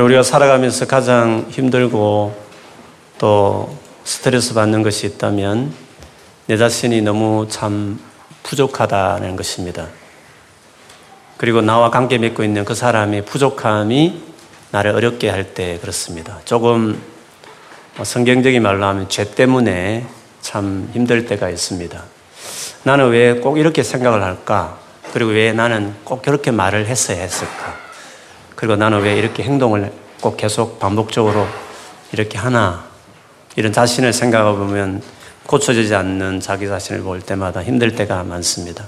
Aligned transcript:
우리가 0.00 0.22
살아가면서 0.22 0.86
가장 0.86 1.46
힘들고 1.50 2.34
또 3.18 3.76
스트레스 4.04 4.54
받는 4.54 4.82
것이 4.82 5.06
있다면 5.06 5.72
내 6.46 6.56
자신이 6.56 7.02
너무 7.02 7.46
참 7.48 8.00
부족하다는 8.42 9.36
것입니다. 9.36 9.88
그리고 11.36 11.60
나와 11.60 11.90
관계 11.90 12.18
맺고 12.18 12.42
있는 12.42 12.64
그 12.64 12.74
사람의 12.74 13.24
부족함이 13.26 14.22
나를 14.70 14.92
어렵게 14.92 15.28
할 15.28 15.52
때 15.54 15.78
그렇습니다. 15.80 16.40
조금 16.44 17.00
성경적인 18.02 18.62
말로 18.62 18.86
하면 18.86 19.08
죄 19.08 19.24
때문에 19.34 20.06
참 20.40 20.90
힘들 20.94 21.26
때가 21.26 21.50
있습니다. 21.50 22.02
나는 22.84 23.10
왜 23.10 23.40
꼭 23.40 23.58
이렇게 23.58 23.82
생각을 23.82 24.22
할까? 24.22 24.78
그리고 25.12 25.32
왜 25.32 25.52
나는 25.52 25.94
꼭 26.04 26.22
그렇게 26.22 26.50
말을 26.50 26.86
했어야 26.86 27.20
했을까? 27.20 27.76
그리고 28.62 28.76
나는 28.76 29.00
왜 29.00 29.18
이렇게 29.18 29.42
행동을 29.42 29.90
꼭 30.20 30.36
계속 30.36 30.78
반복적으로 30.78 31.48
이렇게 32.12 32.38
하나? 32.38 32.84
이런 33.56 33.72
자신을 33.72 34.12
생각해 34.12 34.56
보면 34.56 35.02
고쳐지지 35.48 35.96
않는 35.96 36.38
자기 36.38 36.68
자신을 36.68 37.00
볼 37.00 37.20
때마다 37.20 37.60
힘들 37.60 37.96
때가 37.96 38.22
많습니다. 38.22 38.86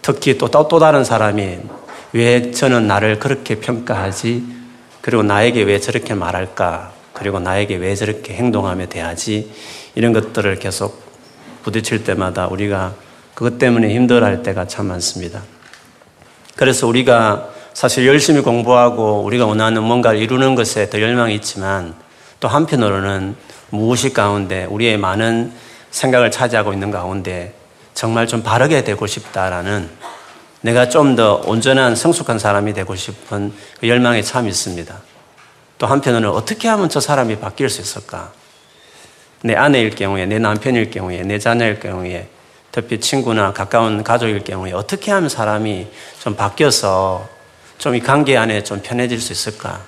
특히 0.00 0.38
또, 0.38 0.48
또 0.48 0.78
다른 0.78 1.04
사람이 1.04 1.58
왜 2.14 2.50
저는 2.50 2.86
나를 2.86 3.18
그렇게 3.18 3.56
평가하지? 3.56 4.44
그리고 5.02 5.22
나에게 5.22 5.64
왜 5.64 5.78
저렇게 5.78 6.14
말할까? 6.14 6.92
그리고 7.12 7.40
나에게 7.40 7.76
왜 7.76 7.94
저렇게 7.94 8.32
행동하며 8.32 8.86
대하지? 8.86 9.52
이런 9.94 10.14
것들을 10.14 10.58
계속 10.58 11.02
부딪힐 11.64 12.02
때마다 12.02 12.46
우리가 12.46 12.94
그것 13.34 13.58
때문에 13.58 13.94
힘들어할 13.94 14.42
때가 14.42 14.66
참 14.66 14.86
많습니다. 14.86 15.42
그래서 16.56 16.86
우리가 16.86 17.57
사실 17.78 18.08
열심히 18.08 18.40
공부하고 18.40 19.22
우리가 19.22 19.46
원하는 19.46 19.84
뭔가를 19.84 20.18
이루는 20.18 20.56
것에 20.56 20.90
더 20.90 21.00
열망이 21.00 21.32
있지만 21.36 21.94
또 22.40 22.48
한편으로는 22.48 23.36
무엇이 23.70 24.12
가운데 24.12 24.64
우리의 24.64 24.98
많은 24.98 25.52
생각을 25.92 26.32
차지하고 26.32 26.72
있는 26.72 26.90
가운데 26.90 27.54
정말 27.94 28.26
좀 28.26 28.42
바르게 28.42 28.82
되고 28.82 29.06
싶다라는 29.06 29.88
내가 30.60 30.88
좀 30.88 31.14
더 31.14 31.40
온전한 31.46 31.94
성숙한 31.94 32.40
사람이 32.40 32.72
되고 32.72 32.96
싶은 32.96 33.52
그 33.78 33.88
열망이 33.88 34.24
참 34.24 34.48
있습니다. 34.48 34.92
또 35.78 35.86
한편으로는 35.86 36.30
어떻게 36.30 36.66
하면 36.66 36.88
저 36.88 36.98
사람이 36.98 37.36
바뀔 37.36 37.68
수 37.68 37.80
있을까? 37.80 38.32
내 39.42 39.54
아내일 39.54 39.90
경우에, 39.90 40.26
내 40.26 40.40
남편일 40.40 40.90
경우에, 40.90 41.22
내 41.22 41.38
자녀일 41.38 41.78
경우에, 41.78 42.28
특히 42.72 42.98
친구나 42.98 43.52
가까운 43.52 44.02
가족일 44.02 44.42
경우에 44.42 44.72
어떻게 44.72 45.12
하면 45.12 45.28
사람이 45.28 45.86
좀 46.18 46.34
바뀌어서 46.34 47.37
좀 47.78 47.94
이 47.94 48.00
관계 48.00 48.36
안에 48.36 48.64
좀 48.64 48.80
편해질 48.82 49.20
수 49.20 49.32
있을까? 49.32 49.80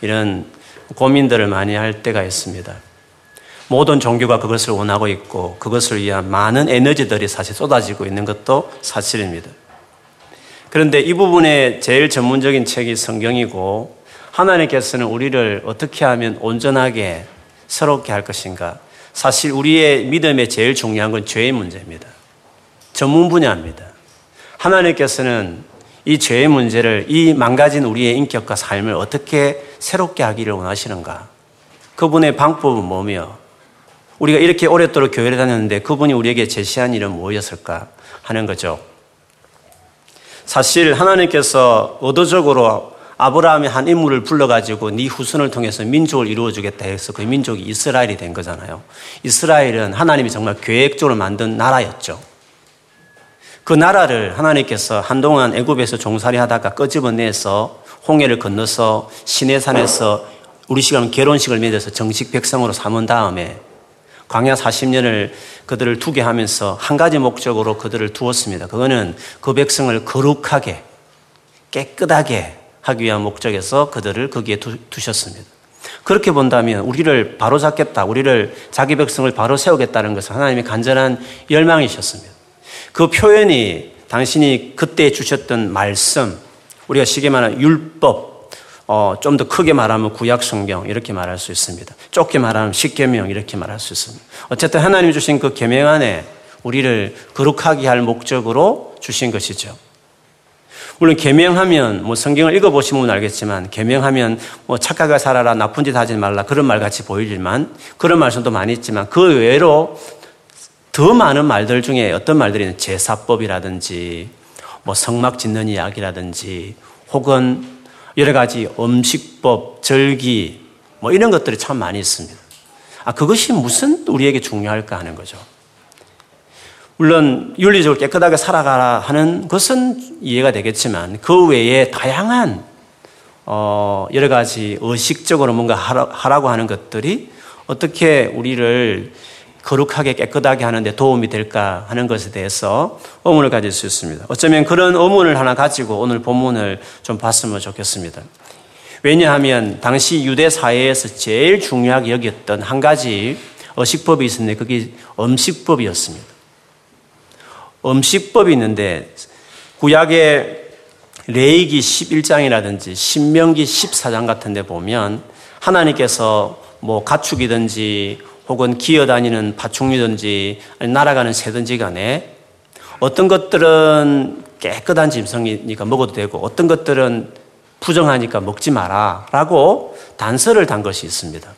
이런 0.00 0.46
고민들을 0.94 1.46
많이 1.46 1.74
할 1.74 2.02
때가 2.02 2.22
있습니다. 2.22 2.74
모든 3.68 3.98
종교가 3.98 4.38
그것을 4.38 4.74
원하고 4.74 5.08
있고 5.08 5.56
그것을 5.58 6.02
위한 6.02 6.30
많은 6.30 6.68
에너지들이 6.68 7.26
사실 7.28 7.54
쏟아지고 7.54 8.04
있는 8.04 8.26
것도 8.26 8.70
사실입니다. 8.82 9.50
그런데 10.68 11.00
이 11.00 11.14
부분에 11.14 11.80
제일 11.80 12.10
전문적인 12.10 12.66
책이 12.66 12.94
성경이고 12.96 13.96
하나님께서는 14.32 15.06
우리를 15.06 15.62
어떻게 15.64 16.04
하면 16.04 16.36
온전하게 16.40 17.24
새롭게 17.68 18.12
할 18.12 18.22
것인가? 18.22 18.78
사실 19.14 19.52
우리의 19.52 20.04
믿음에 20.06 20.48
제일 20.48 20.74
중요한 20.74 21.10
건 21.12 21.24
죄의 21.24 21.52
문제입니다. 21.52 22.08
전문 22.92 23.28
분야입니다. 23.28 23.84
하나님께서는 24.58 25.64
이 26.04 26.18
죄의 26.18 26.48
문제를, 26.48 27.06
이 27.08 27.32
망가진 27.34 27.84
우리의 27.84 28.16
인격과 28.16 28.56
삶을 28.56 28.94
어떻게 28.94 29.64
새롭게 29.78 30.22
하기를 30.22 30.52
원하시는가? 30.52 31.28
그분의 31.96 32.36
방법은 32.36 32.84
뭐며, 32.84 33.38
우리가 34.18 34.38
이렇게 34.38 34.66
오랫도록 34.66 35.10
교회를 35.12 35.36
다녔는데 35.36 35.80
그분이 35.80 36.12
우리에게 36.12 36.46
제시한 36.46 36.94
일은 36.94 37.12
무엇이었을까 37.12 37.88
하는 38.22 38.46
거죠. 38.46 38.80
사실 40.44 40.94
하나님께서 40.94 41.98
의도적으로 42.02 42.94
아브라함의 43.16 43.70
한 43.70 43.88
인물을 43.88 44.24
불러가지고 44.24 44.90
네 44.90 45.06
후손을 45.06 45.50
통해서 45.50 45.84
민족을 45.84 46.26
이루어주겠다 46.26 46.84
해서 46.84 47.12
그 47.12 47.22
민족이 47.22 47.62
이스라엘이 47.62 48.16
된 48.16 48.32
거잖아요. 48.34 48.82
이스라엘은 49.22 49.92
하나님이 49.92 50.30
정말 50.30 50.56
계획적으로 50.60 51.14
만든 51.14 51.56
나라였죠. 51.56 52.18
그 53.64 53.72
나라를 53.72 54.38
하나님께서 54.38 55.00
한동안 55.00 55.54
애굽에서 55.54 55.96
종살이 55.96 56.36
하다가 56.36 56.74
끄집어내서 56.74 57.82
홍해를 58.06 58.38
건너서 58.38 59.10
시내산에서 59.24 60.26
우리 60.68 60.82
시간 60.82 61.10
결혼식을 61.10 61.58
맺어서 61.58 61.90
정식 61.90 62.30
백성으로 62.30 62.74
삼은 62.74 63.06
다음에 63.06 63.58
광야 64.28 64.54
40년을 64.54 65.32
그들을 65.64 65.98
두게 65.98 66.20
하면서 66.20 66.76
한 66.78 66.98
가지 66.98 67.18
목적으로 67.18 67.78
그들을 67.78 68.10
두었습니다. 68.10 68.66
그거는 68.66 69.16
그 69.40 69.54
백성을 69.54 70.04
거룩하게 70.04 70.82
깨끗하게 71.70 72.58
하기 72.82 73.04
위한 73.04 73.22
목적에서 73.22 73.90
그들을 73.90 74.28
거기에 74.28 74.56
두, 74.56 74.76
셨습니다 74.90 75.44
그렇게 76.02 76.32
본다면 76.32 76.80
우리를 76.80 77.38
바로 77.38 77.58
잡겠다, 77.58 78.04
우리를 78.04 78.54
자기 78.70 78.96
백성을 78.96 79.30
바로 79.30 79.56
세우겠다는 79.56 80.14
것은 80.14 80.34
하나님의 80.34 80.64
간절한 80.64 81.18
열망이셨습니다. 81.50 82.33
그 82.94 83.08
표현이 83.10 83.90
당신이 84.06 84.74
그때 84.76 85.10
주셨던 85.10 85.72
말씀, 85.72 86.38
우리가 86.86 87.04
쉽게 87.04 87.28
말하는 87.28 87.60
율법, 87.60 88.50
어, 88.86 89.16
좀 89.20 89.36
더 89.36 89.48
크게 89.48 89.72
말하면 89.72 90.12
구약 90.12 90.44
성경 90.44 90.86
이렇게 90.88 91.12
말할 91.12 91.36
수 91.36 91.50
있습니다. 91.50 91.92
좁게 92.12 92.38
말하면 92.38 92.72
십계명 92.72 93.30
이렇게 93.30 93.56
말할 93.56 93.80
수 93.80 93.94
있습니다. 93.94 94.24
어쨌든 94.48 94.78
하나님 94.78 95.10
주신 95.10 95.40
그 95.40 95.54
계명 95.54 95.88
안에 95.88 96.24
우리를 96.62 97.16
거룩하게 97.34 97.88
할 97.88 98.00
목적으로 98.00 98.94
주신 99.00 99.32
것이죠. 99.32 99.76
물론 101.00 101.16
개명하면 101.16 102.04
뭐 102.04 102.14
성경을 102.14 102.54
읽어 102.54 102.70
보시면 102.70 103.10
알겠지만 103.10 103.70
개명하면 103.70 104.38
뭐 104.66 104.78
착하게 104.78 105.18
살아라 105.18 105.54
나쁜 105.54 105.82
짓 105.82 105.96
하지 105.96 106.14
말라 106.14 106.44
그런 106.44 106.64
말 106.66 106.78
같이 106.78 107.04
보이지만 107.04 107.74
그런 107.96 108.20
말씀도 108.20 108.52
많이 108.52 108.72
있지만 108.74 109.10
그 109.10 109.40
외로 109.40 109.98
더 110.94 111.12
많은 111.12 111.46
말들 111.46 111.82
중에 111.82 112.12
어떤 112.12 112.36
말들이 112.36 112.76
제사법이라든지 112.76 114.30
뭐 114.84 114.94
성막 114.94 115.40
짓는 115.40 115.68
이야기라든지 115.68 116.76
혹은 117.10 117.66
여러 118.16 118.32
가지 118.32 118.68
음식법, 118.78 119.82
절기 119.82 120.60
뭐 121.00 121.10
이런 121.10 121.32
것들이 121.32 121.58
참 121.58 121.78
많이 121.78 121.98
있습니다. 121.98 122.38
아 123.04 123.10
그것이 123.10 123.52
무슨 123.52 124.06
우리에게 124.06 124.40
중요할까 124.40 124.96
하는 124.96 125.16
거죠. 125.16 125.36
물론 126.96 127.56
윤리적으로 127.58 127.98
깨끗하게 127.98 128.36
살아가라 128.36 129.00
하는 129.00 129.48
것은 129.48 130.20
이해가 130.20 130.52
되겠지만 130.52 131.18
그 131.20 131.48
외에 131.48 131.90
다양한 131.90 132.62
어 133.46 134.06
여러 134.14 134.28
가지 134.28 134.78
의식적으로 134.80 135.54
뭔가 135.54 135.74
하라고 135.74 136.50
하는 136.50 136.68
것들이 136.68 137.32
어떻게 137.66 138.26
우리를 138.26 139.12
거룩하게 139.64 140.12
깨끗하게 140.14 140.64
하는데 140.64 140.94
도움이 140.94 141.28
될까 141.28 141.86
하는 141.88 142.06
것에 142.06 142.30
대해서 142.30 143.00
의문을 143.24 143.50
가질 143.50 143.72
수 143.72 143.86
있습니다. 143.86 144.26
어쩌면 144.28 144.64
그런 144.64 144.94
의문을 144.94 145.38
하나 145.38 145.54
가지고 145.54 146.00
오늘 146.00 146.20
본문을 146.20 146.80
좀 147.02 147.16
봤으면 147.16 147.60
좋겠습니다. 147.60 148.22
왜냐하면 149.02 149.80
당시 149.80 150.24
유대 150.24 150.50
사회에서 150.50 151.16
제일 151.16 151.60
중요하게 151.60 152.10
여겼던 152.12 152.62
한 152.62 152.80
가지 152.80 153.38
의식법이 153.76 154.24
있었는데 154.24 154.58
그게 154.58 154.92
음식법이었습니다. 155.18 156.24
음식법이 157.86 158.52
있는데 158.52 159.14
구약의 159.78 160.62
레이기 161.26 161.80
11장이라든지 161.80 162.94
신명기 162.94 163.64
14장 163.64 164.26
같은 164.26 164.52
데 164.52 164.62
보면 164.62 165.22
하나님께서 165.60 166.62
뭐 166.80 167.02
가축이든지 167.02 168.33
혹은 168.48 168.78
기어다니는 168.78 169.56
파충류든지 169.56 170.60
날아가는 170.80 171.32
새든지 171.32 171.78
간에 171.78 172.36
어떤 173.00 173.28
것들은 173.28 174.44
깨끗한 174.60 175.10
짐승이니까 175.10 175.84
먹어도 175.84 176.12
되고 176.12 176.38
어떤 176.38 176.66
것들은 176.68 177.32
부정하니까 177.80 178.40
먹지 178.40 178.70
마라 178.70 179.26
라고 179.30 179.96
단서를 180.16 180.66
단 180.66 180.82
것이 180.82 181.06
있습니다. 181.06 181.48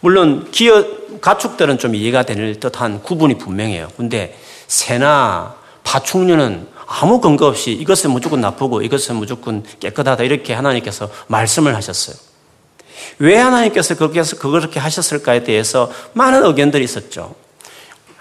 물론 0.00 0.50
기어, 0.50 0.84
가축들은 1.20 1.78
좀 1.78 1.94
이해가 1.94 2.24
될 2.24 2.58
듯한 2.58 3.02
구분이 3.02 3.38
분명해요. 3.38 3.88
근데 3.96 4.36
새나 4.66 5.54
파충류는 5.84 6.68
아무 6.86 7.20
근거 7.20 7.46
없이 7.46 7.72
이것은 7.72 8.10
무조건 8.10 8.40
나쁘고 8.40 8.82
이것은 8.82 9.16
무조건 9.16 9.62
깨끗하다 9.80 10.24
이렇게 10.24 10.52
하나님께서 10.52 11.08
말씀을 11.28 11.74
하셨어요. 11.74 12.16
왜 13.18 13.36
하나님께서 13.36 13.96
그렇게, 13.96 14.22
그렇게 14.22 14.80
하셨을까에 14.80 15.44
대해서 15.44 15.90
많은 16.12 16.44
의견들이 16.44 16.84
있었죠. 16.84 17.34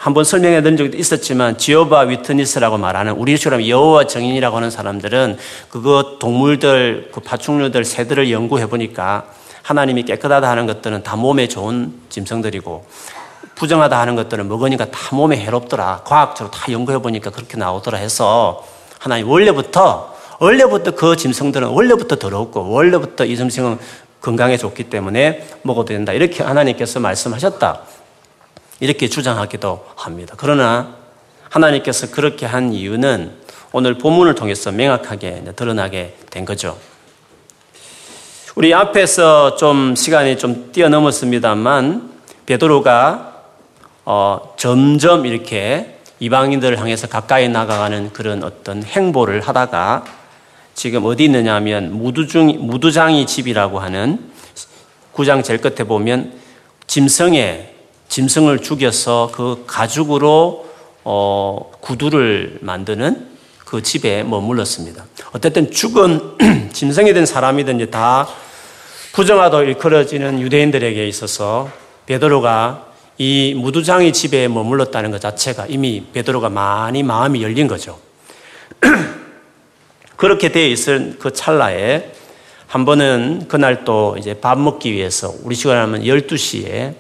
한번 0.02 0.24
설명해 0.24 0.64
드린 0.64 0.78
적도 0.78 0.98
있었지만 0.98 1.60
지오바 1.60 2.00
위트니스라고 2.02 2.80
말하는 2.80 3.14
우리처럼 3.14 3.68
여호와 3.68 4.08
정인이라고 4.08 4.58
하는 4.58 4.72
사람들은 4.72 5.38
그거 5.70 6.18
동물들 6.20 7.12
그 7.14 7.20
파충류들 7.20 7.86
새들을 7.86 8.32
연구해 8.32 8.66
보니까 8.66 9.26
하나님이 9.62 10.02
깨끗하다 10.04 10.50
하는 10.50 10.66
것들은 10.66 11.04
다 11.04 11.16
몸에 11.16 11.48
좋은 11.48 11.94
짐승들이고 12.10 12.84
부정하다 13.54 14.00
하는 14.00 14.16
것들은 14.16 14.48
먹으니까 14.48 14.86
다 14.86 15.16
몸에 15.16 15.38
해롭더라. 15.38 16.02
과학적으로 16.04 16.50
다 16.50 16.72
연구해 16.72 16.98
보니까 16.98 17.30
그렇게 17.30 17.58
나오더라 17.58 18.00
해서 18.00 18.66
하나님 18.98 19.30
원래부터 19.30 20.16
원래부터 20.40 20.96
그 20.96 21.16
짐승들은 21.16 21.68
원래부터 21.68 22.16
더럽고 22.16 22.72
원래부터 22.72 23.26
이 23.26 23.38
짐승은 23.38 23.78
건강에 24.22 24.56
좋기 24.56 24.86
때문에 24.86 25.48
먹어도 25.64 25.88
된다. 25.88 26.14
이렇게 26.14 26.44
하나님께서 26.44 27.00
말씀하셨다. 27.00 27.82
이렇게 28.80 29.10
주장하기도 29.10 29.88
합니다. 29.96 30.36
그러나 30.38 30.96
하나님께서 31.50 32.12
그렇게 32.12 32.46
한 32.46 32.74
이유는 32.74 33.32
오늘 33.74 33.98
본문을 33.98 34.36
통해서 34.36 34.72
명확하게 34.72 35.44
드러나게 35.56 36.16
된 36.30 36.46
거죠. 36.46 36.78
우리 38.56 38.74
앞에서 38.74 39.56
좀 39.56 39.96
시간이 39.96 40.38
좀 40.38 40.72
뛰어넘었습니다만 40.72 42.12
베드로가 42.46 43.44
어, 44.04 44.54
점점 44.58 45.26
이렇게 45.26 46.00
이방인들을 46.20 46.78
향해서 46.80 47.08
가까이 47.08 47.50
나가가는 47.50 48.12
그런 48.14 48.44
어떤 48.44 48.84
행보를 48.84 49.42
하다가 49.42 50.04
지금 50.74 51.06
어디 51.06 51.26
있느냐 51.26 51.56
하면 51.56 51.98
무두중, 51.98 52.68
무두장이 52.68 53.26
집이라고 53.26 53.80
하는 53.80 54.32
구장 55.12 55.44
제일 55.44 55.60
끝에 55.62 55.88
보면 55.88 56.34
짐승에, 56.88 57.76
짐승을 58.08 58.60
죽여서 58.60 59.32
그 59.34 59.64
가죽으로 59.68 60.70
어, 61.04 61.72
구두를 61.80 62.60
만드는 62.62 63.28
그 63.66 63.82
집에 63.82 64.24
머물렀습니다. 64.24 65.06
어쨌든 65.32 65.72
죽은 65.72 66.70
짐승이 66.74 67.14
든 67.14 67.26
사람이든지 67.26 67.92
다 67.92 68.28
부정하도 69.14 69.64
일컬어지는 69.64 70.40
유대인들에게 70.42 71.08
있어서 71.08 71.70
베드로가 72.06 72.88
이 73.18 73.54
무두장의 73.56 74.14
집에 74.14 74.48
머물렀다는 74.48 75.12
것 75.12 75.22
자체가 75.22 75.68
이미 75.68 76.06
베드로가 76.12 76.50
많이 76.50 77.04
마음이 77.04 77.44
열린 77.44 77.68
거죠. 77.68 78.00
그렇게 80.22 80.52
되어 80.52 80.68
있을 80.68 81.16
그 81.18 81.34
찰나에 81.34 82.12
한 82.68 82.86
번은 82.86 83.48
그날 83.48 83.84
또 83.84 84.16
이제 84.20 84.36
밥 84.36 84.60
먹기 84.60 84.94
위해서 84.94 85.34
우리 85.42 85.56
시간에 85.56 85.80
하면 85.80 86.04
12시에 86.04 86.94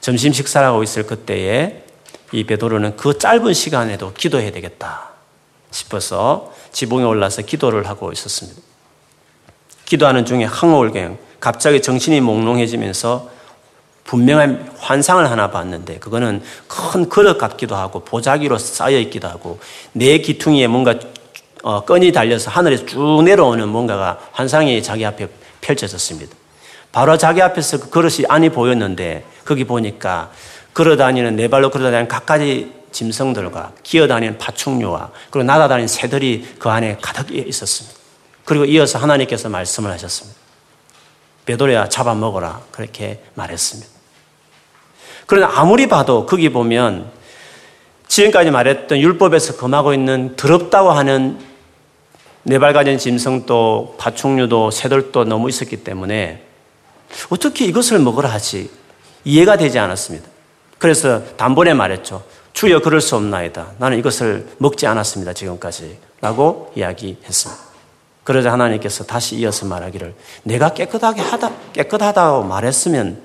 점심 0.00 0.32
식사를 0.32 0.64
하고 0.64 0.84
있을 0.84 1.04
그때에 1.04 1.82
이 2.30 2.44
베드로는 2.44 2.96
그 2.96 3.18
짧은 3.18 3.52
시간에도 3.52 4.12
기도해야 4.12 4.52
되겠다 4.52 5.08
싶어서 5.72 6.54
지붕에 6.70 7.02
올라서 7.02 7.42
기도를 7.42 7.88
하고 7.88 8.12
있었습니다. 8.12 8.62
기도하는 9.84 10.24
중에 10.24 10.44
항월경 10.44 11.18
갑자기 11.40 11.82
정신이 11.82 12.20
몽롱해지면서 12.20 13.28
분명한 14.04 14.74
환상을 14.78 15.28
하나 15.28 15.50
봤는데 15.50 15.98
그거는 15.98 16.42
큰 16.68 17.08
그릇 17.08 17.38
같기도 17.38 17.74
하고 17.74 18.04
보자기로 18.04 18.56
쌓여 18.56 19.00
있기도 19.00 19.26
하고 19.26 19.58
내 19.92 20.18
기퉁이에 20.18 20.68
뭔가 20.68 20.94
어, 21.62 21.84
끈이 21.84 22.12
달려서 22.12 22.50
하늘에서 22.50 22.86
쭉 22.86 23.22
내려오는 23.22 23.68
뭔가가 23.68 24.18
환상이 24.32 24.82
자기 24.82 25.04
앞에 25.04 25.28
펼쳐졌습니다. 25.60 26.36
바로 26.92 27.16
자기 27.16 27.42
앞에서 27.42 27.78
그 27.80 27.90
그릇이 27.90 28.24
안이 28.28 28.50
보였는데 28.50 29.24
거기 29.44 29.64
보니까 29.64 30.30
걸어다니는 30.74 31.36
네 31.36 31.48
발로 31.48 31.70
걸어다니는 31.70 32.08
각가지 32.08 32.72
짐승들과 32.92 33.72
기어다니는 33.82 34.38
파충류와 34.38 35.10
그리고 35.30 35.44
날아다니는 35.44 35.88
새들이 35.88 36.56
그 36.58 36.68
안에 36.68 36.98
가득 37.00 37.30
있었습니다. 37.30 37.98
그리고 38.44 38.64
이어서 38.64 38.98
하나님께서 38.98 39.48
말씀을 39.48 39.90
하셨습니다. 39.92 40.38
베드로야 41.44 41.88
잡아먹어라 41.88 42.60
그렇게 42.70 43.22
말했습니다. 43.34 43.88
그러나 45.26 45.50
아무리 45.54 45.86
봐도 45.86 46.24
거기 46.24 46.48
보면 46.50 47.10
지금까지 48.06 48.50
말했던 48.50 48.98
율법에서 48.98 49.56
금하고 49.56 49.92
있는 49.92 50.34
더럽다고 50.36 50.90
하는 50.90 51.38
네발 52.48 52.72
가진 52.72 52.96
짐승도 52.96 53.96
파충류도 53.98 54.70
새들도 54.70 55.24
너무 55.24 55.50
있었기 55.50 55.84
때문에 55.84 56.42
어떻게 57.28 57.66
이것을 57.66 57.98
먹으라 57.98 58.30
하지 58.30 58.70
이해가 59.24 59.58
되지 59.58 59.78
않았습니다. 59.78 60.26
그래서 60.78 61.22
단번에 61.36 61.74
말했죠. 61.74 62.24
주여 62.54 62.80
그럴 62.80 63.02
수 63.02 63.16
없나이다. 63.16 63.72
나는 63.76 63.98
이것을 63.98 64.48
먹지 64.56 64.86
않았습니다. 64.86 65.34
지금까지. 65.34 65.98
라고 66.22 66.72
이야기했습니다. 66.74 67.62
그러자 68.24 68.50
하나님께서 68.52 69.04
다시 69.04 69.36
이어서 69.36 69.66
말하기를 69.66 70.14
내가 70.44 70.72
깨끗하게 70.72 71.20
하다, 71.20 71.52
깨끗하다고 71.74 72.44
말했으면 72.44 73.20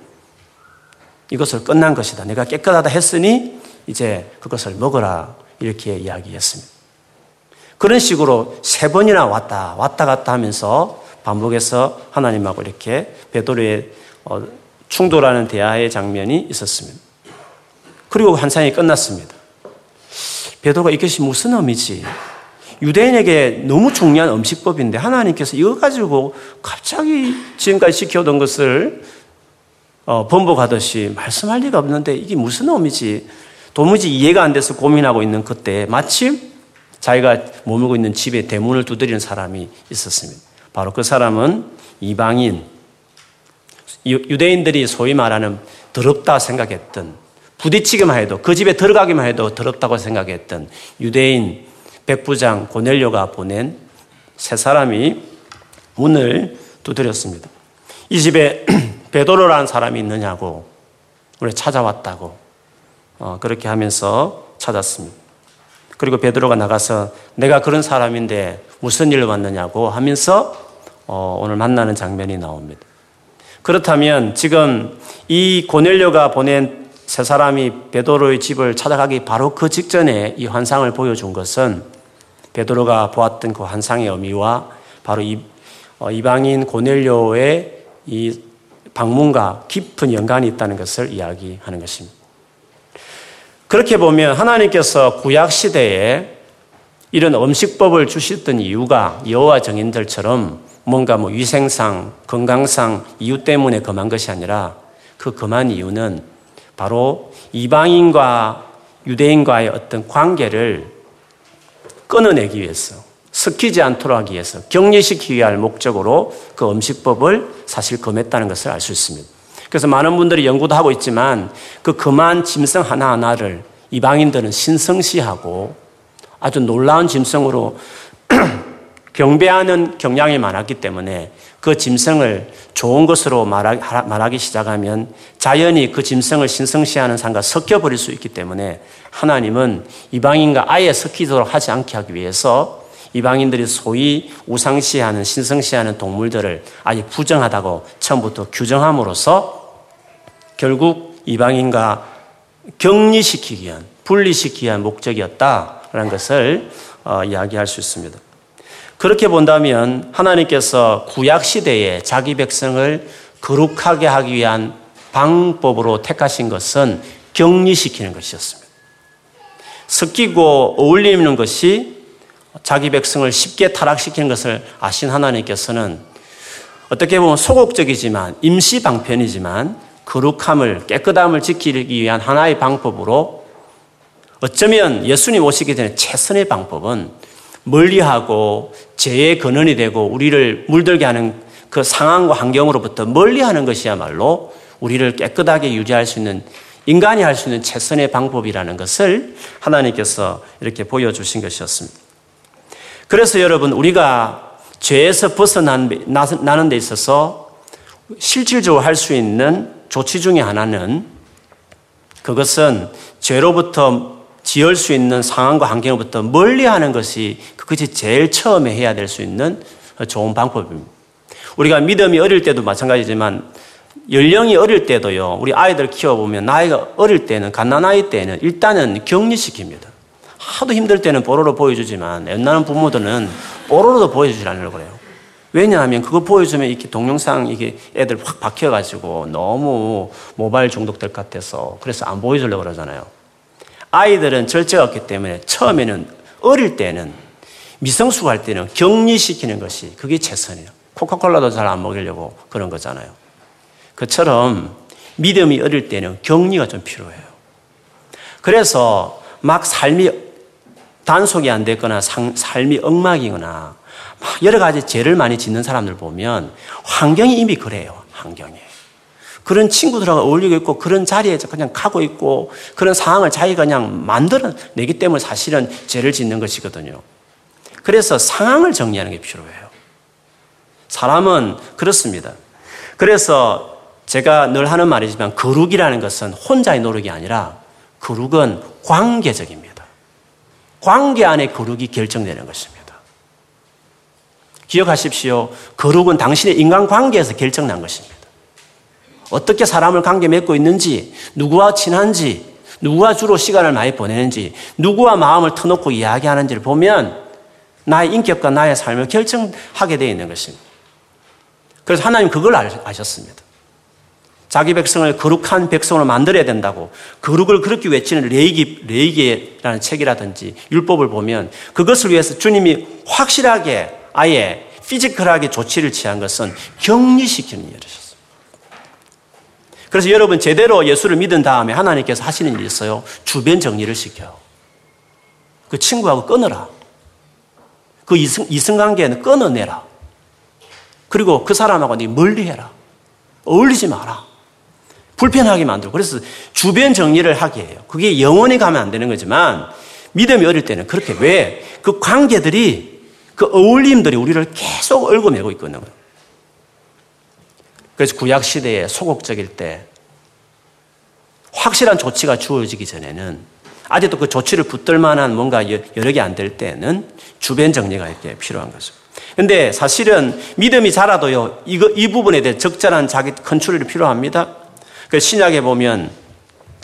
이것을 1.30 1.64
끝난 1.64 1.96
것이다. 1.96 2.26
내가 2.26 2.44
깨끗하다 2.44 2.90
했으니 2.90 3.62
이제 3.88 4.30
그것을 4.42 4.76
먹어라. 4.76 5.36
이렇게 5.62 5.96
이야기했습니다. 5.96 6.73
그런 7.84 8.00
식으로 8.00 8.56
세 8.62 8.94
번이나 8.94 9.26
왔다, 9.26 9.76
왔다 9.78 10.06
갔다 10.06 10.32
하면서 10.32 11.04
반복해서 11.26 12.00
하나님하고 12.12 12.62
이렇게 12.62 13.14
베드로의 13.34 13.90
어, 14.24 14.42
충돌하는 14.88 15.50
대화의 15.50 15.92
장면이 15.92 16.48
있었습니다. 16.50 16.98
그리고 18.08 18.38
환상이 18.38 18.72
끝났습니다. 18.72 19.36
베드로가 20.62 20.92
이것이 20.92 21.22
무슨 21.24 21.56
의미지? 21.56 22.06
유대인에게 22.82 23.66
너무 23.66 23.92
중요한 23.92 24.30
음식법인데 24.30 24.98
하나님께서 24.98 25.58
이거 25.58 25.78
가지고 25.78 26.36
갑자기 26.62 27.36
지금까지 27.58 27.98
지켜오던 27.98 28.40
것을 28.40 29.04
어, 30.06 30.30
번복하듯이 30.30 31.12
말씀할 31.14 31.60
리가 31.60 31.80
없는데 31.80 32.16
이게 32.16 32.38
무슨 32.38 32.70
의미지? 32.70 33.28
도무지 33.74 34.10
이해가 34.10 34.42
안 34.42 34.54
돼서 34.54 34.74
고민하고 34.74 35.22
있는 35.22 35.44
그때 35.44 35.86
마침 35.90 36.53
자기가 37.04 37.42
머물고 37.66 37.98
있는 37.98 38.14
집에 38.14 38.48
대문을 38.48 38.86
두드리는 38.86 39.20
사람이 39.20 39.68
있었습니다. 39.90 40.40
바로 40.72 40.94
그 40.94 41.04
사람은 41.04 41.66
이방인, 42.00 42.64
유대인들이 44.06 44.88
소위 44.88 45.14
말하는 45.14 45.60
더럽다 45.92 46.40
생각했던, 46.40 47.16
부딪히기만 47.58 48.18
해도, 48.18 48.42
그 48.42 48.56
집에 48.56 48.78
들어가기만 48.78 49.26
해도 49.26 49.54
더럽다고 49.54 49.98
생각했던 49.98 50.70
유대인 51.02 51.66
백부장 52.06 52.68
고넬료가 52.70 53.32
보낸 53.32 53.78
세 54.38 54.56
사람이 54.56 55.22
문을 55.96 56.58
두드렸습니다. 56.84 57.50
이 58.08 58.22
집에 58.22 58.66
베드로라는 59.12 59.68
사람이 59.68 60.00
있느냐고 60.00 60.70
우리 61.42 61.54
찾아왔다고 61.54 62.38
어, 63.20 63.38
그렇게 63.42 63.68
하면서 63.68 64.56
찾았습니다. 64.58 65.23
그리고 65.98 66.18
베드로가 66.18 66.56
나가서 66.56 67.12
내가 67.36 67.62
그런 67.62 67.82
사람인데 67.82 68.64
무슨 68.80 69.12
일로 69.12 69.28
왔느냐고 69.28 69.90
하면서 69.90 70.56
어, 71.08 71.40
오늘 71.42 71.56
만나는 71.56 71.96
장면이 71.96 72.38
나옵니다. 72.38 72.82
그렇다면 73.62 74.36
지금 74.36 74.98
이 75.28 75.66
고넬료가 75.68 76.32
보낸 76.32 76.90
세 77.06 77.24
사람이 77.24 77.92
베드로의 77.92 78.40
집을 78.40 78.76
찾아가기 78.76 79.26
바로 79.26 79.54
그 79.56 79.70
직전에 79.70 80.36
이 80.38 80.46
환상을 80.46 80.90
보여준 80.94 81.34
것은 81.34 81.84
베드로가 82.54 83.12
보았던 83.12 83.54
그 83.54 83.64
환상의 83.64 84.08
의미와 84.08 84.70
바로 85.04 85.22
이 85.22 85.40
어, 86.00 86.12
이방인 86.12 86.66
고넬료의 86.66 87.84
이 88.06 88.42
방문과 88.94 89.64
깊은 89.68 90.14
연관이 90.14 90.48
있다는 90.48 90.78
것을 90.78 91.12
이야기하는 91.12 91.80
것입니다. 91.80 92.23
그렇게 93.74 93.98
보면 93.98 94.36
하나님께서 94.36 95.20
구약 95.22 95.52
시대에 95.52 96.38
이런 97.12 97.34
음식법을 97.34 98.06
주셨던 98.06 98.60
이유가 98.60 99.20
여호와 99.28 99.62
정인들처럼 99.64 100.60
뭔가 100.84 101.18
뭐 101.18 101.32
위생상, 101.32 102.14
건강상 102.28 103.04
이유 103.18 103.44
때문에 103.44 103.80
금한 103.80 104.10
것이 104.10 104.30
아니라 104.30 104.76
그 105.18 105.34
금한 105.34 105.72
이유는 105.72 106.22
바로 106.78 107.34
이방인과 107.52 108.64
유대인과의 109.08 109.70
어떤 109.70 110.08
관계를 110.08 110.86
끊어내기 112.06 112.62
위해서, 112.62 113.04
섞이지 113.32 113.82
않도록 113.82 114.16
하기 114.20 114.34
위해서, 114.34 114.62
격리시키기 114.70 115.34
위한 115.34 115.60
목적으로 115.60 116.32
그 116.56 116.70
음식법을 116.70 117.48
사실 117.66 118.00
금했다는 118.00 118.50
것을 118.50 118.70
알 118.70 118.80
수 118.80 118.92
있습니다. 118.92 119.33
그래서 119.74 119.88
많은 119.88 120.18
분들이 120.18 120.46
연구도 120.46 120.76
하고 120.76 120.92
있지만 120.92 121.50
그 121.82 121.94
금한 121.94 122.44
짐승 122.44 122.82
하나하나를 122.82 123.64
이방인들은 123.90 124.52
신성시하고 124.52 125.76
아주 126.40 126.60
놀라운 126.60 127.08
짐승으로 127.08 127.80
경배하는 129.14 129.98
경향이 129.98 130.38
많았기 130.38 130.76
때문에 130.76 131.32
그 131.60 131.76
짐승을 131.76 132.52
좋은 132.76 133.08
것으로 133.08 133.46
말하기 133.46 134.38
시작하면 134.38 135.12
자연히 135.40 135.92
그 135.92 136.04
짐승을 136.04 136.48
신성시하는 136.48 137.18
삶과 137.18 137.42
섞여버릴 137.42 137.98
수 137.98 138.12
있기 138.12 138.30
때문에 138.30 138.80
하나님은 139.10 139.86
이방인과 140.12 140.66
아예 140.68 140.94
섞이도록 140.94 141.52
하지 141.52 141.72
않게 141.72 141.98
하기 141.98 142.14
위해서 142.14 142.84
이방인들이 143.14 143.66
소위 143.66 144.32
우상시하는 144.46 145.24
신성시하는 145.24 145.98
동물들을 145.98 146.64
아예 146.84 147.04
부정하다고 147.06 147.86
처음부터 148.00 148.48
규정함으로써 148.52 149.63
결국 150.64 151.22
이방인과 151.26 152.08
격리시키기 152.78 153.66
위한 153.66 153.84
분리시키기 154.06 154.68
위한 154.68 154.82
목적이었다라는 154.82 156.10
것을 156.10 156.72
어, 157.04 157.22
이야기할 157.26 157.68
수 157.68 157.82
있습니다. 157.82 158.18
그렇게 158.96 159.28
본다면 159.28 160.08
하나님께서 160.14 161.06
구약 161.10 161.44
시대에 161.44 162.00
자기 162.00 162.36
백성을 162.36 163.10
거룩하게 163.42 164.08
하기 164.08 164.32
위한 164.32 164.74
방법으로 165.12 166.02
택하신 166.02 166.48
것은 166.48 167.02
격리시키는 167.34 168.14
것이었습니다. 168.14 168.66
섞이고 169.88 170.76
어울리는 170.78 171.36
것이 171.36 172.06
자기 172.64 172.90
백성을 172.90 173.30
쉽게 173.30 173.74
타락시키는 173.74 174.30
것을 174.30 174.64
아신 174.80 175.10
하나님께서는 175.10 176.00
어떻게 176.88 177.20
보면 177.20 177.36
소극적이지만 177.36 178.38
임시 178.42 178.82
방편이지만 178.82 179.92
거룩함을 180.06 180.88
깨끗함을 180.88 181.42
지키기 181.42 182.02
위한 182.02 182.20
하나의 182.20 182.60
방법으로 182.60 183.46
어쩌면 184.42 185.06
예수님 185.06 185.44
오시기 185.44 185.76
전에 185.76 185.96
최선의 185.96 186.46
방법은 186.46 187.12
멀리하고 187.64 188.74
죄의 188.98 189.40
근원이 189.40 189.76
되고 189.76 190.06
우리를 190.06 190.66
물들게 190.68 191.06
하는 191.06 191.42
그 191.70 191.82
상황과 191.84 192.34
환경으로부터 192.34 193.06
멀리하는 193.06 193.66
것이야말로 193.66 194.54
우리를 194.80 195.16
깨끗하게 195.16 195.74
유지할 195.74 196.06
수 196.06 196.20
있는 196.20 196.44
인간이 196.86 197.24
할 197.24 197.36
수 197.36 197.48
있는 197.48 197.64
최선의 197.64 198.12
방법이라는 198.12 198.76
것을 198.76 199.36
하나님께서 199.62 200.44
이렇게 200.60 200.84
보여주신 200.84 201.42
것이었습니다. 201.42 201.98
그래서 203.08 203.40
여러분 203.40 203.72
우리가 203.72 204.58
죄에서 204.80 205.36
벗어나는 205.36 206.70
데 206.70 206.76
있어서 206.76 207.43
실질적으로 208.20 208.82
할 208.82 208.96
수 208.96 209.14
있는 209.14 209.72
조치 209.90 210.22
중에 210.22 210.40
하나는 210.40 211.06
그것은 212.22 212.90
죄로부터 213.20 214.18
지을 214.44 214.76
수 214.76 214.94
있는 214.94 215.22
상황과 215.22 215.66
환경으로부터 215.66 216.22
멀리 216.22 216.66
하는 216.66 216.92
것이 216.92 217.38
그것이 217.56 217.94
제일 217.94 218.32
처음에 218.32 218.74
해야 218.74 218.94
될 218.94 219.08
수 219.08 219.22
있는 219.22 219.62
좋은 220.08 220.34
방법입니다. 220.34 220.90
우리가 221.58 221.80
믿음이 221.80 222.20
어릴 222.20 222.42
때도 222.42 222.64
마찬가지지만 222.64 223.52
연령이 224.12 224.56
어릴 224.56 224.86
때도요, 224.86 225.38
우리 225.40 225.54
아이들 225.54 225.90
키워보면 225.90 226.46
나이가 226.46 226.88
어릴 226.98 227.26
때는, 227.26 227.52
갓난아이 227.52 228.10
때는 228.10 228.40
일단은 228.42 229.06
격리시킵니다. 229.06 229.94
하도 230.38 230.74
힘들 230.74 231.02
때는 231.02 231.24
뽀로로 231.24 231.56
보여주지만 231.56 232.28
옛날은 232.28 232.66
부모들은 232.66 233.30
뽀로로도 233.70 234.12
보여주지 234.12 234.46
않으려고 234.48 234.78
그래요. 234.78 234.90
왜냐하면 235.54 236.02
그거 236.02 236.22
보여주면 236.22 236.68
이렇게 236.68 236.90
동영상 236.90 237.48
이게 237.48 237.78
애들 237.96 238.20
확 238.24 238.40
박혀가지고 238.40 239.28
너무 239.28 240.12
모바일 240.36 240.70
중독될 240.70 241.14
것 241.14 241.24
같아서 241.24 241.78
그래서 241.80 242.06
안 242.06 242.22
보여주려고 242.22 242.64
그러잖아요. 242.64 243.06
아이들은 243.92 244.48
절제가 244.48 244.86
없기 244.86 245.06
때문에 245.06 245.42
처음에는 245.46 246.08
어릴 246.42 246.76
때는 246.76 247.14
미성숙 247.80 248.28
할 248.28 248.42
때는 248.42 248.68
격리시키는 248.74 249.60
것이 249.60 249.96
그게 249.96 250.18
최선이에요. 250.18 250.70
코카콜라도 250.96 251.52
잘 251.52 251.68
안 251.68 251.84
먹이려고 251.84 252.36
그런 252.50 252.70
거잖아요. 252.70 253.12
그처럼 253.94 254.76
믿음이 255.18 255.62
어릴 255.62 255.90
때는 255.90 256.18
격리가 256.24 256.68
좀 256.68 256.82
필요해요. 256.84 257.22
그래서 258.42 259.22
막 259.42 259.66
삶이 259.66 260.10
단속이 261.06 261.52
안 261.52 261.64
됐거나 261.64 262.02
삶이 262.02 262.80
엉망이거나 262.82 263.76
여러 264.42 264.60
가지 264.60 264.86
죄를 264.86 265.16
많이 265.16 265.38
짓는 265.38 265.64
사람들 265.64 265.96
보면 265.96 266.52
환경이 266.84 267.38
이미 267.38 267.56
그래요. 267.56 268.04
환경이. 268.12 268.56
그런 269.44 269.70
친구들하고 269.70 270.22
어울리고 270.22 270.56
있고 270.56 270.80
그런 270.80 271.06
자리에 271.06 271.38
그냥 271.50 271.72
가고 271.74 272.02
있고 272.02 272.52
그런 272.76 272.94
상황을 272.94 273.30
자기가 273.30 273.64
그냥 273.64 274.06
만들어내기 274.06 275.00
때문에 275.00 275.20
사실은 275.20 275.70
죄를 275.88 276.12
짓는 276.14 276.40
것이거든요. 276.40 277.02
그래서 277.84 278.18
상황을 278.18 278.72
정리하는 278.72 279.12
게 279.12 279.20
필요해요. 279.20 279.68
사람은 280.88 281.58
그렇습니다. 281.76 282.34
그래서 282.96 283.78
제가 284.06 284.48
늘 284.48 284.72
하는 284.72 284.88
말이지만 284.88 285.36
거룩이라는 285.36 286.00
것은 286.00 286.34
혼자의 286.34 286.80
노력이 286.80 287.10
아니라 287.10 287.58
거룩은 288.00 288.62
관계적입니다. 288.86 289.84
관계 290.80 291.26
안에 291.26 291.48
거룩이 291.48 291.88
결정되는 291.88 292.46
것입니다. 292.46 292.83
기억하십시오. 294.68 295.50
거룩은 295.78 296.18
당신의 296.18 296.60
인간관계에서 296.60 297.36
결정난 297.36 297.82
것입니다. 297.82 298.16
어떻게 299.30 299.66
사람을 299.66 300.02
관계 300.02 300.28
맺고 300.28 300.56
있는지, 300.56 301.14
누구와 301.36 301.74
친한지, 301.74 302.54
누구와 302.82 303.16
주로 303.16 303.38
시간을 303.38 303.72
많이 303.72 303.96
보내는지, 303.96 304.54
누구와 304.78 305.16
마음을 305.16 305.56
터놓고 305.56 305.92
이야기하는지를 305.92 306.62
보면 306.62 307.24
나의 307.86 308.14
인격과 308.14 308.50
나의 308.50 308.76
삶을 308.76 309.08
결정하게 309.08 309.98
되어 309.98 310.08
있는 310.08 310.28
것입니다. 310.28 310.64
그래서 311.84 312.04
하나님 312.04 312.30
그걸 312.30 312.56
아셨습니다. 312.56 313.44
자기 314.48 314.76
백성을 314.76 315.18
거룩한 315.18 315.70
백성으로 315.70 316.06
만들어야 316.06 316.46
된다고 316.46 316.92
거룩을 317.22 317.62
그렇게 317.62 317.90
외치는 317.90 318.30
레이기, 318.30 318.84
레이기라는 318.88 319.82
책이라든지 319.82 320.54
율법을 320.72 321.10
보면 321.10 321.50
그것을 321.74 322.12
위해서 322.12 322.38
주님이 322.38 322.86
확실하게 323.08 324.03
아예 324.14 324.70
피지컬하게 324.88 325.50
조치를 325.50 325.92
취한 325.92 326.20
것은 326.20 326.54
격리시키는 326.80 327.66
일이었어요. 327.66 328.04
그래서 329.90 330.10
여러분 330.10 330.40
제대로 330.40 330.88
예수를 330.88 331.18
믿은 331.18 331.44
다음에 331.44 331.72
하나님께서 331.74 332.24
하시는 332.24 332.52
일이 332.54 332.66
있어요. 332.66 333.04
주변 333.26 333.60
정리를 333.60 333.94
시켜요. 333.94 334.36
그 335.70 335.78
친구하고 335.78 336.26
끊어라. 336.26 336.68
그 338.06 338.18
이승, 338.18 338.46
이승관계는 338.50 339.22
끊어내라. 339.22 339.84
그리고 341.10 341.46
그 341.46 341.54
사람하고 341.54 341.96
네 341.96 342.08
멀리 342.08 342.46
해라. 342.46 342.72
어울리지 343.46 343.88
마라. 343.88 344.26
불편하게 345.16 345.66
만들고. 345.66 345.92
그래서 345.92 346.20
주변 346.54 346.94
정리를 346.94 347.32
하게 347.34 347.62
해요. 347.62 347.84
그게 347.88 348.20
영원히 348.20 348.58
가면 348.58 348.82
안 348.82 348.92
되는 348.92 349.08
거지만 349.08 349.68
믿음이 350.14 350.46
어릴 350.46 350.66
때는 350.66 350.88
그렇게 350.88 351.16
왜? 351.20 351.64
그 351.82 352.00
관계들이 352.00 352.93
그 353.36 353.46
어울림들이 353.46 354.16
우리를 354.16 354.46
계속 354.54 355.06
얽어매고 355.12 355.52
있거든요. 355.52 355.82
그래서 357.96 358.16
구약 358.16 358.44
시대에 358.44 358.88
소극적일 358.88 359.56
때 359.56 359.86
확실한 361.54 361.98
조치가 361.98 362.38
주어지기 362.38 362.86
전에는 362.86 363.40
아직도 363.90 364.18
그 364.18 364.30
조치를 364.30 364.64
붙들 364.64 364.98
만한 364.98 365.36
뭔가 365.36 365.64
개안될 365.64 366.58
때는 366.58 367.08
주변 367.40 367.72
정리가 367.72 368.08
이렇게 368.08 368.36
필요한 368.36 368.72
거죠. 368.72 368.94
근데 369.36 369.72
사실은 369.72 370.40
믿음이 370.56 370.92
자라도요, 370.92 371.60
이거, 371.66 371.90
이 371.96 372.08
부분에 372.12 372.42
대해 372.42 372.58
적절한 372.58 373.08
자기 373.08 373.34
컨트롤이 373.34 373.86
필요합니다. 373.86 374.56
그 375.10 375.20
신약에 375.20 375.62
보면 375.62 376.12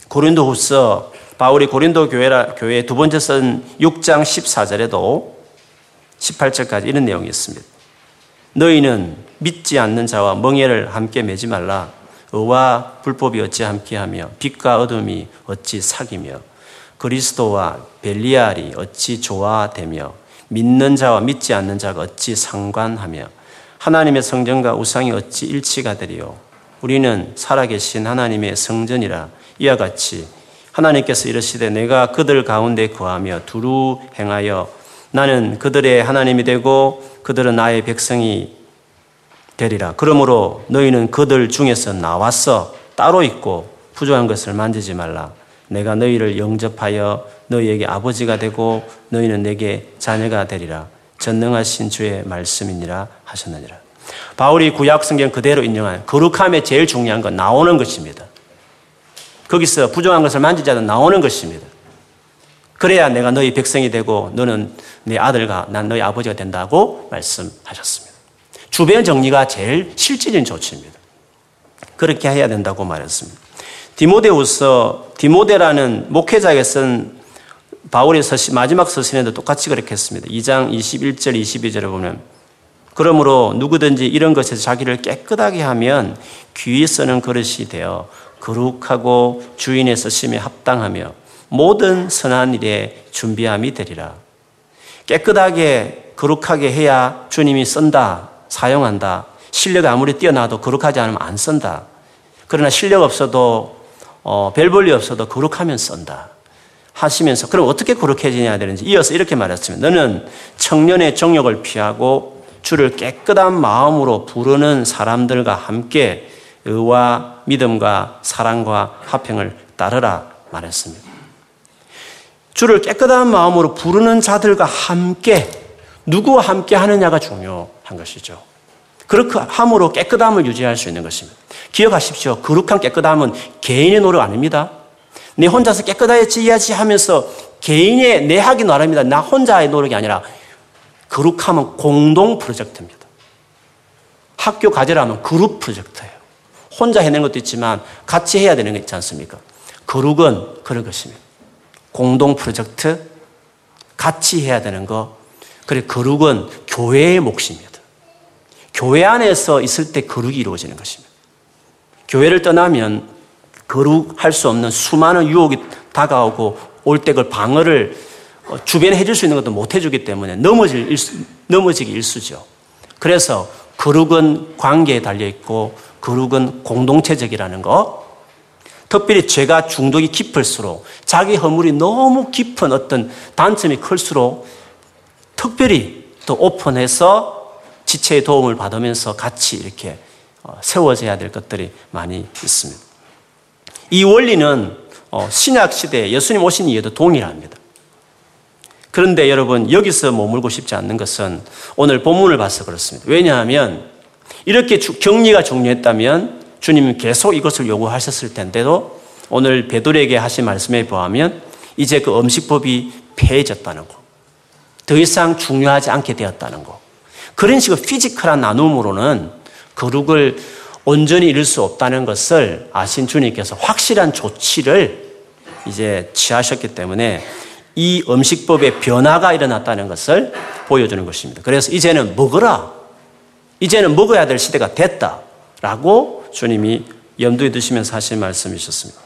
고린도 0.08 0.48
후서, 0.48 1.12
바울이 1.38 1.68
고린도 1.68 2.10
교회라, 2.10 2.56
교회 2.56 2.86
두 2.86 2.96
번째 2.96 3.20
쓴 3.20 3.64
6장 3.80 4.22
14절에도 4.22 5.39
18절까지 6.20 6.88
이런 6.88 7.06
내용이 7.06 7.28
있습니다. 7.28 7.66
너희는 8.54 9.18
믿지 9.40 9.80
않는 9.80 10.08
자와 10.08 10.36
멍해를 10.36 10.94
함께 10.94 11.22
매지 11.22 11.48
말라. 11.48 11.90
의와 12.32 13.00
불법이 13.04 13.42
어찌 13.42 13.64
함께하며 13.64 14.32
빛과 14.40 14.80
어둠이 14.80 15.28
어찌 15.46 15.82
사귀며 15.82 16.40
그리스도와 16.98 17.78
벨리알이 18.02 18.74
어찌 18.76 19.20
조화되며 19.22 20.14
믿는 20.50 20.96
자와 20.96 21.22
믿지 21.22 21.54
않는 21.54 21.80
자가 21.80 22.02
어찌 22.02 22.36
상관하며 22.36 23.28
하나님의 23.80 24.22
성전과 24.22 24.76
우상이 24.76 25.12
어찌 25.12 25.46
일치가 25.46 25.98
되리요 25.98 26.38
우리는 26.82 27.32
살아계신 27.36 28.06
하나님의 28.06 28.56
성전이라 28.56 29.30
이와 29.60 29.78
같이 29.78 30.28
하나님께서 30.72 31.30
이르시되 31.30 31.70
내가 31.70 32.12
그들 32.12 32.44
가운데 32.44 32.90
거하며 32.90 33.42
두루 33.46 34.00
행하여 34.18 34.70
나는 35.12 35.58
그들의 35.60 36.04
하나님이 36.04 36.44
되고 36.44 37.04
그들은 37.24 37.56
나의 37.56 37.84
백성이 37.84 38.56
되리라. 39.58 39.94
그러므로 39.98 40.64
너희는 40.68 41.12
그들 41.12 41.50
중에서 41.50 41.94
나왔어 41.94 42.74
따로 42.96 43.24
있고 43.24 43.70
부족한 43.94 44.28
것을 44.28 44.54
만지지 44.54 44.94
말라. 44.94 45.32
내가 45.68 45.96
너희를 45.96 46.38
영접하여 46.38 47.26
너희에게 47.48 47.86
아버지가 47.86 48.38
되고 48.40 48.84
너희는 49.10 49.44
내게 49.44 49.88
자녀가 50.00 50.48
되리라. 50.48 50.88
전능하신 51.20 51.90
주의 51.90 52.24
말씀이니라 52.24 53.08
하셨느니라. 53.26 53.76
바울이 54.38 54.72
구약 54.72 55.04
성경 55.04 55.32
그대로 55.32 55.64
인정한 55.64 56.06
거룩함의 56.06 56.64
제일 56.64 56.88
중요한 56.88 57.22
건 57.22 57.36
나오는 57.36 57.78
것입니다. 57.78 58.26
거기서 59.48 59.92
부정한 59.92 60.22
것을 60.22 60.40
만지지 60.40 60.70
않는 60.72 60.86
나오는 60.86 61.20
것입니다. 61.20 61.68
그래야 62.80 63.10
내가 63.10 63.30
너희 63.32 63.54
백성이 63.54 63.92
되고 63.92 64.32
너는 64.34 64.72
내 65.04 65.18
아들과 65.18 65.68
난 65.70 65.90
너희 65.90 66.02
아버지가 66.02 66.36
된다고 66.36 67.10
말씀하셨습니다. 67.12 68.16
주변 68.70 69.04
정리가 69.04 69.48
제일 69.48 69.92
실질적인 69.98 70.46
조치입니다. 70.46 70.98
그렇게 71.98 72.30
해야 72.30 72.48
된다고 72.48 72.86
말했습니다. 72.86 73.38
디모데우서 73.98 75.12
디모데라는 75.18 76.06
목회자에게 76.08 76.64
쓴 76.64 77.20
바울의 77.92 78.24
서신, 78.24 78.56
마지막 78.56 78.90
서신에도 78.90 79.34
똑같이 79.34 79.68
그렇게 79.68 79.92
했습니다. 79.92 80.28
2장 80.30 80.72
21절 80.72 81.40
22절에 81.42 81.82
보면 81.82 82.22
그러므로 82.94 83.54
누구든지 83.58 84.06
이런 84.06 84.34
것에서 84.34 84.62
자기를 84.62 85.02
깨끗하게 85.02 85.62
하면 85.64 86.16
귀에 86.56 86.88
쓰는 86.88 87.20
그릇이 87.20 87.68
되어 87.68 88.08
거룩하고 88.40 89.44
주인의 89.58 89.98
쓰심에 89.98 90.38
합당하며 90.38 91.14
모든 91.50 92.10
선한 92.10 92.56
일에 92.56 93.06
준비함이 93.12 93.74
되리라. 93.74 94.14
깨끗하게 95.06 96.14
거룩하게 96.16 96.72
해야 96.72 97.26
주님이 97.30 97.66
쓴다, 97.66 98.30
사용한다. 98.48 99.26
실력이 99.52 99.88
아무리 99.88 100.14
뛰어나도 100.14 100.62
거룩하지 100.62 101.00
않으면 101.00 101.22
안 101.22 101.38
쓴다. 101.38 101.84
그러나 102.48 102.70
실력 102.70 103.04
없어도 103.04 103.78
어, 104.24 104.52
별 104.56 104.70
볼일 104.70 104.94
없어도 104.94 105.28
거룩하면 105.28 105.78
쓴다. 105.78 106.30
하시면서 106.94 107.48
그럼 107.48 107.68
어떻게 107.68 107.94
거룩해지냐 107.94 108.58
되는지 108.58 108.84
이어서 108.86 109.14
이렇게 109.14 109.36
말했습니다. 109.36 109.90
너는 109.90 110.28
청년의 110.58 111.16
정욕을 111.16 111.62
피하고 111.62 112.46
주를 112.62 112.96
깨끗한 112.96 113.60
마음으로 113.60 114.26
부르는 114.26 114.84
사람들과 114.84 115.56
함께 115.56 116.30
의와 116.66 117.42
믿음과 117.46 118.20
사랑과 118.22 119.00
화평을 119.06 119.56
따르라 119.78 120.28
말했습니다. 120.52 121.09
주를 122.54 122.82
깨끗한 122.82 123.28
마음으로 123.28 123.74
부르는 123.74 124.22
자들과 124.22 124.66
함께 124.66 125.50
누구와 126.06 126.42
함께 126.42 126.76
하느냐가 126.76 127.20
중요한 127.20 127.98
것이죠. 127.98 128.42
그렇게 129.08 129.40
함으로 129.40 129.92
깨끗함을 129.92 130.46
유지할 130.46 130.78
수 130.78 130.88
있는 130.88 131.04
것입니다. 131.04 131.38
기억하십시오. 131.72 132.42
거룩한 132.42 132.80
깨끗함은 132.80 133.34
개인의 133.62 134.02
노력 134.02 134.22
아닙니다. 134.22 134.72
내 135.36 135.48
혼자서 135.48 135.84
깨끗해야지 135.84 136.74
하면서 136.74 137.28
개인의 137.62 138.26
내 138.26 138.38
하기 138.38 138.66
나름이다. 138.66 139.04
나 139.04 139.20
혼자의 139.20 139.70
노력이 139.70 139.96
아니라 139.96 140.22
거룩함은 141.10 141.78
공동 141.78 142.38
프로젝트입니다. 142.40 143.00
학교 144.38 144.70
과제라면 144.70 145.24
그룹 145.24 145.60
프로젝트예요. 145.60 146.12
혼자 146.80 147.02
해내는 147.02 147.22
것도 147.24 147.40
있지만 147.40 147.82
같이 148.06 148.40
해야 148.40 148.56
되는 148.56 148.72
게 148.74 148.80
있지 148.80 148.96
않습니까? 148.96 149.38
거룩은 149.86 150.64
그런 150.64 150.84
것입니다. 150.84 151.29
공동 152.00 152.34
프로젝트, 152.38 152.98
같이 153.98 154.46
해야 154.46 154.62
되는 154.62 154.86
거. 154.86 155.18
그리고 155.66 155.88
거룩은 155.88 156.48
교회의 156.66 157.20
몫입니다. 157.20 157.82
교회 158.74 159.04
안에서 159.04 159.62
있을 159.62 159.92
때 159.92 160.00
거룩이 160.06 160.38
이루어지는 160.38 160.78
것입니다. 160.78 161.12
교회를 162.08 162.42
떠나면 162.42 163.10
거룩할 163.68 164.32
수 164.32 164.48
없는 164.48 164.72
수많은 164.72 165.28
유혹이 165.28 165.58
다가오고 165.92 166.58
올 166.86 167.00
때 167.00 167.12
그 167.12 167.28
방어를 167.28 167.98
어, 168.48 168.58
주변에 168.64 168.96
해줄 168.96 169.14
수 169.14 169.26
있는 169.26 169.36
것도 169.36 169.52
못 169.52 169.76
해주기 169.76 170.06
때문에 170.06 170.38
넘어질 170.38 170.90
일수, 170.90 171.18
넘어지기 171.48 171.92
일수죠. 171.92 172.46
그래서 173.00 173.50
거룩은 173.76 174.56
관계에 174.56 175.02
달려있고 175.02 175.76
거룩은 176.00 176.64
공동체적이라는 176.64 177.62
거. 177.62 178.09
특별히 178.90 179.28
죄가 179.28 179.68
중독이 179.68 180.08
깊을수록 180.08 180.84
자기 181.06 181.36
허물이 181.36 181.74
너무 181.74 182.32
깊은 182.32 182.72
어떤 182.72 183.12
단점이 183.36 183.78
클수록 183.78 184.48
특별히 185.36 186.06
또 186.26 186.36
오픈해서 186.40 187.62
지체의 187.86 188.24
도움을 188.24 188.56
받으면서 188.56 189.16
같이 189.16 189.58
이렇게 189.58 189.98
어, 190.44 190.58
세워져야 190.62 191.18
될 191.18 191.32
것들이 191.32 191.72
많이 191.92 192.26
있습니다. 192.44 192.82
이 193.92 194.04
원리는 194.04 194.78
어, 195.12 195.28
신약 195.30 195.74
시대 195.74 196.10
예수님 196.10 196.44
오신 196.44 196.70
이에도 196.70 196.94
동일합니다. 196.94 197.58
그런데 198.92 199.30
여러분 199.30 199.72
여기서 199.72 200.12
머물고 200.12 200.50
싶지 200.50 200.76
않는 200.76 200.98
것은 200.98 201.42
오늘 201.76 202.02
본문을 202.02 202.38
봐서 202.38 202.66
그렇습니다. 202.66 203.10
왜냐하면 203.10 203.90
이렇게 204.46 204.80
격리가 204.80 205.44
중요했다면 205.44 206.39
주님은 206.60 206.98
계속 206.98 207.36
이것을 207.36 207.68
요구하셨을 207.68 208.34
텐데도 208.34 209.00
오늘 209.30 209.68
베드로에게 209.68 210.18
하신 210.18 210.46
말씀에 210.46 210.86
보하면 210.88 211.42
이제 211.78 212.02
그 212.02 212.18
음식법이 212.18 212.92
폐해졌다는 213.16 213.88
거. 213.88 214.00
더 214.86 214.98
이상 214.98 215.38
중요하지 215.38 215.92
않게 215.92 216.16
되었다는 216.16 216.64
거. 216.64 216.80
그런 217.36 217.60
식의 217.60 217.82
피지컬한 217.82 218.42
나눔으로는 218.42 219.32
거룩을 219.76 220.38
온전히 220.84 221.28
이룰 221.28 221.46
수 221.46 221.62
없다는 221.64 222.06
것을 222.06 222.70
아신 222.74 223.08
주님께서 223.08 223.56
확실한 223.56 224.12
조치를 224.12 225.10
이제 225.68 226.10
취하셨기 226.14 226.70
때문에 226.70 227.24
이 227.76 228.04
음식법의 228.10 228.80
변화가 228.80 229.34
일어났다는 229.34 229.88
것을 229.88 230.34
보여주는 230.68 231.06
것입니다. 231.06 231.42
그래서 231.44 231.72
이제는 231.72 232.16
먹어라. 232.16 232.74
이제는 233.60 233.96
먹어야 233.96 234.26
될 234.26 234.40
시대가 234.40 234.74
됐다. 234.74 235.20
라고 235.62 236.19
주님이 236.32 236.86
염두에 237.20 237.52
두시면서 237.52 237.96
하신 237.96 238.20
말씀이셨습니다. 238.20 239.02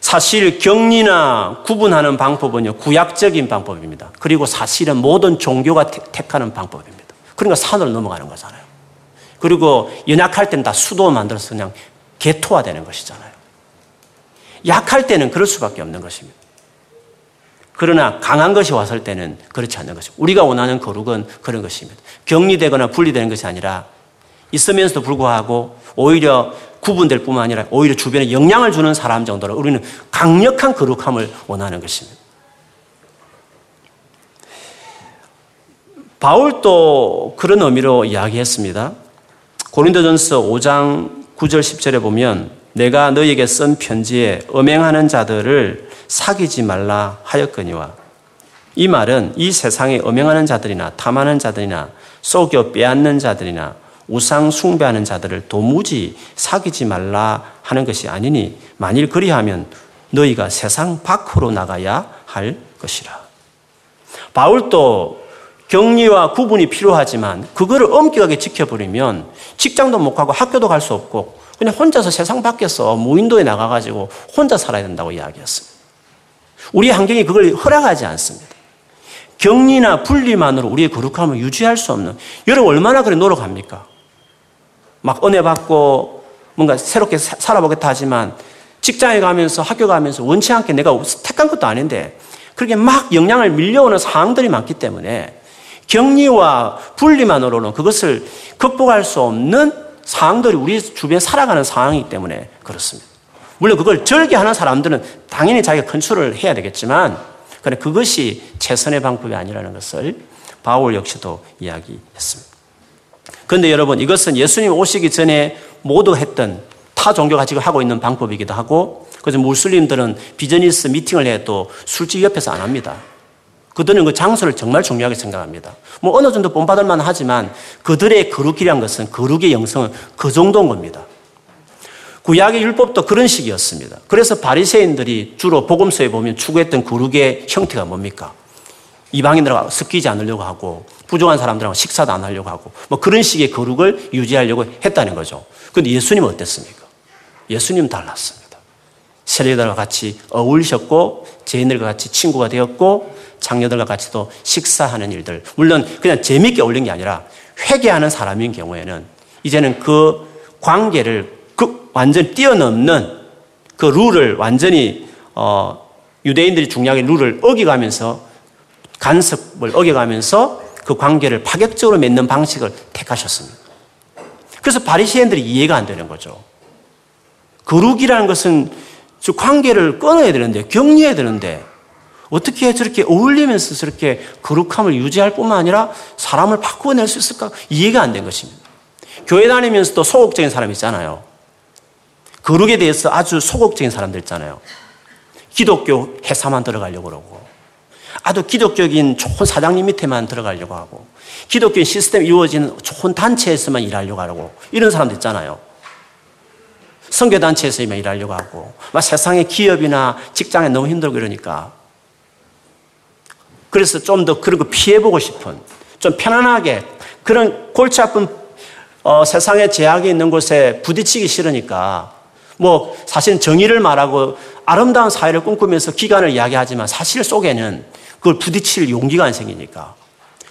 사실 0.00 0.58
격리나 0.58 1.62
구분하는 1.64 2.16
방법은요, 2.16 2.76
구약적인 2.76 3.48
방법입니다. 3.48 4.10
그리고 4.18 4.46
사실은 4.46 4.98
모든 4.98 5.38
종교가 5.38 5.90
택하는 5.90 6.52
방법입니다. 6.52 7.14
그러니까 7.34 7.54
산으로 7.56 7.90
넘어가는 7.90 8.28
거잖아요. 8.28 8.62
그리고 9.38 9.90
연약할 10.06 10.50
때는 10.50 10.62
다 10.62 10.72
수도 10.72 11.10
만들어서 11.10 11.50
그냥 11.50 11.72
개토화되는 12.18 12.84
것이잖아요. 12.84 13.32
약할 14.66 15.06
때는 15.06 15.30
그럴 15.30 15.46
수밖에 15.46 15.82
없는 15.82 16.00
것입니다. 16.00 16.38
그러나 17.72 18.20
강한 18.20 18.52
것이 18.52 18.72
왔을 18.72 19.02
때는 19.02 19.38
그렇지 19.52 19.78
않는 19.78 19.94
것입니다. 19.94 20.22
우리가 20.22 20.44
원하는 20.44 20.78
거룩은 20.78 21.26
그런 21.40 21.62
것입니다. 21.62 22.00
격리되거나 22.26 22.88
분리되는 22.88 23.28
것이 23.28 23.46
아니라 23.46 23.86
있으면서도 24.52 25.02
불구하고 25.02 25.76
오히려 25.96 26.52
구분될 26.80 27.20
뿐만 27.24 27.44
아니라 27.44 27.66
오히려 27.70 27.94
주변에 27.94 28.30
영향을 28.32 28.72
주는 28.72 28.92
사람 28.92 29.24
정도로 29.24 29.56
우리는 29.56 29.82
강력한 30.10 30.74
거룩함을 30.74 31.30
원하는 31.46 31.80
것입니다. 31.80 32.18
바울도 36.18 37.34
그런 37.36 37.62
의미로 37.62 38.04
이야기했습니다. 38.04 38.92
고린도전서 39.72 40.42
5장 40.42 41.24
9절 41.36 41.60
10절에 41.60 42.00
보면 42.00 42.50
내가 42.74 43.10
너에게 43.10 43.46
쓴 43.46 43.76
편지에 43.76 44.40
음행하는 44.54 45.08
자들을 45.08 45.88
사귀지 46.06 46.62
말라 46.62 47.18
하였거니와 47.24 47.94
이 48.76 48.88
말은 48.88 49.34
이 49.36 49.50
세상에 49.50 49.98
음행하는 49.98 50.46
자들이나 50.46 50.90
탐하는 50.90 51.38
자들이나 51.38 51.90
속여 52.22 52.72
빼앗는 52.72 53.18
자들이나 53.18 53.74
우상 54.12 54.50
숭배하는 54.50 55.06
자들을 55.06 55.48
도무지 55.48 56.16
사귀지 56.36 56.84
말라 56.84 57.44
하는 57.62 57.86
것이 57.86 58.08
아니니 58.08 58.58
만일 58.76 59.08
그리하면 59.08 59.66
너희가 60.10 60.50
세상 60.50 61.02
밖으로 61.02 61.50
나가야 61.50 62.12
할 62.26 62.58
것이라. 62.78 63.18
바울도 64.34 65.22
격리와 65.68 66.32
구분이 66.32 66.66
필요하지만 66.68 67.48
그거를 67.54 67.90
엄격하게 67.90 68.36
지켜버리면 68.38 69.30
직장도 69.56 69.98
못 69.98 70.14
가고 70.14 70.32
학교도 70.32 70.68
갈 70.68 70.82
수 70.82 70.92
없고 70.92 71.40
그냥 71.58 71.74
혼자서 71.74 72.10
세상 72.10 72.42
밖에서 72.42 72.96
무인도에 72.96 73.44
나가가지고 73.44 74.10
혼자 74.36 74.58
살아야 74.58 74.82
된다고 74.82 75.10
이야기했습니다. 75.12 75.72
우리 76.74 76.90
환경이 76.90 77.24
그걸 77.24 77.54
허락하지 77.54 78.04
않습니다. 78.04 78.46
격리나 79.38 80.02
분리만으로 80.02 80.68
우리의 80.68 80.90
거룩함을 80.90 81.38
유지할 81.38 81.78
수 81.78 81.92
없는 81.92 82.18
여러분 82.46 82.74
얼마나 82.74 83.02
그래 83.02 83.16
노력합니까? 83.16 83.91
막 85.02 85.24
은혜 85.24 85.42
받고 85.42 86.24
뭔가 86.54 86.76
새롭게 86.76 87.18
살아보겠다 87.18 87.88
하지만 87.88 88.34
직장에 88.80 89.20
가면서 89.20 89.62
학교 89.62 89.86
가면서 89.86 90.24
원치 90.24 90.52
않게 90.52 90.72
내가 90.72 90.98
택한 91.22 91.48
것도 91.48 91.66
아닌데 91.66 92.18
그렇게 92.54 92.76
막 92.76 93.12
영향을 93.14 93.50
밀려오는 93.50 93.98
상황들이 93.98 94.48
많기 94.48 94.74
때문에 94.74 95.40
격리와 95.86 96.78
분리만으로는 96.96 97.72
그것을 97.74 98.26
극복할 98.56 99.04
수 99.04 99.20
없는 99.20 99.72
상황들이 100.04 100.56
우리 100.56 100.80
주변에 100.80 101.20
살아가는 101.20 101.62
상황이기 101.62 102.08
때문에 102.08 102.48
그렇습니다. 102.62 103.08
물론 103.58 103.76
그걸 103.76 104.04
절개하는 104.04 104.54
사람들은 104.54 105.02
당연히 105.30 105.62
자기가 105.62 105.90
컨트롤을 105.90 106.36
해야 106.36 106.54
되겠지만 106.54 107.16
그러나 107.62 107.80
그것이 107.80 108.42
최선의 108.58 109.00
방법이 109.00 109.34
아니라는 109.34 109.72
것을 109.72 110.16
바울 110.62 110.94
역시도 110.94 111.44
이야기했습니다. 111.60 112.51
그런데 113.46 113.70
여러분 113.70 114.00
이것은 114.00 114.36
예수님 114.36 114.72
오시기 114.72 115.10
전에 115.10 115.56
모두 115.82 116.16
했던 116.16 116.62
타 116.94 117.12
종교가 117.12 117.44
지금 117.44 117.62
하고 117.62 117.82
있는 117.82 118.00
방법이기도 118.00 118.54
하고 118.54 119.08
그래서 119.22 119.38
무슬림들은 119.38 120.16
비즈니스 120.36 120.88
미팅을 120.88 121.26
해도 121.26 121.70
술집 121.84 122.22
옆에서 122.22 122.50
안 122.52 122.60
합니다. 122.60 122.96
그들은 123.74 124.04
그 124.04 124.12
장소를 124.12 124.54
정말 124.54 124.82
중요하게 124.82 125.14
생각합니다. 125.14 125.74
뭐 126.00 126.16
어느 126.16 126.30
정도 126.32 126.52
본받을 126.52 126.84
만 126.84 127.00
하지만 127.00 127.52
그들의 127.82 128.30
거룩이란 128.30 128.80
것은 128.80 129.10
거룩의 129.10 129.52
영성은 129.52 129.92
그 130.16 130.30
정도인 130.30 130.68
겁니다. 130.68 131.06
구약의 132.22 132.62
율법도 132.62 133.06
그런 133.06 133.26
식이었습니다. 133.26 133.98
그래서 134.06 134.38
바리새인들이 134.38 135.34
주로 135.38 135.66
복음서에 135.66 136.08
보면 136.08 136.36
추구했던 136.36 136.84
거룩의 136.84 137.46
형태가 137.48 137.84
뭡니까? 137.84 138.32
이방인들하고 139.10 139.70
섞이지 139.70 140.08
않으려고 140.08 140.42
하고 140.42 140.86
부족한 141.12 141.36
사람들하고 141.36 141.74
식사도 141.74 142.10
안 142.10 142.24
하려고 142.24 142.48
하고 142.48 142.72
뭐 142.88 142.98
그런 142.98 143.22
식의 143.22 143.50
거룩을 143.50 144.08
유지하려고 144.14 144.64
했다는 144.82 145.14
거죠. 145.14 145.44
그런데 145.70 145.90
예수님은 145.90 146.26
어땠습니까? 146.26 146.86
예수님 147.50 147.90
달랐습니다. 147.90 148.56
세례들과 149.26 149.74
같이 149.74 150.18
어울리셨고 150.30 151.26
죄인들과 151.44 151.84
같이 151.84 152.08
친구가 152.10 152.48
되었고 152.48 153.14
장녀들과 153.40 153.84
같이도 153.84 154.30
식사하는 154.42 155.12
일들 155.12 155.42
물론 155.56 155.86
그냥 156.00 156.22
재미있게 156.22 156.62
어울린 156.62 156.84
게 156.84 156.90
아니라 156.90 157.24
회개하는 157.60 158.08
사람인 158.08 158.52
경우에는 158.52 159.04
이제는 159.42 159.80
그 159.80 160.26
관계를 160.62 161.30
그 161.54 161.90
완전 161.92 162.32
뛰어넘는 162.32 163.20
그 163.76 163.84
룰을 163.84 164.36
완전히 164.36 165.06
어, 165.34 165.90
유대인들이 166.24 166.70
중요하게 166.70 167.02
룰을 167.02 167.40
어겨가면서 167.42 168.22
간섭을 168.98 169.72
어겨가면서 169.74 170.62
그 170.84 170.96
관계를 170.96 171.42
파격적으로 171.42 171.98
맺는 171.98 172.26
방식을 172.26 172.74
택하셨습니다. 172.92 173.58
그래서 174.60 174.80
바리새인들이 174.80 175.40
이해가 175.40 175.76
안 175.76 175.86
되는 175.86 176.08
거죠. 176.08 176.42
거룩이라는 177.64 178.26
것은 178.26 178.70
관계를 179.36 179.98
끊어야 179.98 180.32
되는데 180.32 180.64
격리해야 180.64 181.14
되는데 181.14 181.64
어떻게 182.30 182.74
저렇게 182.74 183.02
어울리면서 183.02 183.74
저렇게 183.74 184.20
거룩함을 184.42 184.94
유지할 184.94 185.34
뿐만 185.34 185.58
아니라 185.58 185.92
사람을 186.16 186.60
바꾸어낼 186.60 187.06
수 187.06 187.18
있을까 187.18 187.50
이해가 187.68 188.00
안 188.00 188.12
된 188.12 188.24
것입니다. 188.24 188.60
교회 189.26 189.46
다니면서도 189.48 190.02
소극적인 190.02 190.50
사람 190.50 190.70
있잖아요. 190.72 191.22
거룩에 192.42 192.78
대해서 192.78 193.10
아주 193.12 193.38
소극적인 193.38 193.90
사람들 193.90 194.20
있잖아요. 194.20 194.60
기독교 195.50 196.16
회사만 196.24 196.64
들어가려고 196.64 197.04
그러고, 197.04 197.41
아주 198.22 198.44
기독적인 198.44 199.16
좋은 199.16 199.44
사장님 199.44 199.86
밑에만 199.86 200.26
들어가려고 200.26 200.74
하고, 200.74 201.06
기독교인 201.48 201.84
시스템 201.84 202.24
이루어지는 202.24 202.78
좋은 202.82 203.14
단체에서만 203.14 203.82
일하려고 203.82 204.20
하고, 204.20 204.52
이런 204.70 204.90
사람들 204.90 205.16
있잖아요. 205.16 205.58
성교단체에서만 207.10 207.98
일하려고 207.98 208.32
하고, 208.32 208.72
막 208.92 209.00
세상의 209.00 209.48
기업이나 209.48 210.18
직장에 210.32 210.68
너무 210.68 210.88
힘들고 210.88 211.18
이러니까. 211.18 211.72
그래서 213.70 213.98
좀 213.98 214.24
더 214.24 214.40
그런 214.40 214.58
거 214.58 214.64
피해보고 214.70 215.18
싶은, 215.18 215.58
좀 215.98 216.16
편안하게, 216.16 216.84
그런 217.22 217.72
골치 217.72 218.00
아픈 218.00 218.28
어, 219.02 219.24
세상의 219.24 219.72
제약이 219.72 220.08
있는 220.08 220.30
곳에 220.30 220.80
부딪히기 220.82 221.26
싫으니까 221.26 222.12
뭐 222.56 222.96
사실 223.06 223.40
정의를 223.40 223.80
말하고 223.80 224.36
아름다운 224.64 225.10
사회를 225.10 225.42
꿈꾸면서 225.42 225.92
기간을 225.92 226.30
이야기하지만 226.30 226.86
사실 226.86 227.24
속에는 227.24 227.84
그걸 228.22 228.38
부딪힐 228.38 228.88
용기가 228.88 229.24
안 229.24 229.32
생기니까 229.32 229.96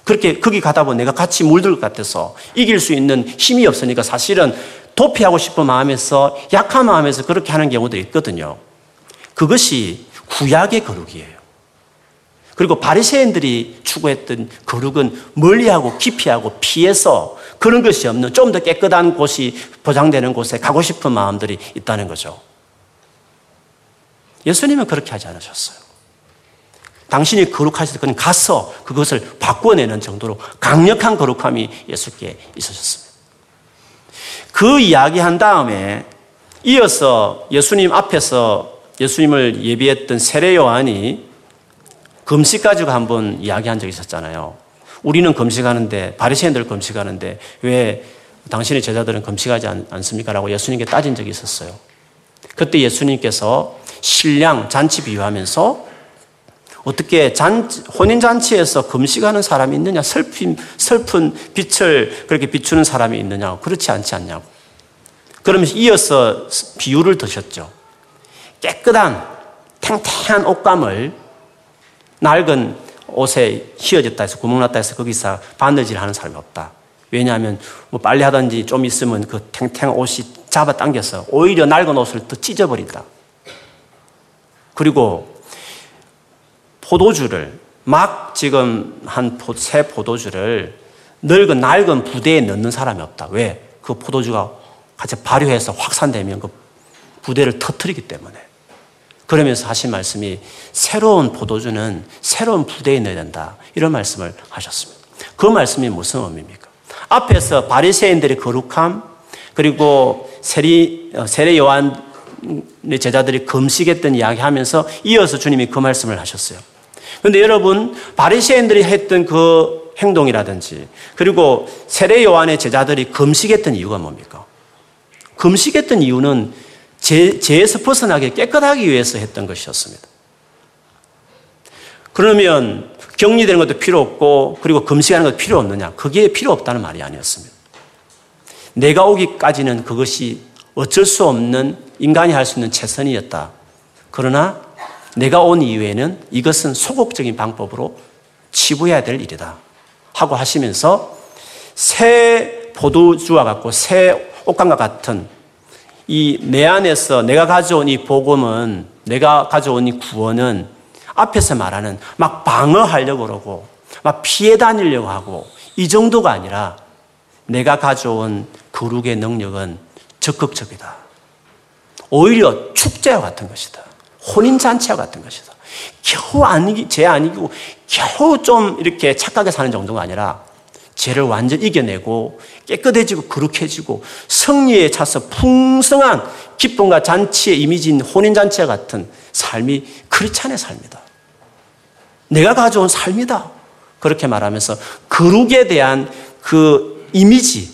그렇게 0.04 0.40
거기 0.42 0.60
가다 0.60 0.84
보면 0.84 0.98
내가 0.98 1.14
같이 1.14 1.46
물들 1.46 1.76
것 1.76 1.80
같아서 1.80 2.36
이길 2.54 2.82
수 2.82 2.92
있는 2.94 3.26
힘이 3.26 3.66
없으니까 3.66 4.04
사실은 4.04 4.54
도피하고 4.96 5.38
싶은 5.38 5.66
마음에서 5.66 6.38
약한 6.52 6.86
마음에서 6.86 7.26
그렇게 7.26 7.54
하는 7.54 7.70
경우도 7.70 7.96
있거든요. 7.98 8.58
그것이 9.34 10.06
구약의 10.28 10.84
거룩이에요. 10.84 11.40
그리고 12.56 12.80
바리새인들이 12.82 13.80
추구했던 13.86 14.50
거룩은 14.66 15.18
멀리하고 15.36 15.98
기피하고 15.98 16.58
피해서 16.60 17.38
그런 17.58 17.82
것이 17.82 18.06
없는 18.08 18.34
좀 18.34 18.52
더 18.52 18.60
깨끗한 18.60 19.16
곳이 19.16 19.56
보장되는 19.84 20.34
곳에 20.34 20.60
가고 20.60 20.82
싶은 20.82 21.14
마음들이 21.14 21.58
있다는 21.76 22.10
거죠. 22.10 22.42
예수님은 24.46 24.88
그렇게 24.88 25.12
하지 25.12 25.28
않으셨어요. 25.28 25.91
당신이 27.12 27.52
거룩하실 27.52 27.96
때 27.96 28.00
그냥 28.00 28.16
가서 28.16 28.74
그것을 28.86 29.36
바꿔내는 29.38 30.00
정도로 30.00 30.38
강력한 30.62 31.18
거룩함이 31.18 31.70
예수께 31.90 32.38
있으셨습니다. 32.56 33.12
그 34.54 34.80
이야기 34.80 35.20
한 35.20 35.38
다음에 35.38 36.06
이어서 36.64 37.48
예수님 37.52 37.92
앞에서 37.92 38.80
예수님을 39.02 39.62
예비했던 39.62 40.20
세례 40.20 40.56
요한이 40.56 41.30
금식 42.24 42.64
가지고 42.64 42.92
한번 42.92 43.40
이야기한 43.42 43.78
적이 43.78 43.90
있었잖아요. 43.90 44.56
우리는 45.04 45.34
금식하는데 45.34 46.16
바리새인들 46.16 46.66
금식하는데 46.66 47.40
왜 47.64 48.06
당신의 48.50 48.82
제자들은 48.82 49.22
금식하지 49.24 49.68
않, 49.68 50.02
습니까 50.02 50.32
라고 50.32 50.50
예수님께 50.50 50.86
따진 50.86 51.14
적이 51.14 51.32
있었어요. 51.32 51.76
그때 52.56 52.80
예수님께서 52.80 53.78
신랑 54.00 54.70
잔치 54.70 55.04
비유하면서 55.04 55.91
어떻게 56.84 57.32
잔치, 57.34 57.82
혼인잔치에서 57.82 58.88
금식하는 58.88 59.42
사람이 59.42 59.76
있느냐? 59.76 60.02
슬픈, 60.02 60.58
슬픈 60.78 61.34
빛을 61.54 62.26
그렇게 62.28 62.48
비추는 62.48 62.84
사람이 62.84 63.20
있느냐? 63.20 63.60
그렇지 63.60 63.92
않지 63.92 64.16
않냐고. 64.16 64.44
그러면서 65.44 65.76
이어서 65.76 66.48
비유를 66.78 67.18
드셨죠. 67.18 67.72
깨끗한 68.62 69.28
탱탱한 69.80 70.46
옷감을 70.46 71.14
낡은 72.20 72.78
옷에 73.08 73.74
휘어졌다 73.80 74.24
해서 74.24 74.38
구멍났다 74.38 74.78
해서 74.78 74.96
거기서 74.96 75.40
바느질 75.58 75.98
하는 75.98 76.14
사람이 76.14 76.36
없다. 76.36 76.72
왜냐하면 77.10 77.60
뭐 77.90 78.00
빨래 78.00 78.24
하든지 78.24 78.66
좀 78.66 78.86
있으면 78.86 79.28
그 79.28 79.50
탱탱한 79.52 79.98
옷이 79.98 80.26
잡아 80.50 80.72
당겨서 80.72 81.26
오히려 81.30 81.66
낡은 81.66 81.98
옷을 81.98 82.28
더 82.28 82.36
찢어버린다. 82.36 83.04
그리고 84.74 85.31
포도주를 86.92 87.58
막 87.86 88.36
지금 88.36 89.02
한 89.06 89.40
새 89.56 89.88
포도주를 89.88 90.78
늙은 91.22 91.62
낡은 91.62 92.04
부대에 92.04 92.42
넣는 92.42 92.70
사람이 92.70 93.02
없다. 93.02 93.30
왜? 93.32 93.70
그 93.82 93.94
포도주가 93.94 94.52
같이 94.98 95.16
발효해서 95.24 95.72
확산되면 95.72 96.42
그 96.42 96.50
부대를 97.22 97.60
터트리기 97.60 98.02
때문에. 98.10 98.38
그러면서 99.26 99.68
하신 99.68 99.92
말씀이 99.92 100.40
새로운 100.74 101.32
포도주는 101.32 102.04
새로운 102.20 102.66
부대에 102.66 103.00
넣어야 103.00 103.16
된다. 103.16 103.56
이런 103.76 103.94
말씀을 103.94 104.34
하셨습니다. 104.50 105.02
그 105.38 105.46
말씀이 105.46 105.88
무슨 105.90 106.22
의미입니까? 106.22 106.68
앞에서 107.08 107.68
바리새인들의 107.68 108.38
거룩함 108.38 109.04
그리고 109.54 110.30
세리, 110.42 111.12
어, 111.16 111.26
세례 111.26 111.58
요한의 111.58 111.94
제자들이 113.00 113.46
금식했던 113.46 114.16
이야기하면서 114.16 114.88
이어서 115.06 115.38
주님이 115.38 115.68
그 115.68 115.80
말씀을 115.80 116.20
하셨어요. 116.20 116.60
그런데 117.20 117.42
여러분 117.42 117.96
바리새인들이 118.16 118.84
했던 118.84 119.26
그 119.26 119.92
행동이라든지 119.98 120.88
그리고 121.16 121.68
세례 121.88 122.24
요한의 122.24 122.58
제자들이 122.58 123.12
금식했던 123.12 123.76
이유가 123.76 123.98
뭡니까? 123.98 124.46
금식했던 125.36 126.02
이유는 126.02 126.54
죄, 127.00 127.40
죄에서 127.40 127.80
벗어나게 127.80 128.30
깨끗하기 128.32 128.88
위해서 128.88 129.18
했던 129.18 129.48
것이었습니다. 129.48 130.08
그러면 132.14 132.92
격리되는 133.18 133.60
것도 133.60 133.80
필요 133.80 134.02
없고 134.02 134.60
그리고 134.62 134.86
금식하는 134.86 135.26
것도 135.26 135.38
필요 135.38 135.60
없느냐? 135.60 135.94
그게 135.96 136.32
필요 136.32 136.52
없다는 136.52 136.82
말이 136.82 137.02
아니었습니다. 137.02 137.56
내가 138.74 139.06
오기까지는 139.06 139.84
그것이 139.84 140.42
어쩔 140.76 141.06
수 141.06 141.26
없는 141.26 141.78
인간이 142.00 142.34
할 142.34 142.46
수 142.46 142.60
있는 142.60 142.72
최선이었다. 142.72 143.52
그러나 144.10 144.62
내가 145.16 145.42
온 145.42 145.62
이후에는 145.62 146.20
이것은 146.32 146.74
소극적인 146.74 147.36
방법으로 147.36 147.98
치부해야 148.52 149.04
될 149.04 149.22
일이다. 149.22 149.56
하고 150.14 150.36
하시면서 150.36 151.18
새 151.76 152.72
포도주와 152.76 153.44
같고 153.44 153.72
새 153.72 154.32
옷감과 154.46 154.76
같은 154.76 155.28
이 156.08 156.40
내 156.42 156.66
안에서 156.66 157.22
내가 157.22 157.46
가져온 157.48 157.88
이 157.88 158.04
복음은 158.04 158.86
내가 159.06 159.48
가져온 159.48 159.88
이 159.88 159.98
구원은 159.98 160.68
앞에서 161.14 161.56
말하는 161.56 162.00
막 162.18 162.44
방어하려고 162.44 163.28
그러고 163.28 163.68
막 164.04 164.22
피해 164.22 164.58
다니려고 164.58 165.10
하고 165.10 165.48
이 165.76 165.88
정도가 165.88 166.32
아니라 166.32 166.78
내가 167.46 167.80
가져온 167.80 168.48
거룩의 168.72 169.18
능력은 169.18 169.78
적극적이다. 170.20 170.96
오히려 172.10 172.74
축제와 172.74 173.22
같은 173.22 173.48
것이다. 173.48 173.82
혼인잔치와 174.28 174.98
같은 174.98 175.24
것이다. 175.24 175.54
겨우 176.02 176.44
아니기, 176.44 176.88
죄 176.90 177.06
아니고 177.06 177.52
겨우 177.88 178.42
좀 178.42 178.78
이렇게 178.80 179.16
착하게 179.16 179.52
사는 179.52 179.72
정도가 179.72 180.02
아니라 180.02 180.44
죄를 180.96 181.24
완전히 181.24 181.68
이겨내고 181.68 182.40
깨끗해지고 182.68 183.24
거룩해지고 183.24 184.04
성리에 184.28 184.92
차서 184.92 185.30
풍성한 185.30 186.24
기쁨과 186.58 187.02
잔치의 187.02 187.60
이미지인 187.62 188.02
혼인잔치와 188.02 188.68
같은 188.68 189.08
삶이 189.32 189.86
크리찬의 190.10 190.58
삶이다. 190.58 191.02
내가 192.28 192.54
가져온 192.54 192.88
삶이다. 192.88 193.50
그렇게 194.00 194.28
말하면서 194.28 194.78
거룩에 195.10 195.68
대한 195.68 196.10
그 196.42 197.08
이미지, 197.14 197.72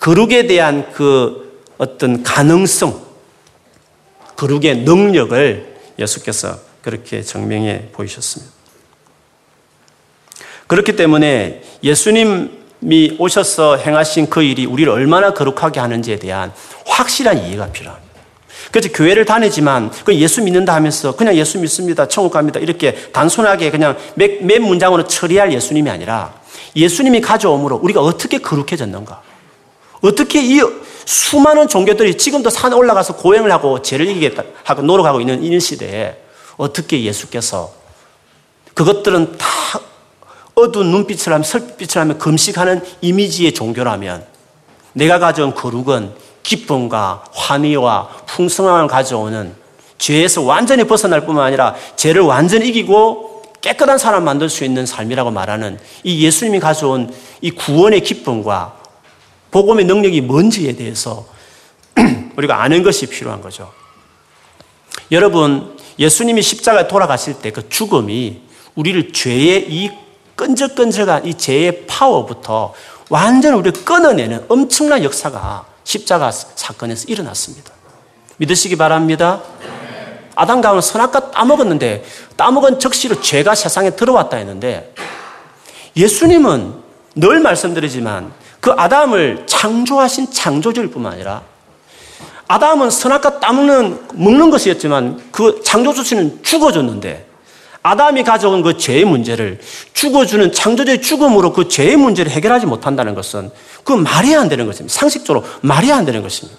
거룩에 0.00 0.46
대한 0.46 0.92
그 0.92 1.62
어떤 1.78 2.22
가능성, 2.22 3.00
거룩의 4.36 4.78
능력을 4.78 5.77
예수께서 5.98 6.58
그렇게 6.82 7.22
증명해 7.22 7.88
보이셨습니다. 7.92 8.52
그렇기 10.66 10.96
때문에 10.96 11.62
예수님이 11.82 13.16
오셔서 13.18 13.76
행하신 13.76 14.30
그 14.30 14.42
일이 14.42 14.66
우리를 14.66 14.90
얼마나 14.92 15.32
거룩하게 15.32 15.80
하는지에 15.80 16.18
대한 16.18 16.52
확실한 16.86 17.38
이해가 17.38 17.72
필요합니다. 17.72 18.08
그래서 18.70 18.90
교회를 18.92 19.24
다니지만 19.24 19.90
그 20.04 20.14
예수 20.14 20.42
믿는다 20.42 20.74
하면서 20.74 21.16
그냥 21.16 21.34
예수 21.36 21.58
믿습니다. 21.58 22.06
천국 22.06 22.32
갑니다. 22.32 22.60
이렇게 22.60 22.94
단순하게 23.12 23.70
그냥 23.70 23.96
몇, 24.14 24.42
몇 24.42 24.60
문장으로 24.60 25.06
처리할 25.06 25.52
예수님이 25.52 25.88
아니라 25.88 26.34
예수님이 26.76 27.20
가져옴으로 27.22 27.76
우리가 27.76 28.00
어떻게 28.02 28.38
거룩해졌는가? 28.38 29.22
어떻게 30.00 30.42
이 30.42 30.60
수많은 31.04 31.68
종교들이 31.68 32.18
지금도 32.18 32.50
산에 32.50 32.74
올라가서 32.74 33.16
고행을 33.16 33.50
하고 33.50 33.80
죄를 33.80 34.06
이기겠다 34.08 34.42
하고 34.64 34.82
노력하고 34.82 35.20
있는 35.20 35.42
이 35.42 35.58
시대에 35.58 36.16
어떻게 36.56 37.02
예수께서 37.02 37.72
그것들은 38.74 39.38
다 39.38 39.46
어두운 40.54 40.90
눈빛을 40.90 41.32
하면 41.32 41.44
설빛을 41.44 42.00
하면 42.02 42.18
금식하는 42.18 42.82
이미지의 43.00 43.54
종교라면 43.54 44.26
내가 44.92 45.18
가져온 45.18 45.54
거룩은 45.54 46.12
기쁨과 46.42 47.24
환희와 47.32 48.08
풍성함을 48.26 48.88
가져오는 48.88 49.54
죄에서 49.98 50.42
완전히 50.42 50.84
벗어날 50.84 51.26
뿐만 51.26 51.44
아니라 51.44 51.74
죄를 51.96 52.22
완전히 52.22 52.68
이기고 52.68 53.42
깨끗한 53.60 53.98
사람 53.98 54.24
만들 54.24 54.48
수 54.48 54.64
있는 54.64 54.86
삶이라고 54.86 55.30
말하는 55.30 55.78
이 56.04 56.24
예수님이 56.24 56.60
가져온 56.60 57.12
이 57.40 57.50
구원의 57.50 58.02
기쁨과 58.02 58.77
복음의 59.50 59.84
능력이 59.86 60.20
뭔지에 60.22 60.74
대해서 60.76 61.26
우리가 62.36 62.62
아는 62.62 62.82
것이 62.82 63.06
필요한 63.06 63.40
거죠. 63.40 63.72
여러분, 65.10 65.76
예수님이 65.98 66.42
십자가에 66.42 66.86
돌아가실 66.88 67.40
때 67.40 67.50
그 67.50 67.68
죽음이 67.68 68.42
우리를 68.74 69.12
죄의 69.12 69.66
이 69.68 69.90
끈적끈적한 70.36 71.26
이 71.26 71.34
죄의 71.34 71.86
파워부터 71.86 72.72
완전히 73.10 73.56
우리를 73.56 73.84
끊어내는 73.84 74.44
엄청난 74.48 75.02
역사가 75.02 75.66
십자가 75.82 76.30
사건에서 76.30 77.06
일어났습니다. 77.08 77.72
믿으시기 78.36 78.76
바랍니다. 78.76 79.42
아담 80.36 80.60
가은 80.60 80.80
선악과 80.80 81.32
따먹었는데 81.32 82.04
따먹은 82.36 82.78
적시로 82.78 83.20
죄가 83.20 83.56
세상에 83.56 83.90
들어왔다 83.90 84.36
했는데 84.36 84.94
예수님은 85.96 86.74
늘 87.16 87.40
말씀드리지만 87.40 88.32
그 88.60 88.72
아담을 88.72 89.44
창조하신 89.46 90.30
창조주일 90.32 90.88
뿐만 90.90 91.12
아니라 91.14 91.42
아담은 92.48 92.90
선악과 92.90 93.40
따먹는 93.40 94.08
먹는 94.14 94.50
것이었지만 94.50 95.22
그 95.30 95.60
창조주신은 95.64 96.42
죽어줬는데 96.42 97.26
아담이 97.82 98.24
가져온 98.24 98.62
그 98.62 98.76
죄의 98.76 99.04
문제를 99.04 99.60
죽어주는 99.92 100.52
창조주의 100.52 101.00
죽음으로 101.00 101.52
그 101.52 101.68
죄의 101.68 101.96
문제를 101.96 102.32
해결하지 102.32 102.66
못한다는 102.66 103.14
것은 103.14 103.50
그 103.84 103.92
말이 103.92 104.34
안 104.34 104.48
되는 104.48 104.66
것입니다. 104.66 104.92
상식적으로 104.94 105.44
말이 105.60 105.92
안 105.92 106.04
되는 106.04 106.22
것입니다. 106.22 106.58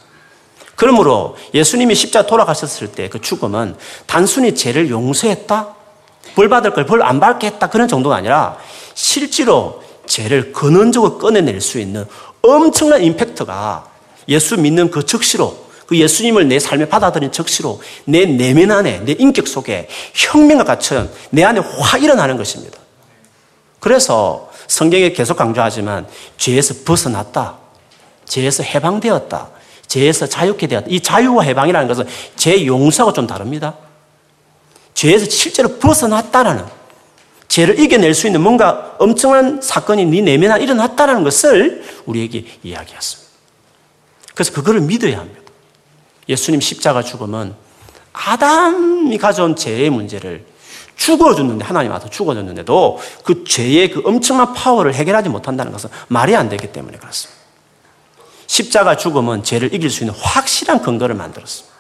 그러므로 0.76 1.36
예수님이 1.54 1.94
십자 1.94 2.26
돌아가셨을 2.26 2.94
때 2.94 3.10
그 3.10 3.20
죽음은 3.20 3.76
단순히 4.06 4.56
죄를 4.56 4.90
용서했다? 4.90 5.76
벌 6.36 6.48
받을 6.50 6.72
걸 6.72 6.86
벌 6.86 7.04
안 7.04 7.20
받게 7.20 7.48
했다? 7.48 7.68
그런 7.68 7.88
정도가 7.88 8.16
아니라 8.16 8.58
실제로 8.94 9.84
죄를 10.10 10.52
근원적으로 10.52 11.18
꺼내낼 11.20 11.62
수 11.62 11.80
있는 11.80 12.06
엄청난 12.42 13.04
임팩트가 13.04 13.88
예수 14.28 14.58
믿는 14.58 14.92
그 14.92 15.06
즉시로 15.06 15.70
그 15.86 15.98
예수님을 15.98 16.48
내 16.48 16.60
삶에 16.60 16.90
받아들인 16.90 17.32
적시로 17.32 17.82
내 18.06 18.26
내면 18.26 18.72
안에, 18.72 19.00
내 19.06 19.16
인격 19.18 19.48
속에 19.48 19.88
혁명과 20.14 20.64
같은 20.64 21.10
내 21.30 21.44
안에 21.44 21.62
확 21.80 22.04
일어나는 22.04 22.38
것입니다. 22.38 22.78
그래서 23.80 24.52
성경에 24.68 25.14
계속 25.14 25.38
강조하지만 25.38 26.08
죄에서 26.38 26.76
벗어났다. 26.86 27.58
죄에서 28.26 28.64
해방되었다. 28.64 29.50
죄에서 29.88 30.28
자유케 30.28 30.68
되었다. 30.68 30.88
이 30.90 31.00
자유와 31.00 31.44
해방이라는 31.44 31.88
것은 31.88 32.06
죄 32.36 32.66
용서가 32.66 33.14
좀 33.14 33.26
다릅니다. 33.26 33.76
죄에서 34.94 35.26
실제로 35.26 35.78
벗어났다라는 35.78 36.79
죄를 37.50 37.80
이겨낼 37.80 38.14
수 38.14 38.28
있는 38.28 38.42
뭔가 38.42 38.96
엄청난 39.00 39.62
사건이 39.62 40.06
네 40.06 40.22
내면 40.22 40.52
안에 40.52 40.64
일어났다는 40.64 41.24
것을 41.24 41.84
우리에게 42.06 42.46
이야기했습니다. 42.64 43.30
그래서 44.34 44.54
그거를 44.54 44.82
믿어야 44.82 45.20
합니다. 45.20 45.42
예수님 46.30 46.62
십자가 46.62 47.02
죽음은 47.02 47.54
아담이 48.14 49.18
가져온 49.18 49.56
죄의 49.56 49.90
문제를 49.90 50.46
죽어줬는데 50.96 51.66
하나님 51.66 51.92
와서 51.92 52.10
죽어줬는데도 52.10 53.00
그 53.24 53.44
죄의 53.44 53.92
그 53.92 54.02
엄청난 54.06 54.54
파워를 54.54 54.94
해결하지 54.94 55.30
못한다는 55.30 55.72
것은 55.72 55.90
말이 56.08 56.36
안 56.36 56.50
되기 56.50 56.72
때문에 56.72 56.98
그렇습니다. 56.98 57.40
십자가 58.46 58.96
죽음은 58.96 59.44
죄를 59.44 59.74
이길 59.74 59.90
수 59.90 60.04
있는 60.04 60.14
확실한 60.20 60.82
근거를 60.82 61.16
만들었습니다. 61.16 61.76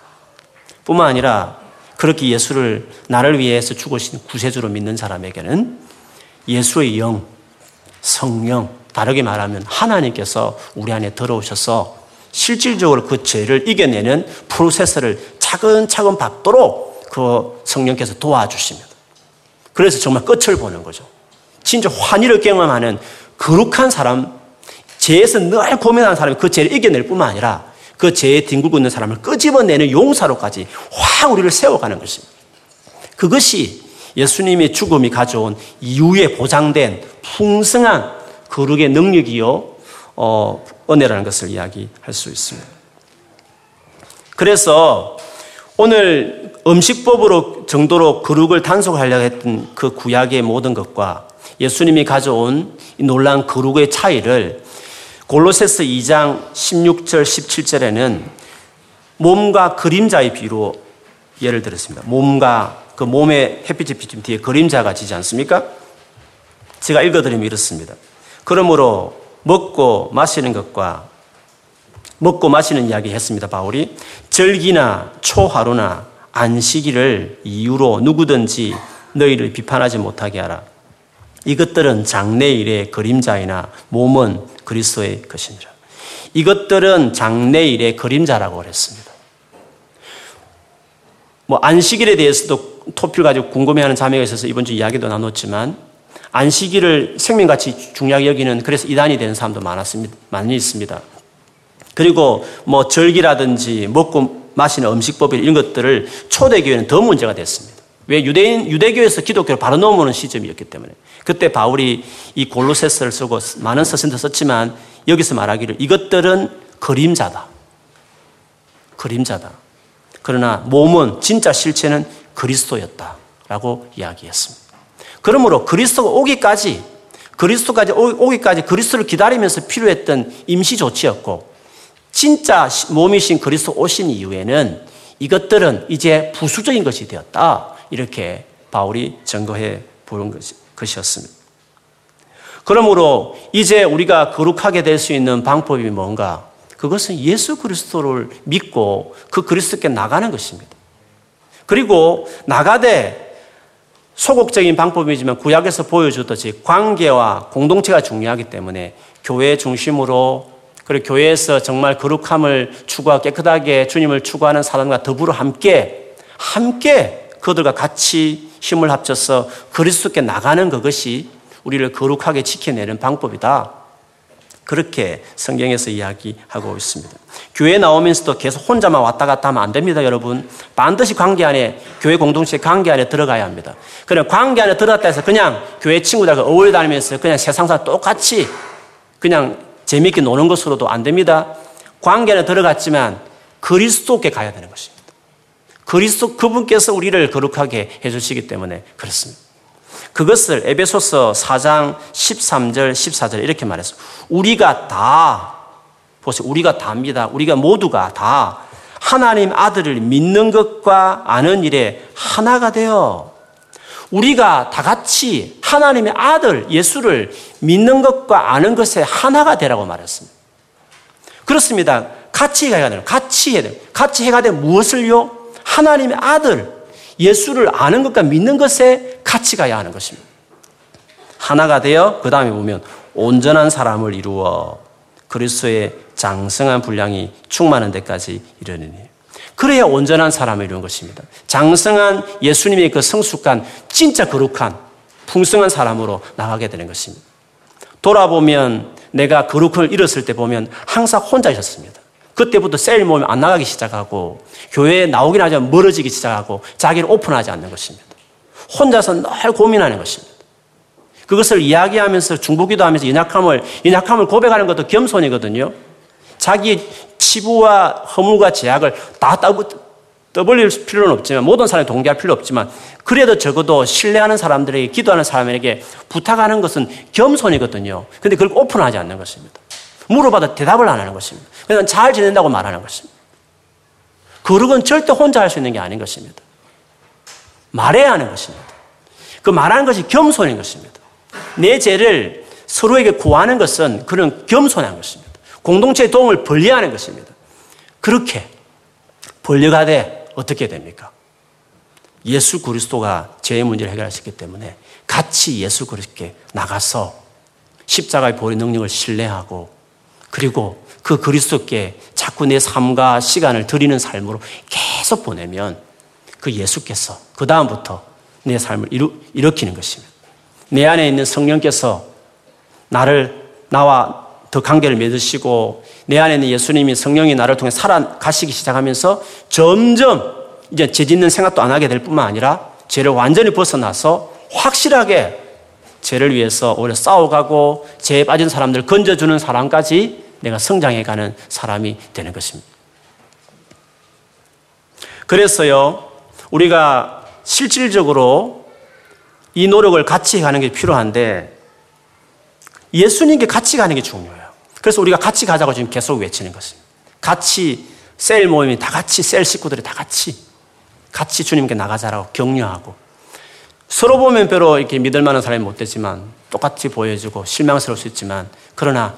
뿐만 0.84 1.08
아니라 1.08 1.60
그렇게 1.99 2.29
예수를 2.29 2.88
나를 3.09 3.39
위해서 3.39 3.73
죽으신 3.73 4.21
구세주로 4.29 4.69
믿는 4.69 4.95
사람에게는 4.95 5.77
예수의 6.47 6.97
영, 6.97 7.25
성령, 7.99 8.69
다르게 8.93 9.21
말하면 9.21 9.63
하나님께서 9.67 10.57
우리 10.75 10.93
안에 10.93 11.09
들어오셔서 11.09 11.97
실질적으로 12.31 13.05
그 13.05 13.21
죄를 13.23 13.67
이겨내는 13.67 14.27
프로세스를 14.47 15.19
차근차근 15.39 16.17
밟도록 16.17 17.09
그 17.12 17.62
성령께서 17.65 18.13
도와주십니다. 18.13 18.88
그래서 19.73 19.99
정말 19.99 20.23
끝을 20.23 20.55
보는 20.55 20.83
거죠. 20.83 21.05
진짜 21.63 21.89
환희를 21.89 22.39
경험하는 22.39 22.97
거룩한 23.38 23.91
사람, 23.91 24.39
죄에서 24.99 25.39
늘 25.39 25.77
고민하는 25.77 26.15
사람이 26.15 26.38
그 26.39 26.49
죄를 26.49 26.71
이겨낼 26.71 27.09
뿐만 27.09 27.31
아니라 27.31 27.68
그 27.99 28.13
죄에 28.13 28.45
뒹굴고 28.45 28.77
있는 28.77 28.89
사람을 28.89 29.17
끄집어내는 29.17 29.91
용사로까지 29.91 30.67
확 30.89 31.31
우리를 31.33 31.51
세워가는 31.51 31.99
것입니다. 31.99 32.33
그것이 33.17 33.81
예수님의 34.15 34.71
죽음이 34.71 35.09
가져온 35.09 35.57
이후에 35.81 36.38
보장된 36.38 37.03
풍성한 37.21 38.13
거룩의 38.49 38.89
능력이요, 38.89 39.75
어, 40.15 40.65
은혜라는 40.89 41.25
것을 41.25 41.49
이야기할 41.49 42.13
수 42.13 42.29
있습니다. 42.29 42.65
그래서 44.38 45.17
오늘 45.75 46.53
음식법으로 46.65 47.65
정도로 47.65 48.21
거룩을 48.21 48.62
단속하려고 48.62 49.23
했던 49.23 49.69
그 49.75 49.93
구약의 49.93 50.41
모든 50.41 50.73
것과 50.73 51.27
예수님이 51.59 52.05
가져온 52.05 52.77
이 52.97 53.03
놀라운 53.03 53.45
거룩의 53.45 53.89
차이를 53.89 54.63
골로새서 55.29 55.83
2장 55.83 56.51
16절 56.53 57.21
17절에는 57.21 58.23
몸과 59.17 59.75
그림자의 59.75 60.33
비로 60.33 60.73
예를 61.39 61.61
들었습니다. 61.61 62.01
몸과 62.07 62.83
그 62.95 63.03
몸에 63.03 63.63
햇빛이 63.69 63.99
비친 63.99 64.23
뒤에 64.23 64.39
그림자가 64.39 64.95
지지 64.95 65.13
않습니까? 65.13 65.65
제가 66.79 67.03
읽어드리면 67.03 67.45
이렇습니다. 67.45 67.93
그러므로 68.43 69.21
먹고 69.43 70.09
마시는 70.13 70.51
것과 70.51 71.07
먹고 72.17 72.49
마시는 72.49 72.89
이야기 72.89 73.11
했습니다. 73.11 73.45
바울이 73.45 73.97
절기나 74.31 75.11
초하루나 75.21 76.07
안식일을 76.31 77.41
이유로 77.43 77.99
누구든지 78.01 78.73
너희를 79.13 79.53
비판하지 79.53 79.99
못하게 79.99 80.39
하라. 80.39 80.63
이것들은 81.45 82.06
장래일의 82.06 82.91
그림자이나 82.91 83.71
몸은 83.89 84.41
그리스도의 84.65 85.23
것이니라. 85.23 85.69
이것들은 86.34 87.13
장래일의 87.13 87.95
그림자라고 87.95 88.58
그랬습니다. 88.58 89.12
뭐 91.45 91.58
안식일에 91.62 92.15
대해서도 92.15 92.84
토필 92.93 93.23
가지고 93.23 93.49
궁금해하는 93.49 93.95
자매가 93.95 94.23
있어서 94.23 94.47
이번 94.47 94.65
주 94.65 94.73
이야기도 94.73 95.08
나눴지만 95.08 95.75
안식일을 96.32 97.15
생명같이 97.17 97.93
중요하게 97.93 98.28
여기는 98.28 98.62
그래서 98.62 98.88
이단이 98.88 99.17
되는 99.17 99.34
사람도 99.34 99.62
많았습니다. 99.62 100.15
많이 100.30 100.56
있습니다. 100.56 101.02
그리고 101.95 102.45
뭐 102.65 102.88
절기라든지 102.88 103.88
먹고 103.88 104.52
마시는 104.54 104.89
음식법 104.91 105.34
이런 105.34 105.54
것들을 105.54 106.08
초대교회는 106.30 106.88
더 106.88 107.02
문제가 107.02 107.34
됐습니다. 107.34 107.78
왜 108.09 108.23
유대인 108.23 108.67
유대교에서 108.67 109.21
기독교를 109.21 109.59
바로 109.59 109.77
넘어오는 109.77 110.11
시점이었기 110.11 110.65
때문에 110.65 110.91
그때 111.23 111.51
바울이 111.51 112.03
이 112.33 112.49
골로새서를 112.49 113.11
쓰고 113.11 113.37
많은 113.57 113.83
서신도 113.85 114.17
썼지만 114.17 114.75
여기서 115.07 115.35
말하기를 115.35 115.75
이것들은 115.77 116.49
그림자다. 116.79 117.45
그림자다. 118.97 119.51
그러나 120.23 120.57
몸은 120.57 121.21
진짜 121.21 121.53
실체는 121.53 122.05
그리스도였다라고 122.33 123.91
이야기했습니다. 123.95 124.75
그러므로 125.21 125.63
그리스도가 125.65 126.09
오기까지 126.09 126.83
그리스도까지 127.37 127.91
오기까지 127.91 128.63
그리스도를 128.63 129.05
기다리면서 129.05 129.67
필요했던 129.67 130.33
임시 130.47 130.77
조치였고 130.77 131.47
진짜 132.11 132.67
몸이신 132.89 133.39
그리스도 133.39 133.73
오신 133.73 134.09
이후에는 134.09 134.81
이것들은 135.19 135.85
이제 135.89 136.31
부수적인 136.35 136.83
것이 136.83 137.07
되었다. 137.07 137.77
이렇게 137.89 138.45
바울이 138.71 139.19
증거해 139.23 139.82
보는 140.06 140.39
것이었습니다. 140.75 141.34
그러므로 142.63 143.36
이제 143.52 143.84
우리가 143.84 144.32
거룩하게 144.32 144.84
될 144.84 144.99
수 144.99 145.13
있는 145.13 145.43
방법이 145.43 145.89
뭔가? 145.89 146.47
그것은 146.78 147.17
예수 147.19 147.58
그리스도를 147.58 148.30
믿고 148.43 149.15
그 149.32 149.41
그리스도께 149.41 149.89
나가는 149.89 150.30
것입니다. 150.32 150.69
그리고 151.65 152.28
나가되 152.45 153.36
소극적인 154.15 154.75
방법이지만 154.75 155.38
구약에서 155.38 155.84
보여주듯이 155.84 156.62
관계와 156.63 157.49
공동체가 157.52 158.02
중요하기 158.02 158.45
때문에 158.45 158.93
교회 159.23 159.58
중심으로 159.58 160.52
그리고 160.84 161.06
교회에서 161.06 161.62
정말 161.62 161.97
거룩함을 161.97 162.73
추구하고 162.86 163.23
깨끗하게 163.23 163.88
주님을 163.88 164.21
추구하는 164.21 164.63
사람과 164.63 165.04
더불어 165.04 165.32
함께 165.34 166.15
함께 166.38 167.28
그들과 167.41 167.73
같이 167.73 168.49
힘을 168.62 168.91
합쳐서 168.91 169.49
그리스도께 169.71 170.21
나가는 170.21 170.69
그것이 170.69 171.30
우리를 171.63 171.91
거룩하게 171.91 172.43
지켜내는 172.43 172.99
방법이다. 172.99 173.73
그렇게 174.69 175.23
성경에서 175.36 175.89
이야기하고 175.89 176.78
있습니다. 176.78 177.12
교회 177.56 177.80
나오면서도 177.80 178.38
계속 178.38 178.69
혼자만 178.69 179.02
왔다 179.02 179.25
갔다 179.25 179.47
하면 179.47 179.63
안 179.63 179.71
됩니다, 179.71 180.04
여러분. 180.04 180.47
반드시 180.75 181.15
관계 181.15 181.43
안에, 181.43 181.82
교회 181.99 182.17
공동체 182.17 182.58
관계 182.58 182.91
안에 182.91 183.10
들어가야 183.10 183.45
합니다. 183.45 183.73
그냥 184.06 184.28
관계 184.28 184.62
안에 184.62 184.78
들어갔다 184.78 185.08
해서 185.08 185.23
그냥 185.23 185.63
교회 185.82 186.04
친구들과 186.04 186.43
어울려 186.43 186.71
다니면서 186.71 187.17
그냥 187.17 187.39
세상사 187.39 187.84
똑같이 187.84 188.47
그냥 189.17 189.58
재미있게 189.86 190.21
노는 190.21 190.47
것으로도 190.47 190.88
안 190.88 191.02
됩니다. 191.02 191.56
관계 191.99 192.34
안에 192.34 192.45
들어갔지만 192.45 193.19
그리스도께 193.62 194.30
가야 194.30 194.54
되는 194.54 194.69
것입니다. 194.69 194.98
그리스도 195.89 196.38
그분께서 196.38 196.93
우리를 196.93 197.32
거룩하게 197.32 197.89
해주시기 198.06 198.45
때문에 198.45 198.84
그렇습니다. 198.95 199.41
그것을 200.13 200.62
에베소서 200.65 201.32
4장 201.32 201.97
13절, 202.13 202.91
14절 202.91 203.43
이렇게 203.43 203.65
말했어. 203.65 203.95
우리가 204.30 204.88
다, 204.88 205.56
보세요. 206.21 206.47
우리가 206.47 206.78
다입니다. 206.78 207.25
우리가 207.34 207.56
모두가 207.56 208.13
다 208.13 208.60
하나님 208.99 209.52
아들을 209.52 209.95
믿는 209.95 210.52
것과 210.52 211.23
아는 211.25 211.63
일에 211.63 212.08
하나가 212.13 212.71
되어 212.71 213.34
우리가 214.12 214.69
다 214.69 214.84
같이 214.84 215.58
하나님의 215.63 216.13
아들 216.15 216.67
예수를 216.69 217.34
믿는 217.62 218.04
것과 218.04 218.54
아는 218.54 218.75
것에 218.75 219.02
하나가 219.02 219.58
되라고 219.58 219.88
말했습니다. 219.88 220.38
그렇습니다. 221.45 222.10
같이 222.32 222.67
해야 222.67 222.91
돼요. 222.91 223.02
같이 223.04 223.54
해야 223.54 223.63
돼요. 223.63 223.73
같이 223.91 224.23
해가 224.25 224.41
돼 224.41 224.52
무엇을요? 224.52 225.38
하나님의 225.69 226.17
아들 226.19 226.71
예수를 227.19 227.69
아는 227.73 228.01
것과 228.03 228.23
믿는 228.23 228.58
것에 228.58 229.19
같이 229.23 229.55
가야 229.55 229.77
하는 229.77 229.91
것입니다. 229.91 230.27
하나가 231.38 231.79
되어 231.79 232.19
그 232.21 232.29
다음에 232.29 232.49
보면 232.49 232.82
온전한 233.13 233.69
사람을 233.69 234.15
이루어 234.15 234.79
그리스도의 235.27 235.93
장성한 236.15 236.82
분량이 236.82 237.32
충만한 237.49 237.91
데까지 237.91 238.41
이르느니 238.62 238.97
그래야 239.55 239.86
온전한 239.86 240.32
사람을 240.32 240.65
이루는 240.65 240.82
것입니다. 240.82 241.23
장성한 241.47 242.23
예수님의 242.41 242.91
그 242.91 243.01
성숙한 243.01 243.65
진짜 243.89 244.25
거룩한 244.25 244.75
풍성한 245.27 245.69
사람으로 245.69 246.21
나가게 246.36 246.67
되는 246.67 246.88
것입니다. 246.88 247.23
돌아보면 248.01 248.95
내가 249.12 249.47
거룩을 249.47 249.91
잃었을 249.91 250.25
때 250.25 250.34
보면 250.34 250.69
항상 250.88 251.21
혼자 251.21 251.49
있었습니다. 251.51 251.98
그때부터 252.39 252.78
셀 252.78 253.04
몸이 253.04 253.25
안 253.28 253.41
나가기 253.41 253.65
시작하고 253.65 254.39
교회에 254.71 255.08
나오긴 255.08 255.41
하지만 255.41 255.69
멀어지기 255.69 256.10
시작하고 256.10 256.62
자기를 256.78 257.12
오픈하지 257.12 257.52
않는 257.52 257.69
것입니다. 257.69 258.06
혼자서 258.80 259.15
늘 259.21 259.52
고민하는 259.52 259.97
것입니다. 259.97 260.34
그것을 261.28 261.62
이야기하면서 261.62 262.38
중보기도 262.38 262.86
하면서 262.86 263.10
연약함을 263.10 263.62
연약함을 263.84 264.28
고백하는 264.28 264.67
것도 264.67 264.88
겸손이거든요. 264.88 265.73
자기 266.38 266.88
치부와 267.17 267.89
허물과 268.15 268.54
제약을 268.54 268.95
다 269.19 269.38
떠벌릴 270.32 270.69
필요는 270.86 271.12
없지만 271.12 271.43
모든 271.43 271.67
사람이 271.67 271.86
동기할 271.86 272.17
필요 272.17 272.32
없지만 272.32 272.69
그래도 273.04 273.38
적어도 273.38 273.84
신뢰하는 273.84 274.38
사람들에게 274.38 274.88
기도하는 274.93 275.25
사람에게 275.25 275.84
부탁하는 276.08 276.62
것은 276.62 276.88
겸손이거든요. 277.12 278.06
근데 278.21 278.38
그걸 278.38 278.58
오픈하지 278.58 278.97
않는 278.97 279.17
것입니다. 279.17 279.60
물어봐도 280.09 280.55
대답을 280.55 280.89
안 280.89 280.99
하는 280.99 281.13
것입니다. 281.13 281.47
그냥 281.67 281.85
잘 281.85 282.11
지낸다고 282.13 282.49
말하는 282.49 282.81
것입니다. 282.81 283.17
거룩은 284.43 284.83
절대 284.83 285.13
혼자 285.13 285.41
할 285.41 285.49
수 285.49 285.59
있는 285.59 285.73
게 285.73 285.79
아닌 285.79 285.99
것입니다. 285.99 286.41
말해야 287.71 288.11
하는 288.13 288.29
것입니다. 288.29 288.65
그 289.43 289.51
말하는 289.51 289.85
것이 289.85 290.07
겸손인 290.07 290.57
것입니다. 290.57 290.99
내 291.55 291.77
죄를 291.77 292.45
서로에게 292.65 293.11
구하는 293.11 293.57
것은 293.57 294.05
그런 294.05 294.45
겸손한 294.47 294.95
것입니다. 294.95 295.31
공동체의 295.61 296.09
도움을 296.09 296.43
벌려하는 296.43 296.91
것입니다. 296.91 297.33
그렇게 298.01 298.49
벌려가되 299.43 300.29
어떻게 300.35 300.67
됩니까? 300.67 301.11
예수 302.25 302.61
그리스도가 302.61 303.37
죄의 303.41 303.63
문제를 303.63 303.91
해결하셨기 303.91 304.31
때문에 304.31 304.75
같이 305.05 305.59
예수 305.59 305.85
그리스도께 305.85 306.35
나가서 306.53 307.13
십자가의 307.85 308.35
보리 308.35 308.55
능력을 308.55 308.87
신뢰하고 308.89 309.78
그리고 310.29 310.83
그 311.01 311.19
그리스도께 311.19 311.95
자꾸 312.13 312.45
내 312.45 312.59
삶과 312.59 313.19
시간을 313.19 313.67
드리는 313.67 313.97
삶으로 313.97 314.39
계속 314.69 315.23
보내면 315.23 315.77
그 316.39 316.51
예수께서 316.51 317.17
그 317.35 317.47
다음부터 317.47 318.03
내 318.43 318.57
삶을 318.57 318.89
일으, 318.91 319.09
일으키는 319.33 319.73
것입니다. 319.73 320.11
내 320.69 320.85
안에 320.85 321.07
있는 321.07 321.25
성령께서 321.25 322.05
나를 322.89 323.49
나와 323.69 324.27
더 324.51 324.61
관계를 324.61 324.97
맺으시고 324.97 325.83
내 326.07 326.17
안에 326.17 326.35
있는 326.35 326.49
예수님이 326.49 326.95
성령이 326.95 327.35
나를 327.35 327.57
통해 327.57 327.69
살아가시기 327.69 328.51
시작하면서 328.51 329.23
점점 329.49 330.39
이제 330.71 330.91
죄 330.91 331.05
짓는 331.05 331.29
생각도 331.29 331.61
안 331.61 331.71
하게 331.71 331.87
될 331.87 331.99
뿐만 331.99 332.27
아니라 332.27 332.69
죄를 332.87 333.11
완전히 333.11 333.51
벗어나서 333.51 334.33
확실하게 334.51 335.48
죄를 336.01 336.33
위해서 336.33 336.73
오히려 336.77 336.95
싸워가고 336.95 337.88
죄에 337.99 338.23
빠진 338.23 338.49
사람들 338.49 338.85
건져주는 338.85 339.38
사람까지 339.38 340.23
내가 340.41 340.57
성장해가는 340.57 341.35
사람이 341.49 341.97
되는 342.13 342.33
것입니다. 342.33 342.67
그래서요, 345.27 346.09
우리가 346.51 347.25
실질적으로 347.43 348.65
이 349.53 349.67
노력을 349.67 350.03
같이 350.05 350.41
가는 350.41 350.59
게 350.59 350.71
필요한데 350.71 351.57
예수님께 352.93 353.45
같이 353.45 353.77
가는 353.77 353.95
게 353.95 354.01
중요해요. 354.01 354.49
그래서 354.81 355.01
우리가 355.01 355.17
같이 355.17 355.45
가자고 355.45 355.73
지금 355.73 355.89
계속 355.89 356.19
외치는 356.19 356.51
것입니다. 356.51 356.88
같이 357.21 357.85
셀 358.17 358.47
모임이 358.47 358.79
다 358.79 358.89
같이 358.89 359.21
셀 359.21 359.45
식구들이 359.45 359.83
다 359.83 359.93
같이 359.93 360.35
같이 361.12 361.43
주님께 361.43 361.75
나가자라고 361.75 362.29
격려하고 362.33 362.95
서로 363.89 364.17
보면 364.19 364.47
별로 364.47 364.78
이렇게 364.78 364.99
믿을 364.99 365.21
만한 365.23 365.41
사람이 365.41 365.63
못 365.63 365.75
되지만 365.78 366.21
똑같이 366.49 366.89
보여주고 366.89 367.43
실망스러울 367.45 367.97
수 367.97 368.08
있지만 368.08 368.47
그러나 368.75 369.15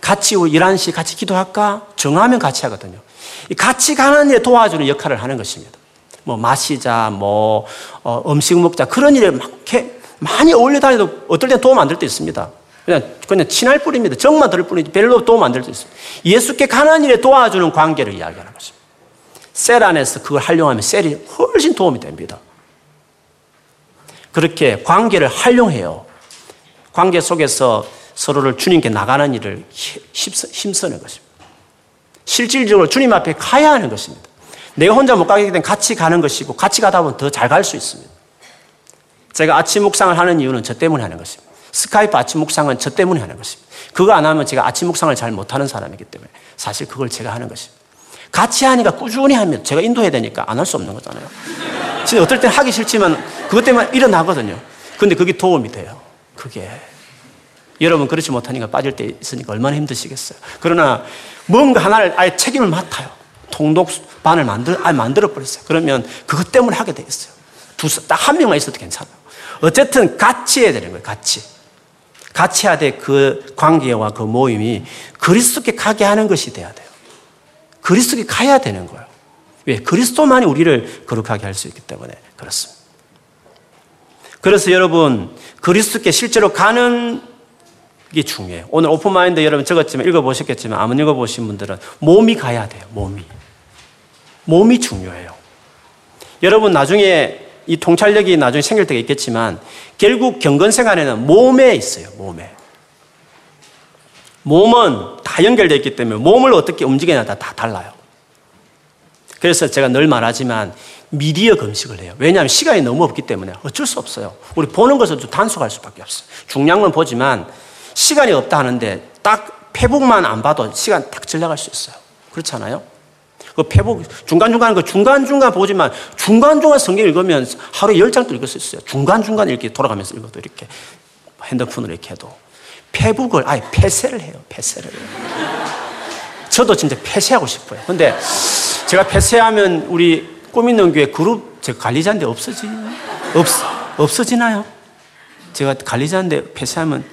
같이 0.00 0.36
11시 0.36 0.92
같이 0.94 1.16
기도할까? 1.16 1.86
정하면 1.96 2.38
같이 2.38 2.62
하거든요. 2.66 2.98
같이 3.56 3.94
가는 3.94 4.30
일에 4.30 4.40
도와주는 4.40 4.86
역할을 4.88 5.22
하는 5.22 5.36
것입니다. 5.36 5.76
뭐 6.24 6.36
마시자, 6.36 7.10
뭐 7.12 7.66
어, 8.04 8.22
음식 8.30 8.58
먹자 8.58 8.84
그런 8.86 9.14
일에 9.16 9.30
막 9.30 9.48
이렇게 9.48 9.98
많이 10.20 10.52
어울려 10.52 10.78
다녀도 10.80 11.10
어떨 11.28 11.48
때 11.48 11.60
도움 11.60 11.78
안 11.80 11.88
될 11.88 11.98
때 11.98 12.06
있습니다. 12.06 12.50
그냥 12.84 13.02
그냥 13.28 13.48
친할 13.48 13.78
뿐입니다. 13.80 14.16
정만 14.16 14.50
들을 14.50 14.64
뿐이지 14.64 14.90
별로 14.92 15.24
도움 15.24 15.42
안 15.42 15.52
될 15.52 15.62
때 15.62 15.70
있습니다. 15.70 15.96
예수께 16.24 16.66
가는 16.66 17.02
일에 17.04 17.20
도와주는 17.20 17.72
관계를 17.72 18.12
이야기하는 18.14 18.52
것입니다. 18.54 18.82
셀 19.52 19.82
안에서 19.82 20.22
그걸 20.22 20.40
활용하면 20.42 20.80
셀이 20.82 21.16
훨씬 21.38 21.74
도움이 21.74 22.00
됩니다. 22.00 22.38
그렇게 24.32 24.82
관계를 24.82 25.28
활용해요. 25.28 26.06
관계 26.92 27.20
속에서 27.20 27.86
서로를 28.14 28.56
주님께 28.56 28.88
나가는 28.88 29.32
일을 29.34 29.64
힘쓰는 29.72 31.00
것입니다. 31.00 31.32
실질적으로 32.24 32.88
주님 32.88 33.12
앞에 33.12 33.34
가야 33.34 33.72
하는 33.72 33.88
것입니다. 33.88 34.28
내가 34.74 34.94
혼자 34.94 35.16
못 35.16 35.26
가게 35.26 35.44
되면 35.44 35.62
같이 35.62 35.94
가는 35.94 36.20
것이고 36.20 36.54
같이 36.54 36.80
가다 36.80 37.02
보면 37.02 37.16
더 37.16 37.30
잘 37.30 37.48
갈 37.48 37.62
수 37.64 37.76
있습니다. 37.76 38.10
제가 39.32 39.56
아침 39.56 39.82
묵상을 39.84 40.16
하는 40.18 40.40
이유는 40.40 40.62
저 40.62 40.74
때문에 40.74 41.02
하는 41.02 41.16
것입니다. 41.16 41.50
스카이프 41.72 42.16
아침 42.16 42.40
묵상은 42.40 42.78
저 42.78 42.90
때문에 42.90 43.20
하는 43.20 43.36
것입니다. 43.36 43.70
그거 43.94 44.12
안 44.12 44.26
하면 44.26 44.44
제가 44.44 44.66
아침 44.66 44.88
묵상을 44.88 45.14
잘 45.14 45.30
못하는 45.30 45.66
사람이기 45.66 46.04
때문에 46.04 46.30
사실 46.56 46.86
그걸 46.86 47.08
제가 47.08 47.32
하는 47.34 47.48
것입니다. 47.48 47.81
같이 48.32 48.64
하니까 48.64 48.90
꾸준히 48.92 49.34
하면 49.34 49.62
제가 49.62 49.80
인도해야 49.80 50.10
되니까 50.10 50.44
안 50.48 50.58
할 50.58 50.66
수 50.66 50.76
없는 50.76 50.92
거잖아요. 50.94 51.24
진짜 52.04 52.22
어떨 52.24 52.40
땐 52.40 52.50
하기 52.50 52.72
싫지만 52.72 53.22
그것 53.48 53.62
때문에 53.64 53.90
일어나거든요. 53.92 54.58
근데 54.98 55.14
그게 55.14 55.36
도움이 55.36 55.70
돼요. 55.70 56.00
그게. 56.34 56.68
여러분 57.80 58.08
그렇지 58.08 58.30
못하니까 58.30 58.68
빠질 58.68 58.92
때 58.92 59.12
있으니까 59.20 59.52
얼마나 59.52 59.76
힘드시겠어요. 59.76 60.38
그러나 60.60 61.04
뭔가 61.46 61.84
하나를 61.84 62.14
아예 62.16 62.34
책임을 62.36 62.68
맡아요. 62.68 63.08
통독반을 63.50 64.44
만들, 64.44 64.78
아예 64.82 64.92
만들어버렸어요. 64.92 65.64
그러면 65.66 66.06
그것 66.26 66.50
때문에 66.50 66.76
하게 66.76 66.92
돼 66.94 67.04
있어요. 67.06 67.32
두, 67.76 67.88
딱 68.06 68.14
한 68.28 68.38
명만 68.38 68.56
있어도 68.56 68.78
괜찮아요. 68.78 69.12
어쨌든 69.60 70.16
같이 70.16 70.60
해야 70.60 70.72
되는 70.72 70.88
거예요. 70.90 71.02
같이. 71.02 71.42
같이 72.32 72.66
해야 72.66 72.78
돼. 72.78 72.92
그 72.92 73.52
관계와 73.56 74.10
그 74.10 74.22
모임이 74.22 74.84
그리스도께 75.18 75.74
가게 75.74 76.04
하는 76.04 76.28
것이 76.28 76.52
돼야 76.52 76.72
돼요. 76.72 76.81
그리스도께 77.82 78.24
가야 78.24 78.58
되는 78.58 78.86
거예요. 78.86 79.04
왜? 79.66 79.76
그리스도만이 79.76 80.46
우리를 80.46 81.04
거룩하게 81.06 81.44
할 81.44 81.54
수 81.54 81.68
있기 81.68 81.80
때문에 81.82 82.14
그렇습니다. 82.36 82.82
그래서 84.40 84.72
여러분, 84.72 85.30
그리스도께 85.60 86.10
실제로 86.10 86.52
가는 86.52 87.22
게 88.12 88.22
중요해요. 88.22 88.66
오늘 88.70 88.90
오픈마인드 88.90 89.42
여러분 89.44 89.64
적었지만 89.64 90.06
읽어보셨겠지만 90.08 90.78
아무 90.78 91.00
읽어보신 91.00 91.46
분들은 91.46 91.78
몸이 92.00 92.34
가야 92.34 92.68
돼요. 92.68 92.82
몸이. 92.90 93.22
몸이 94.44 94.80
중요해요. 94.80 95.32
여러분 96.42 96.72
나중에 96.72 97.38
이 97.66 97.76
통찰력이 97.76 98.36
나중에 98.36 98.60
생길 98.60 98.86
때가 98.86 98.98
있겠지만 99.00 99.60
결국 99.96 100.40
경건 100.40 100.72
생활에는 100.72 101.24
몸에 101.26 101.74
있어요. 101.76 102.08
몸에. 102.18 102.50
몸은 104.42 105.22
다 105.22 105.44
연결되어 105.44 105.76
있기 105.78 105.96
때문에 105.96 106.18
몸을 106.18 106.52
어떻게 106.52 106.84
움직이냐 106.84 107.24
다, 107.24 107.34
다 107.34 107.52
달라요. 107.54 107.92
그래서 109.40 109.66
제가 109.66 109.88
늘 109.88 110.06
말하지만 110.06 110.72
미디어 111.10 111.56
금식을 111.56 111.98
해요. 112.00 112.14
왜냐하면 112.18 112.48
시간이 112.48 112.82
너무 112.82 113.04
없기 113.04 113.22
때문에 113.22 113.52
어쩔 113.62 113.86
수 113.86 113.98
없어요. 113.98 114.34
우리 114.54 114.66
보는 114.68 114.98
것을 114.98 115.18
좀 115.18 115.28
단속할 115.30 115.70
수밖에 115.70 116.02
없어요. 116.02 116.26
중량은 116.48 116.92
보지만 116.92 117.46
시간이 117.94 118.32
없다 118.32 118.58
하는데 118.58 119.08
딱 119.20 119.72
페북만 119.72 120.24
안 120.24 120.42
봐도 120.42 120.72
시간 120.72 121.10
딱 121.10 121.26
지나갈 121.26 121.58
수 121.58 121.70
있어요. 121.70 122.00
그렇잖아요? 122.30 122.82
그 123.54 123.64
페북 123.64 124.02
중간중간 124.26 124.74
그 124.74 124.84
중간중간 124.84 125.52
보지만 125.52 125.92
중간중간 126.16 126.78
성경 126.78 127.06
읽으면 127.06 127.46
하루에 127.72 127.98
열 127.98 128.10
장도 128.10 128.34
읽을 128.34 128.48
수 128.48 128.56
있어요. 128.56 128.80
중간중간 128.82 129.48
이렇게 129.48 129.68
돌아가면서 129.68 130.14
읽어도 130.14 130.38
이렇게 130.38 130.66
핸드폰으로 131.44 131.92
이렇게 131.92 132.10
해도 132.10 132.32
페북을 132.92 133.42
아예 133.46 133.62
폐쇄를 133.72 134.20
해요. 134.20 134.34
폐쇄를. 134.48 134.90
저도 136.48 136.76
진짜 136.76 136.96
폐쇄하고 137.02 137.46
싶어요. 137.46 137.80
근데 137.86 138.16
제가 138.86 139.06
폐쇄하면 139.06 139.86
우리 139.88 140.28
꿈 140.52 140.68
있는 140.68 140.92
교회 140.92 141.06
그룹 141.06 141.62
제가 141.62 141.78
관리자인데 141.78 142.26
없어지 142.26 142.68
없 143.34 143.46
없어지나요? 143.96 144.64
제가 145.54 145.74
관리자인데 145.84 146.52
폐쇄하면 146.52 147.04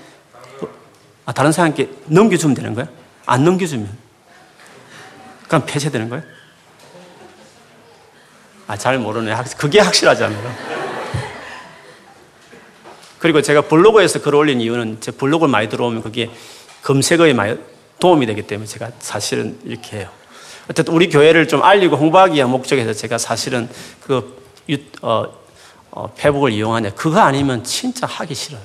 아, 1.25 1.31
다른 1.31 1.51
사람께 1.51 1.89
넘겨주면 2.05 2.55
되는 2.55 2.73
거야? 2.73 2.87
안 3.25 3.43
넘겨주면 3.45 3.89
그럼 5.47 5.65
폐쇄되는 5.65 6.09
거예요? 6.09 6.23
아, 8.67 8.77
잘 8.77 8.99
모르네. 8.99 9.35
그게 9.57 9.79
확실하잖아요. 9.79 10.78
그리고 13.19 13.41
제가 13.41 13.61
블로그에서 13.61 14.21
글 14.21 14.35
올린 14.35 14.61
이유는 14.61 14.97
제 15.01 15.11
블로그를 15.11 15.51
많이 15.51 15.69
들어오면 15.69 16.01
그게 16.01 16.29
검색어에 16.83 17.33
많이 17.33 17.57
도움이 17.99 18.25
되기 18.25 18.43
때문에 18.43 18.65
제가 18.65 18.91
사실은 18.99 19.59
이렇게 19.65 19.97
해요. 19.97 20.09
어쨌든 20.69 20.93
우리 20.93 21.09
교회를 21.09 21.47
좀 21.47 21.61
알리고 21.63 21.97
홍보하기 21.97 22.35
위한 22.35 22.49
목적에서 22.49 22.93
제가 22.93 23.17
사실은 23.17 23.69
그, 24.01 24.41
어, 25.01 25.25
어, 25.91 26.13
페북을 26.15 26.51
이용하냐. 26.51 26.91
그거 26.91 27.19
아니면 27.19 27.63
진짜 27.63 28.07
하기 28.07 28.33
싫어요. 28.33 28.61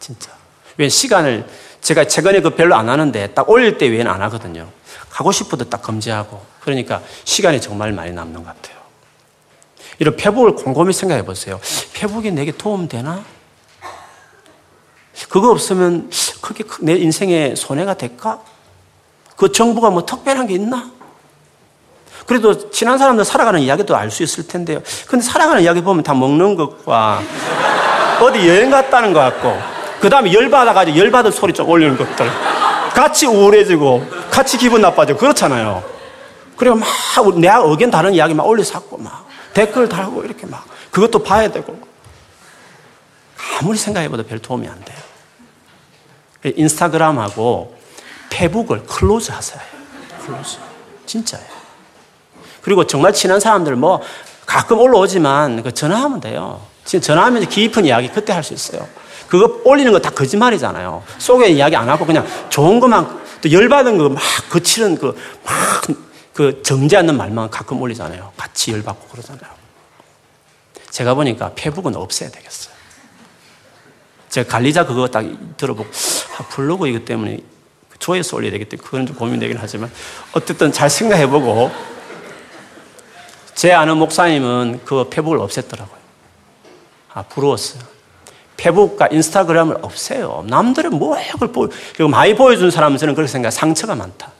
진짜. 0.00 0.32
왜 0.78 0.88
시간을 0.88 1.46
제가 1.80 2.06
최근에 2.06 2.40
그 2.40 2.50
별로 2.50 2.74
안 2.74 2.88
하는데 2.88 3.28
딱 3.34 3.48
올릴 3.48 3.78
때 3.78 3.86
외에는 3.86 4.10
안 4.10 4.22
하거든요. 4.22 4.68
가고 5.10 5.30
싶어도 5.30 5.68
딱 5.68 5.82
금지하고. 5.82 6.42
그러니까 6.60 7.02
시간이 7.24 7.60
정말 7.60 7.92
많이 7.92 8.12
남는 8.12 8.42
것 8.42 8.46
같아요. 8.46 8.78
이런 9.98 10.16
페북을 10.16 10.54
곰곰이 10.54 10.92
생각해 10.92 11.24
보세요. 11.24 11.60
페북이 11.92 12.30
내게 12.32 12.50
도움 12.50 12.88
되나? 12.88 13.22
그거 15.28 15.50
없으면 15.50 16.10
그게 16.40 16.64
내 16.80 16.94
인생에 16.94 17.54
손해가 17.54 17.94
될까? 17.94 18.40
그 19.36 19.52
정부가 19.52 19.90
뭐 19.90 20.04
특별한 20.04 20.46
게 20.46 20.54
있나? 20.54 20.90
그래도 22.26 22.70
친한 22.70 22.98
사람들 22.98 23.24
살아가는 23.24 23.60
이야기도 23.60 23.96
알 23.96 24.10
수 24.10 24.22
있을 24.22 24.46
텐데요. 24.46 24.80
근데 25.08 25.24
살아가는 25.24 25.62
이야기 25.62 25.82
보면 25.82 26.02
다 26.02 26.14
먹는 26.14 26.54
것과 26.54 27.20
어디 28.20 28.48
여행 28.48 28.70
갔다는 28.70 29.12
것 29.12 29.20
같고, 29.20 29.58
그 30.00 30.08
다음에 30.08 30.32
열받아가지고 30.32 30.96
열받은 30.96 31.30
소리 31.32 31.52
좀 31.52 31.68
올리는 31.68 31.96
것들. 31.96 32.30
같이 32.94 33.26
우울해지고, 33.26 34.06
같이 34.30 34.58
기분 34.58 34.80
나빠지고, 34.82 35.18
그렇잖아요. 35.18 35.82
그리고 36.56 36.76
막, 36.76 36.88
내가 37.38 37.62
의견 37.64 37.90
다른 37.90 38.14
이야기 38.14 38.34
막 38.34 38.46
올려서 38.46 38.80
고 38.82 38.98
막, 38.98 39.26
댓글 39.52 39.88
달고, 39.88 40.22
이렇게 40.24 40.46
막, 40.46 40.64
그것도 40.90 41.22
봐야 41.24 41.50
되고. 41.50 41.76
아무리 43.60 43.78
생각해봐도 43.78 44.24
별 44.24 44.38
도움이 44.38 44.66
안 44.68 44.82
돼요. 44.84 44.98
인스타그램하고 46.44 47.76
페북을 48.30 48.84
close 48.86 49.30
하세요. 49.30 49.60
Close. 50.24 50.58
진짜예요. 51.06 51.46
그리고 52.62 52.86
정말 52.86 53.12
친한 53.12 53.40
사람들 53.40 53.76
뭐 53.76 54.00
가끔 54.46 54.78
올라오지만 54.78 55.62
그 55.62 55.72
전화하면 55.72 56.20
돼요. 56.20 56.60
지금 56.84 57.00
전화하면 57.00 57.48
깊은 57.48 57.84
이야기 57.84 58.08
그때 58.08 58.32
할 58.32 58.42
수 58.42 58.54
있어요. 58.54 58.88
그거 59.28 59.60
올리는 59.64 59.90
거 59.92 59.98
다 60.00 60.10
거짓말이잖아요. 60.10 61.02
속에 61.18 61.48
이야기 61.48 61.74
안 61.76 61.88
하고 61.88 62.04
그냥 62.06 62.26
좋은 62.50 62.80
것만 62.80 63.22
또 63.40 63.50
열받은 63.50 63.98
거 63.98 64.08
막 64.08 64.22
거치는 64.50 64.96
그막 64.98 65.16
그 66.34 66.62
정지 66.62 66.96
않는 66.96 67.16
말만 67.16 67.50
가끔 67.50 67.80
올리잖아요. 67.80 68.32
같이 68.36 68.72
열받고 68.72 69.08
그러잖아요. 69.08 69.50
제가 70.90 71.14
보니까 71.14 71.52
페북은 71.54 71.94
없애야 71.96 72.30
되겠어요. 72.30 72.71
제가 74.32 74.48
관리자 74.48 74.86
그거 74.86 75.06
딱 75.08 75.26
들어보고 75.58 75.88
아, 76.38 76.44
블로그 76.48 76.88
이것 76.88 77.04
때문에 77.04 77.38
조회수 77.98 78.34
올려야 78.34 78.52
때문에 78.70 78.76
그건 78.78 79.06
좀 79.06 79.14
고민되긴 79.14 79.58
하지만 79.60 79.92
어쨌든 80.32 80.72
잘 80.72 80.88
생각해보고 80.88 81.70
제 83.54 83.72
아는 83.72 83.98
목사님은 83.98 84.80
그 84.86 85.06
페북을 85.10 85.38
없앴더라고요. 85.38 86.02
아, 87.12 87.22
부러웠어요. 87.24 87.82
페북과 88.56 89.08
인스타그램을 89.08 89.76
없애요. 89.82 90.44
뭐 90.90 91.14
그걸 91.32 91.52
보, 91.52 91.68
그리고 91.94 92.08
많이 92.08 92.34
보여준 92.34 92.70
사람은 92.70 92.96
저는 92.96 93.14
그렇게 93.14 93.30
생각해요. 93.30 93.50
상처가 93.50 93.94
많다. 93.94 94.32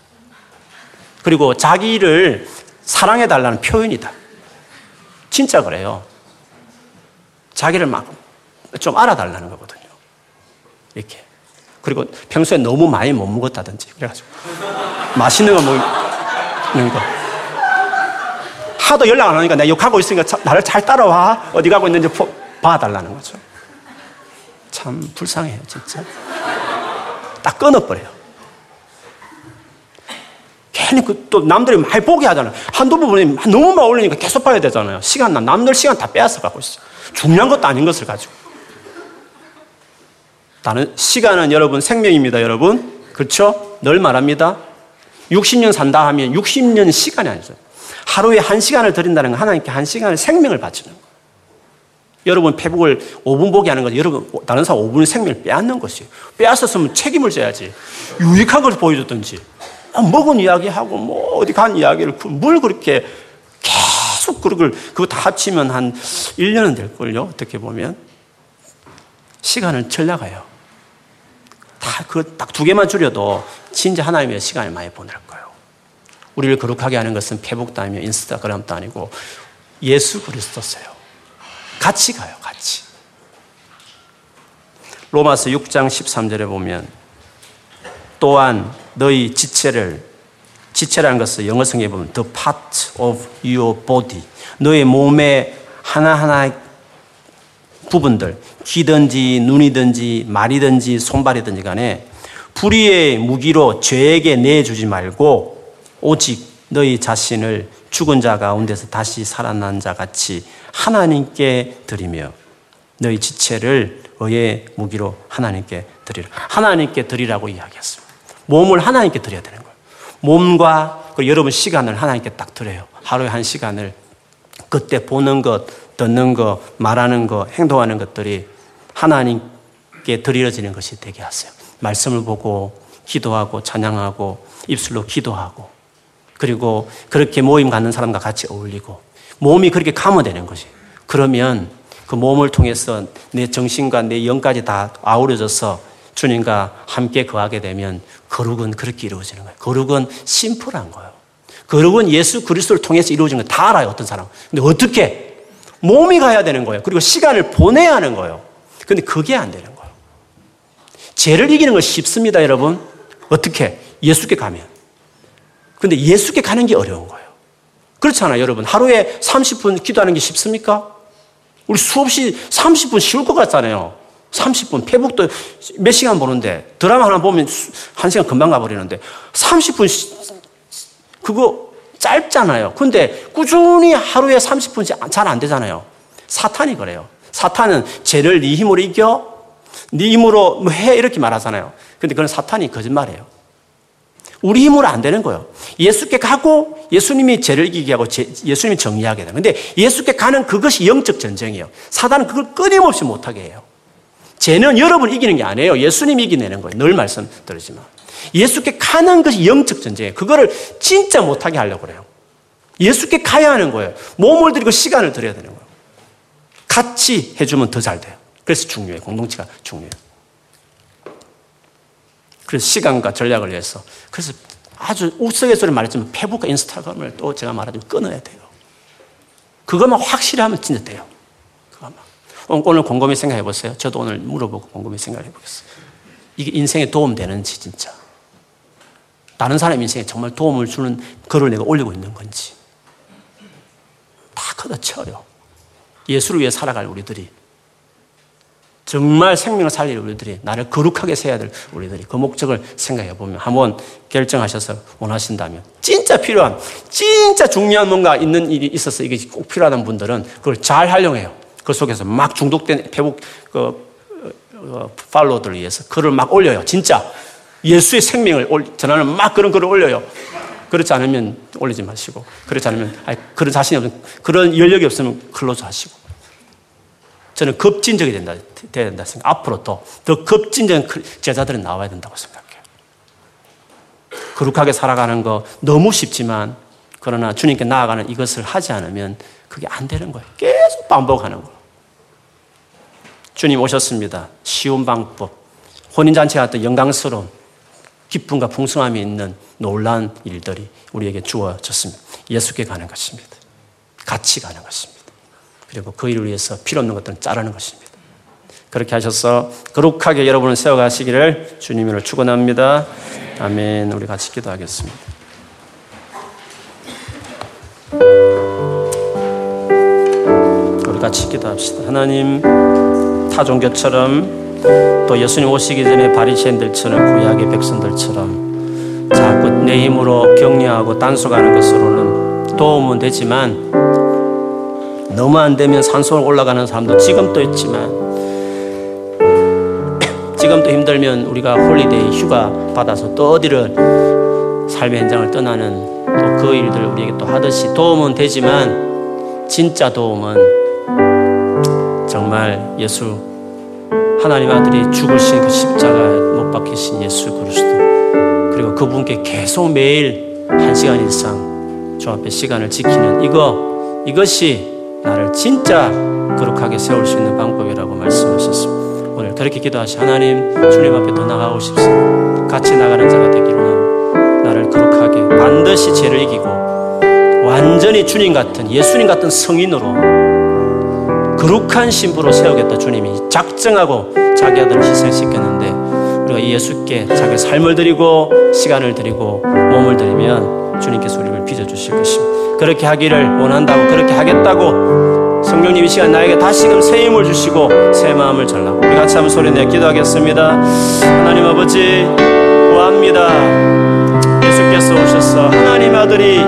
그리고 1.23 1.55
자기를 1.55 2.49
사랑해달라는 2.83 3.61
표현이다. 3.61 4.11
진짜 5.29 5.63
그래요. 5.63 6.03
자기를 7.53 7.87
막 7.87 8.23
좀 8.81 8.97
알아달라는 8.97 9.51
거거든요. 9.51 9.82
이렇게. 10.95 11.25
그리고 11.81 12.05
평소에 12.29 12.59
너무 12.59 12.89
많이 12.89 13.13
못 13.13 13.27
먹었다든지. 13.27 13.89
그래가지고. 13.95 14.29
맛있는 15.17 15.55
거 15.55 15.61
먹는 15.63 16.93
거. 16.93 17.01
하도 18.79 19.09
연락 19.09 19.31
안 19.31 19.39
하니까 19.39 19.55
내가 19.57 19.69
욕하고 19.69 19.99
있으니까 20.01 20.37
나를 20.45 20.63
잘 20.63 20.85
따라와. 20.85 21.51
어디 21.53 21.69
가고 21.69 21.87
있는지 21.87 22.09
봐달라는 22.61 23.15
거죠. 23.15 23.39
참 24.71 25.11
불쌍해요, 25.15 25.59
진짜. 25.67 26.03
딱 27.43 27.59
끊어버려요. 27.59 28.07
괜히 30.73 31.05
그 31.05 31.27
또 31.33 31.41
남들이 31.41 31.79
많이 31.79 32.05
보게 32.05 32.27
하잖아요. 32.27 32.53
한두 32.75 32.99
부분이 32.99 33.25
너무 33.51 33.75
많이 33.75 33.89
올리니까 33.89 34.17
계속 34.17 34.45
봐야 34.45 34.61
되잖아요. 34.61 35.01
시간, 35.01 35.33
남들 35.33 35.75
시간 35.75 35.97
다 35.97 36.07
빼앗아 36.07 36.43
가고 36.43 36.59
있어. 36.61 36.79
중요한 37.15 37.49
것도 37.49 37.67
아닌 37.67 37.87
것을 37.87 38.07
가지고. 38.07 38.42
나는 40.65 40.93
시간은 40.95 41.53
여러분 41.53 41.81
생명입니다, 41.81 42.41
여러분. 42.41 42.93
그렇죠? 43.13 43.79
늘 43.83 43.99
말합니다. 43.99 44.59
60년 45.31 45.73
산다 45.73 46.07
하면 46.09 46.33
60년 46.33 46.93
시간이 46.93 47.29
아니죠. 47.29 47.55
하루에 48.07 48.39
한 48.39 48.61
시간을 48.61 48.93
드린다는 48.93 49.31
건 49.31 49.41
하나님께 49.41 49.71
한 49.71 49.85
시간을 49.85 50.17
생명을 50.17 50.59
바치는 50.59 50.93
거예요. 50.93 51.03
여러분 52.27 52.55
페북을 52.55 53.01
5분 53.25 53.53
보게 53.53 53.71
하는 53.71 53.83
건 53.83 53.97
여러분 53.97 54.29
다른 54.47 54.63
사람 54.63 54.83
5분의 54.83 55.07
생명을 55.07 55.43
빼앗는 55.43 55.81
것이에요. 55.81 56.09
빼앗았으면 56.39 56.95
책임을 56.95 57.31
져야지. 57.31 57.73
유익한 58.21 58.63
걸 58.63 58.73
보여줬든지. 58.73 59.39
아, 59.95 60.03
먹은 60.03 60.39
이야기하고 60.39 60.97
뭐 60.97 61.39
어디 61.39 61.53
간 61.53 61.77
이야기를 61.77 62.19
뭘 62.25 62.61
그렇게 62.61 63.05
계속 63.61 64.41
그걸 64.41 64.71
그거 64.71 65.07
다 65.07 65.19
합치면 65.19 65.71
한 65.71 65.93
1년은 65.93 66.77
될걸요. 66.77 67.31
어떻게 67.33 67.59
보면. 67.59 67.97
시간을 69.41 69.89
절약해요. 69.89 70.52
다 71.83 72.05
그 72.07 72.23
딱 72.39 72.53
두 72.53 72.65
개만 72.65 72.89
줄여도 72.89 73.45
진짜 73.73 74.05
하나님의 74.05 74.41
시간을 74.41 74.71
많이 74.71 74.89
보낼 74.91 75.15
거예요. 75.27 75.51
우리를 76.37 76.57
거룩하게 76.59 76.97
하는 76.97 77.13
것은 77.13 77.43
페북도 77.43 77.83
아니며 77.83 78.01
인스타그램도 78.01 78.75
아니고 78.75 79.11
예수 79.83 80.23
그리스도세요. 80.23 80.85
같이 81.81 82.13
가요, 82.13 82.35
같이. 82.41 82.85
로마서 85.11 85.51
6장 85.51 85.89
13절에 85.89 86.47
보면 86.47 86.89
또한 88.21 88.73
너희 88.95 89.35
지체를 89.35 90.05
지체라는 90.73 91.19
것을 91.19 91.47
영어 91.49 91.65
성에 91.65 91.89
보면 91.89 92.13
the 92.13 92.27
part 92.33 92.93
of 92.99 93.27
your 93.45 93.79
body 93.85 94.23
너의 94.59 94.85
몸의 94.85 95.59
하나하나 95.83 96.62
부분들 97.93 98.39
귀든지 98.65 99.41
눈이든지 99.41 100.25
말이든지 100.27 100.99
손발이든지 100.99 101.63
간에 101.63 102.07
불의의 102.55 103.19
무기로 103.19 103.81
죄에게 103.81 104.37
내주지 104.37 104.87
말고 104.87 105.75
오직 106.01 106.53
너희 106.71 106.99
자신을 106.99 107.69
죽은 107.91 108.23
자 108.23 108.39
가운데서 108.39 108.87
다시 108.89 109.27
살아난 109.27 109.79
자 109.79 109.93
같이 109.93 110.43
하나님께 110.73 111.83
드리며 111.87 112.33
너희 112.99 113.19
지체를 113.19 114.03
의의 114.21 114.65
무기로 114.77 115.15
하나님께 115.29 115.85
드리라. 116.07 116.29
하나님께 116.33 117.07
드리라고 117.09 117.51
이야기했습니다. 117.51 118.15
몸을 118.47 118.79
하나님께 118.79 119.21
드려야 119.21 119.43
되는 119.43 119.59
거예요. 119.59 119.77
몸과 120.21 121.13
그 121.15 121.29
여러분 121.29 121.51
시간을 121.51 122.01
하나님께 122.01 122.31
딱 122.31 122.55
드려요. 122.55 122.87
하루에 123.03 123.29
한 123.29 123.43
시간을 123.43 123.93
그때 124.71 125.05
보는 125.05 125.43
것, 125.43 125.67
듣는 126.03 126.35
것, 126.35 126.59
말하는 126.79 127.27
것, 127.27 127.49
행동하는 127.53 127.99
것들이 127.99 128.47
하나님께 128.95 130.23
드려지는 130.23 130.73
것이 130.73 130.99
되게 131.01 131.23
하세요. 131.23 131.53
말씀을 131.81 132.25
보고 132.25 132.73
기도하고 133.07 133.63
찬양하고 133.63 134.45
입술로 134.67 135.07
기도하고 135.07 135.71
그리고 136.39 136.91
그렇게 137.09 137.41
모임 137.43 137.71
갖는 137.71 137.93
사람과 137.93 138.19
같이 138.19 138.47
어울리고 138.51 139.01
몸이 139.39 139.71
그렇게 139.71 139.93
감화되는 139.93 140.47
것이 140.47 140.67
그러면 141.07 141.69
그 142.07 142.15
몸을 142.15 142.51
통해서 142.51 143.05
내 143.33 143.47
정신과 143.49 144.03
내 144.03 144.27
영까지 144.27 144.65
다 144.65 144.93
아우러져서 145.03 145.81
주님과 146.15 146.85
함께 146.87 147.27
거하게 147.27 147.61
되면 147.61 148.03
거룩은 148.29 148.73
그렇게 148.73 149.07
이루어지는 149.07 149.45
거예요. 149.45 149.57
거룩은 149.59 150.09
심플한 150.25 150.91
거예요. 150.91 151.11
거룩은 151.69 152.11
예수 152.11 152.45
그리스도를 152.45 152.83
통해서 152.83 153.15
이루어지는 153.15 153.45
거다 153.45 153.71
알아요, 153.71 153.89
어떤 153.89 154.07
사람. 154.07 154.27
근데 154.51 154.63
어떻게? 154.63 155.32
몸이 155.83 156.21
가야 156.21 156.45
되는 156.45 156.65
거예요. 156.65 156.83
그리고 156.83 157.01
시간을 157.01 157.51
보내야 157.51 157.97
하는 157.97 158.15
거예요. 158.15 158.43
근데 158.87 159.03
그게 159.03 159.35
안 159.35 159.51
되는 159.51 159.75
거예요. 159.75 159.91
죄를 161.15 161.51
이기는 161.51 161.73
건 161.73 161.83
쉽습니다, 161.83 162.43
여러분. 162.43 162.81
어떻게? 163.29 163.81
예수께 164.03 164.37
가면. 164.37 164.65
근데 165.79 165.97
예수께 165.99 166.41
가는 166.41 166.65
게 166.67 166.77
어려운 166.77 167.09
거예요. 167.09 167.27
그렇잖아요, 167.99 168.41
여러분. 168.41 168.65
하루에 168.65 169.19
30분 169.21 169.83
기도하는 169.83 170.15
게 170.15 170.21
쉽습니까? 170.21 170.95
우리 171.67 171.79
수없이 171.79 172.37
30분 172.51 173.01
쉬울 173.01 173.25
것 173.25 173.35
같잖아요. 173.35 173.95
30분, 174.31 174.87
페북도 174.87 175.29
몇 175.79 175.91
시간 175.91 176.19
보는데, 176.19 176.75
드라마 176.79 177.07
하나 177.07 177.21
보면 177.21 177.47
한 177.95 178.11
시간 178.11 178.27
금방 178.27 178.51
가버리는데, 178.51 179.01
30분, 179.33 180.33
그거 181.23 181.72
짧잖아요. 182.03 182.75
근데 182.75 183.27
꾸준히 183.33 183.95
하루에 183.95 184.37
30분씩 184.37 185.11
잘 185.11 185.29
안 185.29 185.39
되잖아요. 185.39 185.85
사탄이 186.27 186.77
그래요. 186.77 187.07
사탄은 187.31 187.85
죄를 188.03 188.41
네 188.41 188.55
힘으로 188.55 188.81
이겨? 188.81 189.33
네 189.93 190.11
힘으로 190.11 190.57
뭐 190.57 190.73
해? 190.73 190.97
이렇게 190.97 191.21
말하잖아요. 191.21 191.73
근데 192.01 192.15
그건 192.15 192.27
사탄이 192.27 192.73
거짓말이에요. 192.73 193.25
우리 194.43 194.63
힘으로 194.65 194.89
안 194.89 195.01
되는 195.01 195.23
거예요. 195.23 195.47
예수께 195.79 196.19
가고 196.19 196.89
예수님이 196.91 197.41
죄를 197.41 197.67
이기게 197.69 197.93
하고 197.93 198.07
예수님이 198.45 198.77
정리하게 198.77 199.23
돼요. 199.25 199.35
근데 199.35 199.55
예수께 199.79 200.17
가는 200.17 200.45
그것이 200.45 200.89
영적 200.89 201.21
전쟁이에요. 201.21 201.71
사단은 201.91 202.27
그걸 202.27 202.53
끊임없이 202.53 203.05
못하게 203.05 203.43
해요. 203.43 203.63
죄는 204.41 204.77
여러분 204.79 205.13
이기는 205.13 205.37
게 205.37 205.45
아니에요. 205.45 205.79
예수님이 205.79 206.25
이기내는 206.25 206.63
거예요. 206.63 206.77
늘 206.77 206.95
말씀드리지만. 206.95 207.85
예수께 208.35 208.79
가는 208.79 209.23
것이 209.23 209.47
영적 209.47 209.83
전쟁이에요. 209.83 210.15
그거를 210.15 210.53
진짜 210.81 211.21
못하게 211.21 211.59
하려고 211.59 211.87
그래요. 211.87 212.05
예수께 212.81 213.23
가야 213.23 213.53
하는 213.53 213.71
거예요. 213.71 213.95
몸을 214.17 214.53
들이고 214.53 214.71
시간을 214.71 215.13
들여야 215.13 215.35
되는 215.35 215.49
거예요. 215.51 215.63
같이 216.69 217.37
해주면 217.41 217.71
더 217.71 217.81
잘 217.81 218.01
돼요. 218.01 218.17
그래서 218.45 218.67
중요해요. 218.67 219.01
공동체가 219.03 219.47
중요해요. 219.63 219.91
그래서 222.47 222.67
시간과 222.67 223.15
전략을 223.15 223.51
위해서. 223.51 223.83
그래서 224.11 224.33
아주 224.77 225.15
우스갯소리 225.19 225.71
말했지만 225.71 226.11
페북과 226.13 226.49
인스타그램을 226.49 227.17
또 227.17 227.35
제가 227.35 227.53
말하자면 227.53 227.89
끊어야 227.89 228.21
돼요. 228.21 228.41
그것만 229.65 230.01
확실히 230.01 230.43
하면 230.43 230.61
진짜 230.61 230.83
돼요. 230.83 231.07
그것만. 231.71 231.95
오늘 232.49 232.83
곰곰이 232.83 233.15
생각해 233.17 233.43
보세요. 233.43 233.77
저도 233.79 234.01
오늘 234.01 234.19
물어보고 234.19 234.69
곰곰이 234.69 234.99
생각해 234.99 235.31
보겠어요. 235.31 235.69
이게 236.37 236.51
인생에 236.59 236.91
도움 236.91 237.15
되는지 237.15 237.61
진짜. 237.61 237.93
다른 239.43 239.59
사람 239.59 239.83
인생에 239.83 240.07
정말 240.07 240.31
도움을 240.31 240.69
주는 240.69 241.01
글을 241.27 241.51
내가 241.51 241.65
올리고 241.67 241.93
있는 241.93 242.15
건지. 242.15 242.53
다 244.35 244.55
걷어쳐요. 244.57 245.25
예수를 246.09 246.39
위해 246.39 246.49
살아갈 246.49 246.87
우리들이. 246.87 247.29
정말 248.85 249.37
생명을 249.37 249.69
살릴 249.69 249.99
우리들이 249.99 250.39
나를 250.43 250.71
거룩하게 250.71 251.17
세야 251.17 251.39
될 251.39 251.51
우리들이 251.73 252.05
그 252.09 252.15
목적을 252.15 252.63
생각해 252.77 253.17
보면 253.17 253.39
한번 253.39 253.77
결정하셔서 254.11 254.77
원하신다면 255.01 255.65
진짜 255.81 256.19
필요한 256.19 256.57
진짜 256.89 257.49
중요한 257.49 257.89
뭔가 257.89 258.15
있는 258.15 258.49
일이 258.49 258.67
있어서 258.67 259.03
이게 259.03 259.19
꼭 259.29 259.49
필요하다는 259.49 259.85
분들은 259.85 260.23
그걸 260.37 260.63
잘 260.63 260.89
활용해요. 260.89 261.35
그 261.65 261.73
속에서 261.73 262.05
막 262.05 262.37
중독된 262.37 262.93
페북 262.93 263.19
그 263.51 263.91
어, 264.55 264.89
팔로워들을 265.11 265.57
위해서 265.57 265.83
글을 265.89 266.13
막 266.13 266.33
올려요. 266.33 266.65
진짜 266.65 267.05
예수의 267.65 268.03
생명을 268.03 268.49
전하는 268.77 269.07
막 269.07 269.35
그런 269.35 269.53
글을 269.53 269.67
올려요. 269.67 270.03
그렇지 270.71 270.93
않으면 270.95 271.37
올리지 271.59 271.83
마시고 271.83 272.25
그렇지 272.47 272.67
않으면 272.69 272.99
아니, 273.05 273.19
그런 273.35 273.53
자신이 273.53 273.77
없으면 273.77 274.03
그런 274.23 274.57
영력이 274.57 274.85
없으면 274.85 275.31
close 275.33 275.63
하시고 275.63 275.95
저는 277.35 277.59
급진적이 277.59 278.13
된다, 278.13 278.35
돼야 278.71 278.87
된다 278.87 279.05
생각. 279.05 279.29
앞으로 279.29 279.63
더, 279.63 279.83
더 280.05 280.25
급진적인 280.25 280.89
제자들은 281.21 281.63
나와야 281.63 281.89
된다고 281.89 282.17
생각해요. 282.17 282.43
거룩하게 284.35 284.73
살아가는 284.73 285.23
거 285.23 285.45
너무 285.61 285.93
쉽지만 285.93 286.57
그러나 287.01 287.33
주님께 287.33 287.65
나아가는 287.65 288.09
이것을 288.09 288.43
하지 288.43 288.73
않으면 288.73 289.17
그게 289.49 289.67
안 289.69 289.89
되는 289.89 290.13
거예요. 290.13 290.27
계속 290.37 290.89
반복하는 290.89 291.43
거예요. 291.43 291.57
주님 293.35 293.61
오셨습니다. 293.61 294.29
쉬운 294.45 294.87
방법. 294.87 295.37
혼인잔치 295.97 296.39
같은 296.39 296.63
영광스러운 296.65 297.29
기쁨과 298.13 298.49
풍성함이 298.49 299.01
있는 299.01 299.35
놀란 299.57 300.15
일들이 300.25 300.69
우리에게 300.93 301.23
주어졌습니다. 301.23 302.03
예수께 302.29 302.65
가는 302.65 302.87
것입니다. 302.87 303.31
같이 304.05 304.41
가는 304.41 304.63
것입니다. 304.63 305.01
그리고 305.67 305.93
그 305.93 306.11
일을 306.11 306.27
위해서 306.27 306.59
필요 306.63 306.81
없는 306.81 306.95
것들은 306.95 307.21
자르는 307.23 307.53
것입니다. 307.53 307.91
그렇게 308.69 308.95
하셔서 308.95 309.51
거룩하게 309.73 310.27
여러분을 310.27 310.57
세워가시기를 310.57 311.57
주님으로 311.59 312.03
축원합니다. 312.03 312.87
아멘. 313.39 313.93
우리 313.93 314.07
같이 314.07 314.31
기도하겠습니다. 314.31 314.99
우리 320.87 320.99
같이 321.01 321.31
기도합시다. 321.31 321.87
하나님 321.87 322.43
타 323.35 323.43
종교처럼 323.43 324.42
또 325.07 325.19
예수님 325.19 325.51
오시기 325.51 325.85
전에 325.85 326.13
바리새인들처럼 326.13 327.19
구약의 327.19 327.51
백성들처럼 327.51 329.09
자꾸 329.15 329.49
내 329.49 329.85
힘으로 329.85 330.35
격리하고 330.35 330.99
단속하는 330.99 331.55
것으로는 331.55 332.57
도움은 332.57 332.99
되지만 332.99 333.71
너무 335.15 335.39
안 335.39 335.57
되면 335.57 335.83
산속을 335.83 336.25
올라가는 336.25 336.67
사람도 336.67 336.97
지금도 336.99 337.41
있지만 337.43 337.91
지금도 340.37 340.71
힘들면 340.71 341.27
우리가 341.27 341.55
holiday 341.55 342.11
휴가 342.21 342.51
받아서 342.75 343.15
또 343.15 343.33
어디를 343.33 343.75
삶의 344.69 345.01
현장을 345.01 345.31
떠나는 345.31 345.93
또 346.07 346.33
그 346.43 346.55
일들 346.55 346.85
우리에게 346.85 347.17
또 347.19 347.25
하듯이 347.25 347.73
도움은 347.73 348.15
되지만 348.15 349.47
진짜 349.49 349.93
도움은 349.93 350.37
정말 352.09 352.75
예수 352.81 353.32
하나님 354.23 354.49
아들이 354.53 354.89
죽으신 354.93 355.41
그 355.41 355.51
십자가에 355.51 356.21
못 356.21 356.53
박히신 356.53 357.03
예수 357.03 357.29
그리스도 357.33 357.67
그리고 358.53 358.73
그분께 358.73 359.21
계속 359.25 359.69
매일 359.73 360.47
한 360.49 360.73
시간 360.77 361.05
이상 361.05 361.99
주 361.99 362.09
앞에 362.09 362.31
시간을 362.31 362.71
지키는 362.71 363.25
이거 363.25 364.05
이것이 364.07 365.01
나를 365.03 365.33
진짜 365.33 365.91
거룩하게 366.39 366.79
세울 366.79 367.05
수 367.05 367.17
있는 367.17 367.37
방법이라고 367.37 367.97
말씀하셨습니다. 367.97 369.11
오늘 369.17 369.35
그렇게 369.35 369.59
기도하시 369.59 369.99
하나님 369.99 370.53
주님 370.71 370.95
앞에 370.95 371.13
더 371.15 371.27
나가고 371.27 371.59
싶습니다. 371.59 372.47
같이 372.47 372.77
나가는 372.77 373.09
자가 373.09 373.29
되기로 373.29 373.57
는 373.57 374.43
나를 374.45 374.71
거룩하게 374.71 375.37
반드시 375.37 375.93
죄를 375.95 376.21
이기고 376.21 376.45
완전히 377.45 378.07
주님 378.07 378.33
같은 378.33 378.71
예수님 378.71 379.09
같은 379.09 379.29
성인으로 379.29 380.22
거룩한 381.43 381.91
신부로 381.91 382.31
세우겠다 382.31 382.79
주님이 382.79 383.29
작정하고 383.29 384.15
자기 384.39 384.61
아들을 384.61 384.81
희생시켰는데 384.81 385.71
우리가 386.23 386.41
예수께 386.41 387.07
자기 387.07 387.37
삶을 387.37 387.75
드리고 387.75 388.31
시간을 388.55 388.95
드리고 388.95 389.43
몸을 389.45 389.97
드리면 389.97 390.81
주님께서 390.81 391.19
우리를 391.19 391.45
빚어주실 391.45 391.97
것입니다. 391.97 392.59
그렇게 392.59 392.87
하기를 392.87 393.41
원한다고 393.41 393.89
그렇게 393.89 394.13
하겠다고 394.13 395.43
성령님 395.43 395.85
이 395.85 395.89
시간 395.89 396.13
나에게 396.13 396.39
다시금 396.39 396.81
새 396.81 397.07
힘을 397.07 397.25
주시고 397.25 397.93
새 397.93 398.15
마음을 398.15 398.47
전라고 398.47 398.79
우리 398.79 398.95
같이 398.95 399.17
한번 399.17 399.29
소리 399.29 399.51
내 399.51 399.67
기도하겠습니다. 399.67 400.49
하나님 401.01 401.45
아버지 401.45 402.07
구합니다. 402.71 403.27
예수께서 404.47 404.95
오셔서 404.95 405.49
하나님 405.49 405.93
아들이 405.93 406.39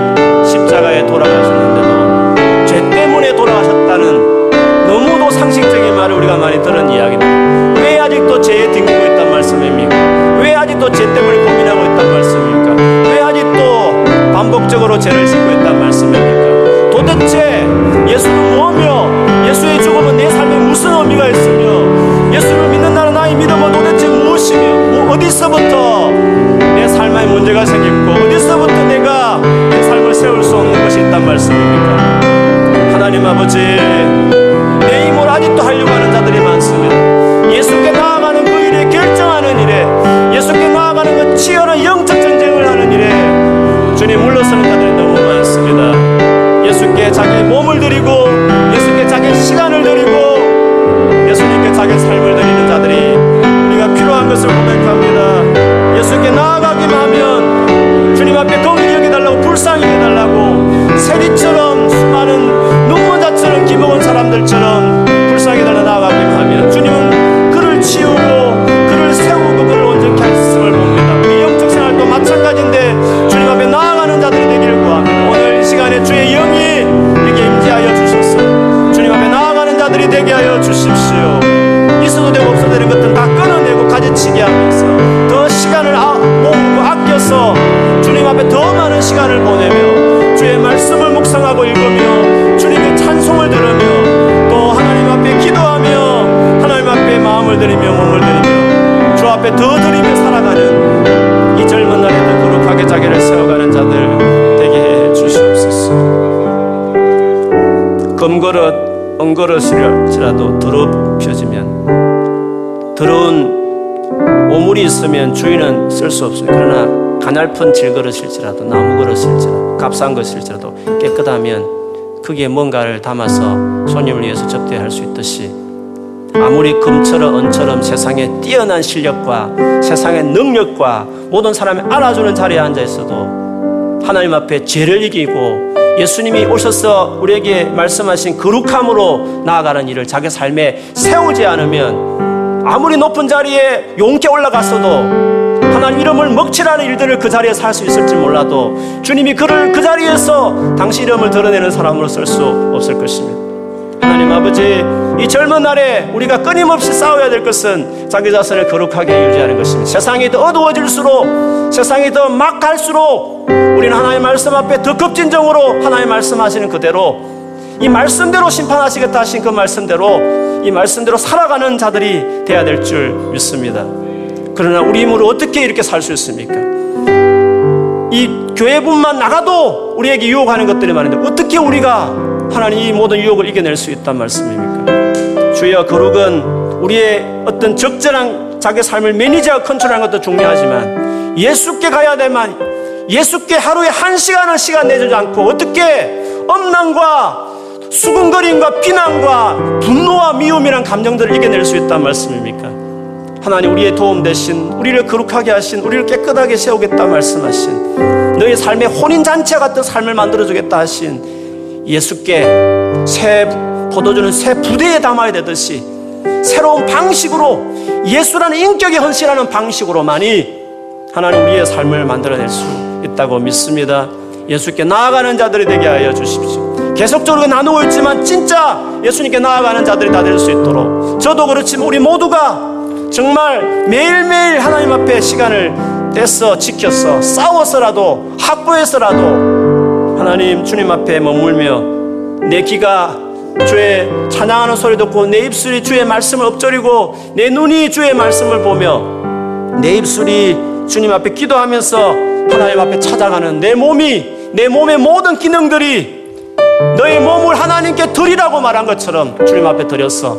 십자가에 0.47 1.05
돌아가셨는데도 1.05 2.67
죄 2.67 2.91
때문에 2.91 3.35
돌아가셨다는 3.35 3.84
너무도 3.84 3.84
상식적인 5.35 5.97
말을 5.97 6.17
우리가 6.17 6.37
많이 6.37 6.63
들은 6.63 6.91
이야기입니다. 6.91 7.81
왜 7.83 7.99
아직도 7.99 8.41
죄에 8.41 8.71
뒹구고 8.71 9.07
있단 9.07 9.31
말씀입니까? 9.31 9.97
왜 10.41 10.55
아직도 10.55 10.91
죄 10.93 11.05
때문에 11.13 11.45
고민하고 11.45 11.85
있단 11.85 12.13
말씀입니까? 12.13 13.11
왜 13.11 13.21
아직도 13.21 14.05
반복적으로 14.33 14.99
죄를 14.99 15.27
짓고 15.27 15.51
있단 15.53 15.81
말씀입니까? 15.81 16.91
도대체 16.91 17.67
예수는 18.07 18.57
뭐며 18.57 19.09
예수의 19.49 19.83
죽음은 19.83 20.17
내 20.17 20.31
삶에 20.31 20.57
무슨 20.59 20.93
의미가 20.93 21.29
있으며 21.29 22.33
예수를 22.33 22.69
믿는다는 22.69 23.15
나의 23.15 23.35
믿음은 23.35 23.73
도대체 23.73 24.09
무엇이며 24.09 24.61
뭐 24.61 25.15
어디서부터 25.15 26.11
내 26.75 26.89
삶에 26.89 27.27
문제가 27.27 27.67
생겼고 27.67 28.25
어디서부터 28.25 28.85
내가 28.85 29.39
내 29.71 29.83
삶을 29.83 30.15
세울 30.15 30.43
수 30.43 30.57
없는 30.57 30.83
것이 30.85 31.01
있단 31.01 31.25
말씀입니까? 31.27 32.35
하나님 32.93 33.27
아버지 33.27 33.59
치열한 41.37 41.83
영적 41.85 42.21
전쟁을 42.21 42.69
하는 42.69 42.93
일에 42.93 43.09
주님 43.97 44.21
물러서는 44.21 44.63
자들이 44.63 44.93
너무 44.93 45.21
많습니다. 45.21 46.65
예수께 46.65 47.11
자기 47.11 47.43
몸을 47.43 47.81
드리고 47.81 48.27
예수께 48.73 49.07
자기 49.07 49.35
시간을 49.35 49.83
드리고 49.83 51.29
예수님께 51.29 51.73
자기 51.73 51.99
삶을 51.99 52.37
드리는 52.37 52.69
자들이 52.69 53.17
우리가 53.67 53.95
필요한 53.95 54.29
것을 54.29 54.49
고백합니다. 54.49 55.99
예수께 55.99 56.31
나아가기만 56.31 56.95
하면 56.95 58.15
주님 58.17 58.37
앞에 58.37 58.63
긍휼히 58.63 58.95
여기달라고 58.95 59.41
불쌍히 59.41 59.83
여기달라고 59.83 60.97
세리처럼 60.97 61.89
수많은 61.89 62.89
눈먼 62.89 63.21
자처럼 63.21 63.67
기먹은 63.67 64.01
사람들처럼 64.01 65.05
불쌍히 65.31 65.65
달라 65.65 65.83
나아가기만 65.83 66.41
하면 66.41 66.71
주님은 66.71 67.04
되게 80.15 80.31
하여 80.31 80.61
주십시오. 80.61 81.41
있어도 82.05 82.31
되고 82.33 82.51
없어도 82.51 82.71
되는 82.71 82.89
것들은 82.89 83.15
다 83.15 83.27
끊어내고 83.27 83.89
가지치게 83.89 84.43
하면서 84.43 84.87
더 85.29 85.49
시간을 85.49 85.93
아, 85.93 86.13
모으고 86.13 86.81
아껴서 86.81 87.53
주님 88.01 88.25
앞에 88.25 88.49
더 88.49 88.73
많은 88.75 89.03
시간을 89.03 89.41
보내며 89.41 90.37
주의 90.37 90.57
말씀을 90.57 91.11
묵상하고 91.11 91.65
읽으며 91.65 92.57
주님의 92.57 92.97
찬송을 92.97 93.51
들으며 93.51 94.49
또 94.51 94.71
하나님 94.71 95.11
앞에 95.11 95.37
기도하며 95.39 96.63
하나님 96.63 96.89
앞에 96.89 97.19
마음을 97.19 97.59
드리며 97.59 97.91
몸을 97.91 98.21
드리며 98.21 99.17
주 99.17 99.27
앞에 99.27 99.57
더 99.57 99.75
드리며 99.81 100.15
살아가는 100.15 101.59
이 101.59 101.67
젊은 101.67 102.01
날에도 102.01 102.41
거룩하게 102.41 102.87
자기를 102.87 103.21
금그릇 109.35 109.73
은그릇이라도 109.73 110.61
더럽혀지면 110.61 112.95
더러운 112.95 114.53
오물이 114.53 114.85
있으면 114.85 115.35
주인은 115.35 115.91
쓸 115.91 116.09
수 116.11 116.25
없습니다. 116.27 116.57
그러나 116.57 117.19
가냘픈 117.19 117.75
질그릇일지라도 117.75 118.63
나무 118.65 119.03
그릇일지라도 119.03 119.77
값싼 119.77 120.15
것일지라도 120.15 120.73
깨끗하면 121.01 121.65
크게 122.23 122.47
뭔가를 122.49 123.03
담아서 123.03 123.87
손님을 123.89 124.23
위해서 124.23 124.47
접대할 124.47 124.91
수 124.91 125.03
있듯이 125.03 125.53
아무리 126.35 126.73
금처럼 126.81 127.37
은처럼 127.39 127.83
세상에 127.83 128.31
뛰어난 128.41 128.81
실력과 128.83 129.51
세상의 129.83 130.25
능력과 130.25 131.07
모든 131.31 131.53
사람이 131.53 131.83
알아주는 131.91 132.35
자리에 132.35 132.59
앉아 132.61 132.81
있어도 132.83 133.45
하나님 134.05 134.35
앞에 134.35 134.65
죄를 134.65 135.03
이기고 135.03 135.74
예수님이 135.99 136.45
오셔서 136.47 137.19
우리에게 137.21 137.65
말씀하신 137.65 138.37
거룩함으로 138.39 139.43
나아가는 139.45 139.87
일을 139.89 140.07
자기 140.07 140.29
삶에 140.29 140.83
세우지 140.95 141.47
않으면 141.47 142.63
아무리 142.67 142.97
높은 142.97 143.29
자리에 143.29 143.95
용케 143.99 144.27
올라갔어도 144.29 144.87
하나님 145.73 146.01
이름을 146.01 146.31
먹칠하는 146.31 146.85
일들을 146.87 147.19
그 147.19 147.31
자리에서 147.31 147.65
할 147.65 147.75
수 147.75 147.85
있을지 147.85 148.15
몰라도 148.15 148.77
주님이 149.03 149.35
그를 149.35 149.71
그 149.73 149.83
자리에서 149.83 150.75
당신 150.77 151.05
이름을 151.05 151.31
드러내는 151.31 151.71
사람으로 151.71 152.09
쓸 152.09 152.27
수 152.27 152.45
없을 152.75 152.99
것입니다. 152.99 153.45
하나님 154.01 154.31
아버지 154.33 154.85
이 155.19 155.29
젊은 155.29 155.63
날에 155.63 156.11
우리가 156.13 156.39
끊임없이 156.39 156.93
싸워야 156.93 157.31
될 157.31 157.43
것은 157.45 158.09
자기 158.09 158.31
자신을 158.33 158.69
거룩하게 158.69 159.29
유지하는 159.29 159.57
것입니다. 159.57 159.91
세상이 159.91 160.31
더 160.31 160.43
어두워질수록 160.45 161.73
세상이 161.73 162.11
더 162.13 162.29
막 162.29 162.59
갈수록 162.61 163.34
우리는 163.49 163.93
하나님의 163.93 164.21
말씀 164.21 164.55
앞에 164.55 164.83
더 164.83 164.97
급진정으로 164.97 165.83
하나님 165.85 166.09
말씀하시는 166.09 166.69
그대로 166.69 167.21
이 167.81 167.89
말씀대로 167.89 168.51
심판하시겠다 168.51 169.21
하신 169.21 169.43
그 169.43 169.49
말씀대로 169.49 170.63
이 170.65 170.71
말씀대로 170.71 171.17
살아가는 171.17 171.77
자들이 171.77 172.45
돼야 172.47 172.65
될 172.65 172.83
줄 172.83 173.11
믿습니다. 173.33 173.85
그러나 174.57 174.81
우리 174.81 175.03
힘으로 175.03 175.27
어떻게 175.27 175.63
이렇게 175.63 175.83
살 175.83 176.01
수 176.01 176.13
있습니까? 176.13 176.55
이 178.13 178.29
교회분만 178.57 179.19
나가도 179.19 179.95
우리에게 179.99 180.29
유혹하는 180.29 180.67
것들이 180.67 180.93
많은데 180.93 181.17
어떻게 181.29 181.59
우리가 181.59 182.13
하나님 182.53 182.79
이 182.79 182.93
모든 182.93 183.19
유혹을 183.19 183.49
이겨낼 183.49 183.77
수 183.77 183.91
있단 183.91 184.17
말씀입니까? 184.17 185.53
주여 185.55 185.87
거룩은 185.87 186.43
우리의 186.83 187.25
어떤 187.47 187.77
적절한 187.77 188.61
자기 188.61 188.83
삶을 188.83 189.15
매니저하고 189.15 189.65
컨트롤하는 189.65 190.07
것도 190.07 190.21
중요하지만 190.21 191.35
예수께 191.37 191.91
가야 191.91 192.17
되만 192.17 192.55
예수께 193.09 193.57
하루에 193.57 193.89
한 193.89 194.17
시간을 194.17 194.59
시간 194.59 194.89
내주지 194.89 195.15
않고 195.15 195.43
어떻게 195.43 196.23
엄난과 196.49 197.55
수근거림과 197.91 198.81
비난과 198.81 199.81
분노와 199.81 200.33
미움이란 200.35 200.83
감정들을 200.85 201.35
이겨낼 201.37 201.65
수 201.65 201.77
있단 201.77 202.03
말씀입니까? 202.03 202.85
하나님 203.43 203.73
우리의 203.73 203.95
도움 203.95 204.23
대신 204.23 204.73
우리를 204.73 205.07
거룩하게 205.07 205.51
하신 205.51 205.81
우리를 205.81 206.07
깨끗하게 206.07 206.57
세우겠다 206.57 207.05
말씀하신 207.05 208.39
너의 208.39 208.57
삶의 208.57 208.89
혼인 208.89 209.23
잔치 209.23 209.55
같은 209.55 209.83
삶을 209.83 210.15
만들어 210.15 210.47
주겠다 210.47 210.79
하신 210.79 211.85
예수께 211.87 212.43
새 213.07 213.47
포도주는 213.93 214.33
새 214.33 214.55
부대에 214.55 214.99
담아야 214.99 215.31
되듯이 215.31 215.83
새로운 216.43 216.87
방식으로 216.87 218.03
예수라는 218.07 218.57
인격에 218.57 218.97
헌신하는 218.97 219.51
방식으로만이 219.51 220.65
하나님 221.13 221.43
우리의 221.43 221.67
삶을 221.67 222.07
만들어낼 222.07 222.49
수 222.49 222.84
있다고 223.15 223.39
믿습니다. 223.39 224.09
예수께 224.49 224.85
나아가는 224.85 225.39
자들이 225.39 225.65
되게 225.65 225.87
하여 225.87 226.13
주십시오. 226.13 226.95
계속적으로 226.95 227.47
나누고 227.47 227.83
있지만 227.85 228.25
진짜 228.25 228.79
예수님께 229.03 229.39
나아가는 229.39 229.85
자들이 229.85 230.13
다 230.13 230.23
될 230.23 230.39
수 230.39 230.51
있도록 230.51 231.19
저도 231.21 231.47
그렇지만 231.47 231.87
우리 231.89 231.99
모두가 231.99 232.61
정말 233.11 233.87
매일매일 233.89 234.59
하나님 234.61 234.93
앞에 234.93 235.21
시간을 235.21 235.73
떼서 236.15 236.59
지켜서 236.59 237.21
싸워서라도 237.23 238.35
확보해서라도 238.39 240.17
하나님 240.19 240.65
주님 240.65 240.91
앞에 240.91 241.19
머물며 241.21 242.47
내 242.49 242.63
귀가 242.63 243.17
주의 243.67 244.09
찬양하는 244.31 244.77
소리 244.77 244.97
듣고 244.97 245.27
내 245.27 245.39
입술이 245.39 245.83
주의 245.83 246.05
말씀을 246.05 246.47
엎드리고 246.47 247.33
내 247.35 247.49
눈이 247.51 247.91
주의 247.91 248.13
말씀을 248.15 248.63
보며 248.63 249.01
내 249.81 249.95
입술이 249.95 250.57
주님 250.89 251.13
앞에 251.13 251.31
기도하면서 251.31 252.34
하나님 252.51 252.79
앞에 252.81 252.99
찾아가는 253.01 253.61
내 253.61 253.75
몸이 253.75 254.51
내 254.53 254.69
몸의 254.69 254.99
모든 254.99 255.39
기능들이 255.39 256.25
너의 256.99 257.21
몸을 257.21 257.55
하나님께 257.59 258.13
드리라고 258.13 258.61
말한 258.61 258.87
것처럼 258.87 259.37
주님 259.47 259.67
앞에 259.67 259.87
드렸어 259.89 260.37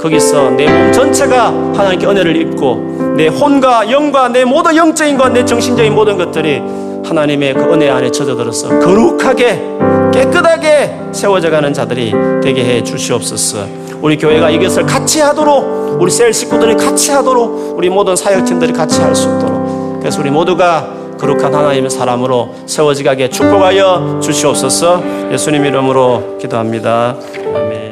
거기서 0.00 0.50
내 0.50 0.66
몸 0.66 0.92
전체가 0.92 1.46
하나님께 1.46 2.06
은혜를 2.06 2.36
입고 2.36 3.14
내 3.16 3.28
혼과 3.28 3.90
영과 3.90 4.28
내 4.28 4.44
모든 4.44 4.76
영적인 4.76 5.16
것, 5.16 5.32
내 5.32 5.44
정신적인 5.44 5.94
모든 5.94 6.18
것들이 6.18 6.60
하나님의 7.06 7.54
그 7.54 7.60
은혜 7.72 7.88
안에 7.90 8.10
젖어들어서 8.10 8.80
거룩하게 8.80 9.62
깨끗하게 10.12 10.98
세워져 11.12 11.50
가는 11.50 11.72
자들이 11.72 12.12
되게 12.42 12.64
해 12.64 12.82
주시옵소서. 12.82 13.66
우리 14.00 14.16
교회가 14.18 14.50
이것을 14.50 14.84
같이 14.84 15.20
하도록 15.20 15.98
우리 16.00 16.10
셀 16.10 16.32
식구들이 16.32 16.74
같이 16.76 17.10
하도록 17.12 17.74
우리 17.76 17.88
모든 17.88 18.14
사역팀들이 18.16 18.72
같이 18.72 19.00
할 19.00 19.14
수 19.14 19.28
있도록 19.28 19.98
그래서 20.00 20.20
우리 20.20 20.30
모두가 20.30 20.86
거룩한 21.18 21.54
하나님의 21.54 21.90
사람으로 21.90 22.54
세워지게 22.66 23.28
축복하여 23.30 24.20
주시옵소서. 24.22 25.02
예수님 25.32 25.64
이름으로 25.64 26.38
기도합니다. 26.38 27.16
아멘. 27.54 27.83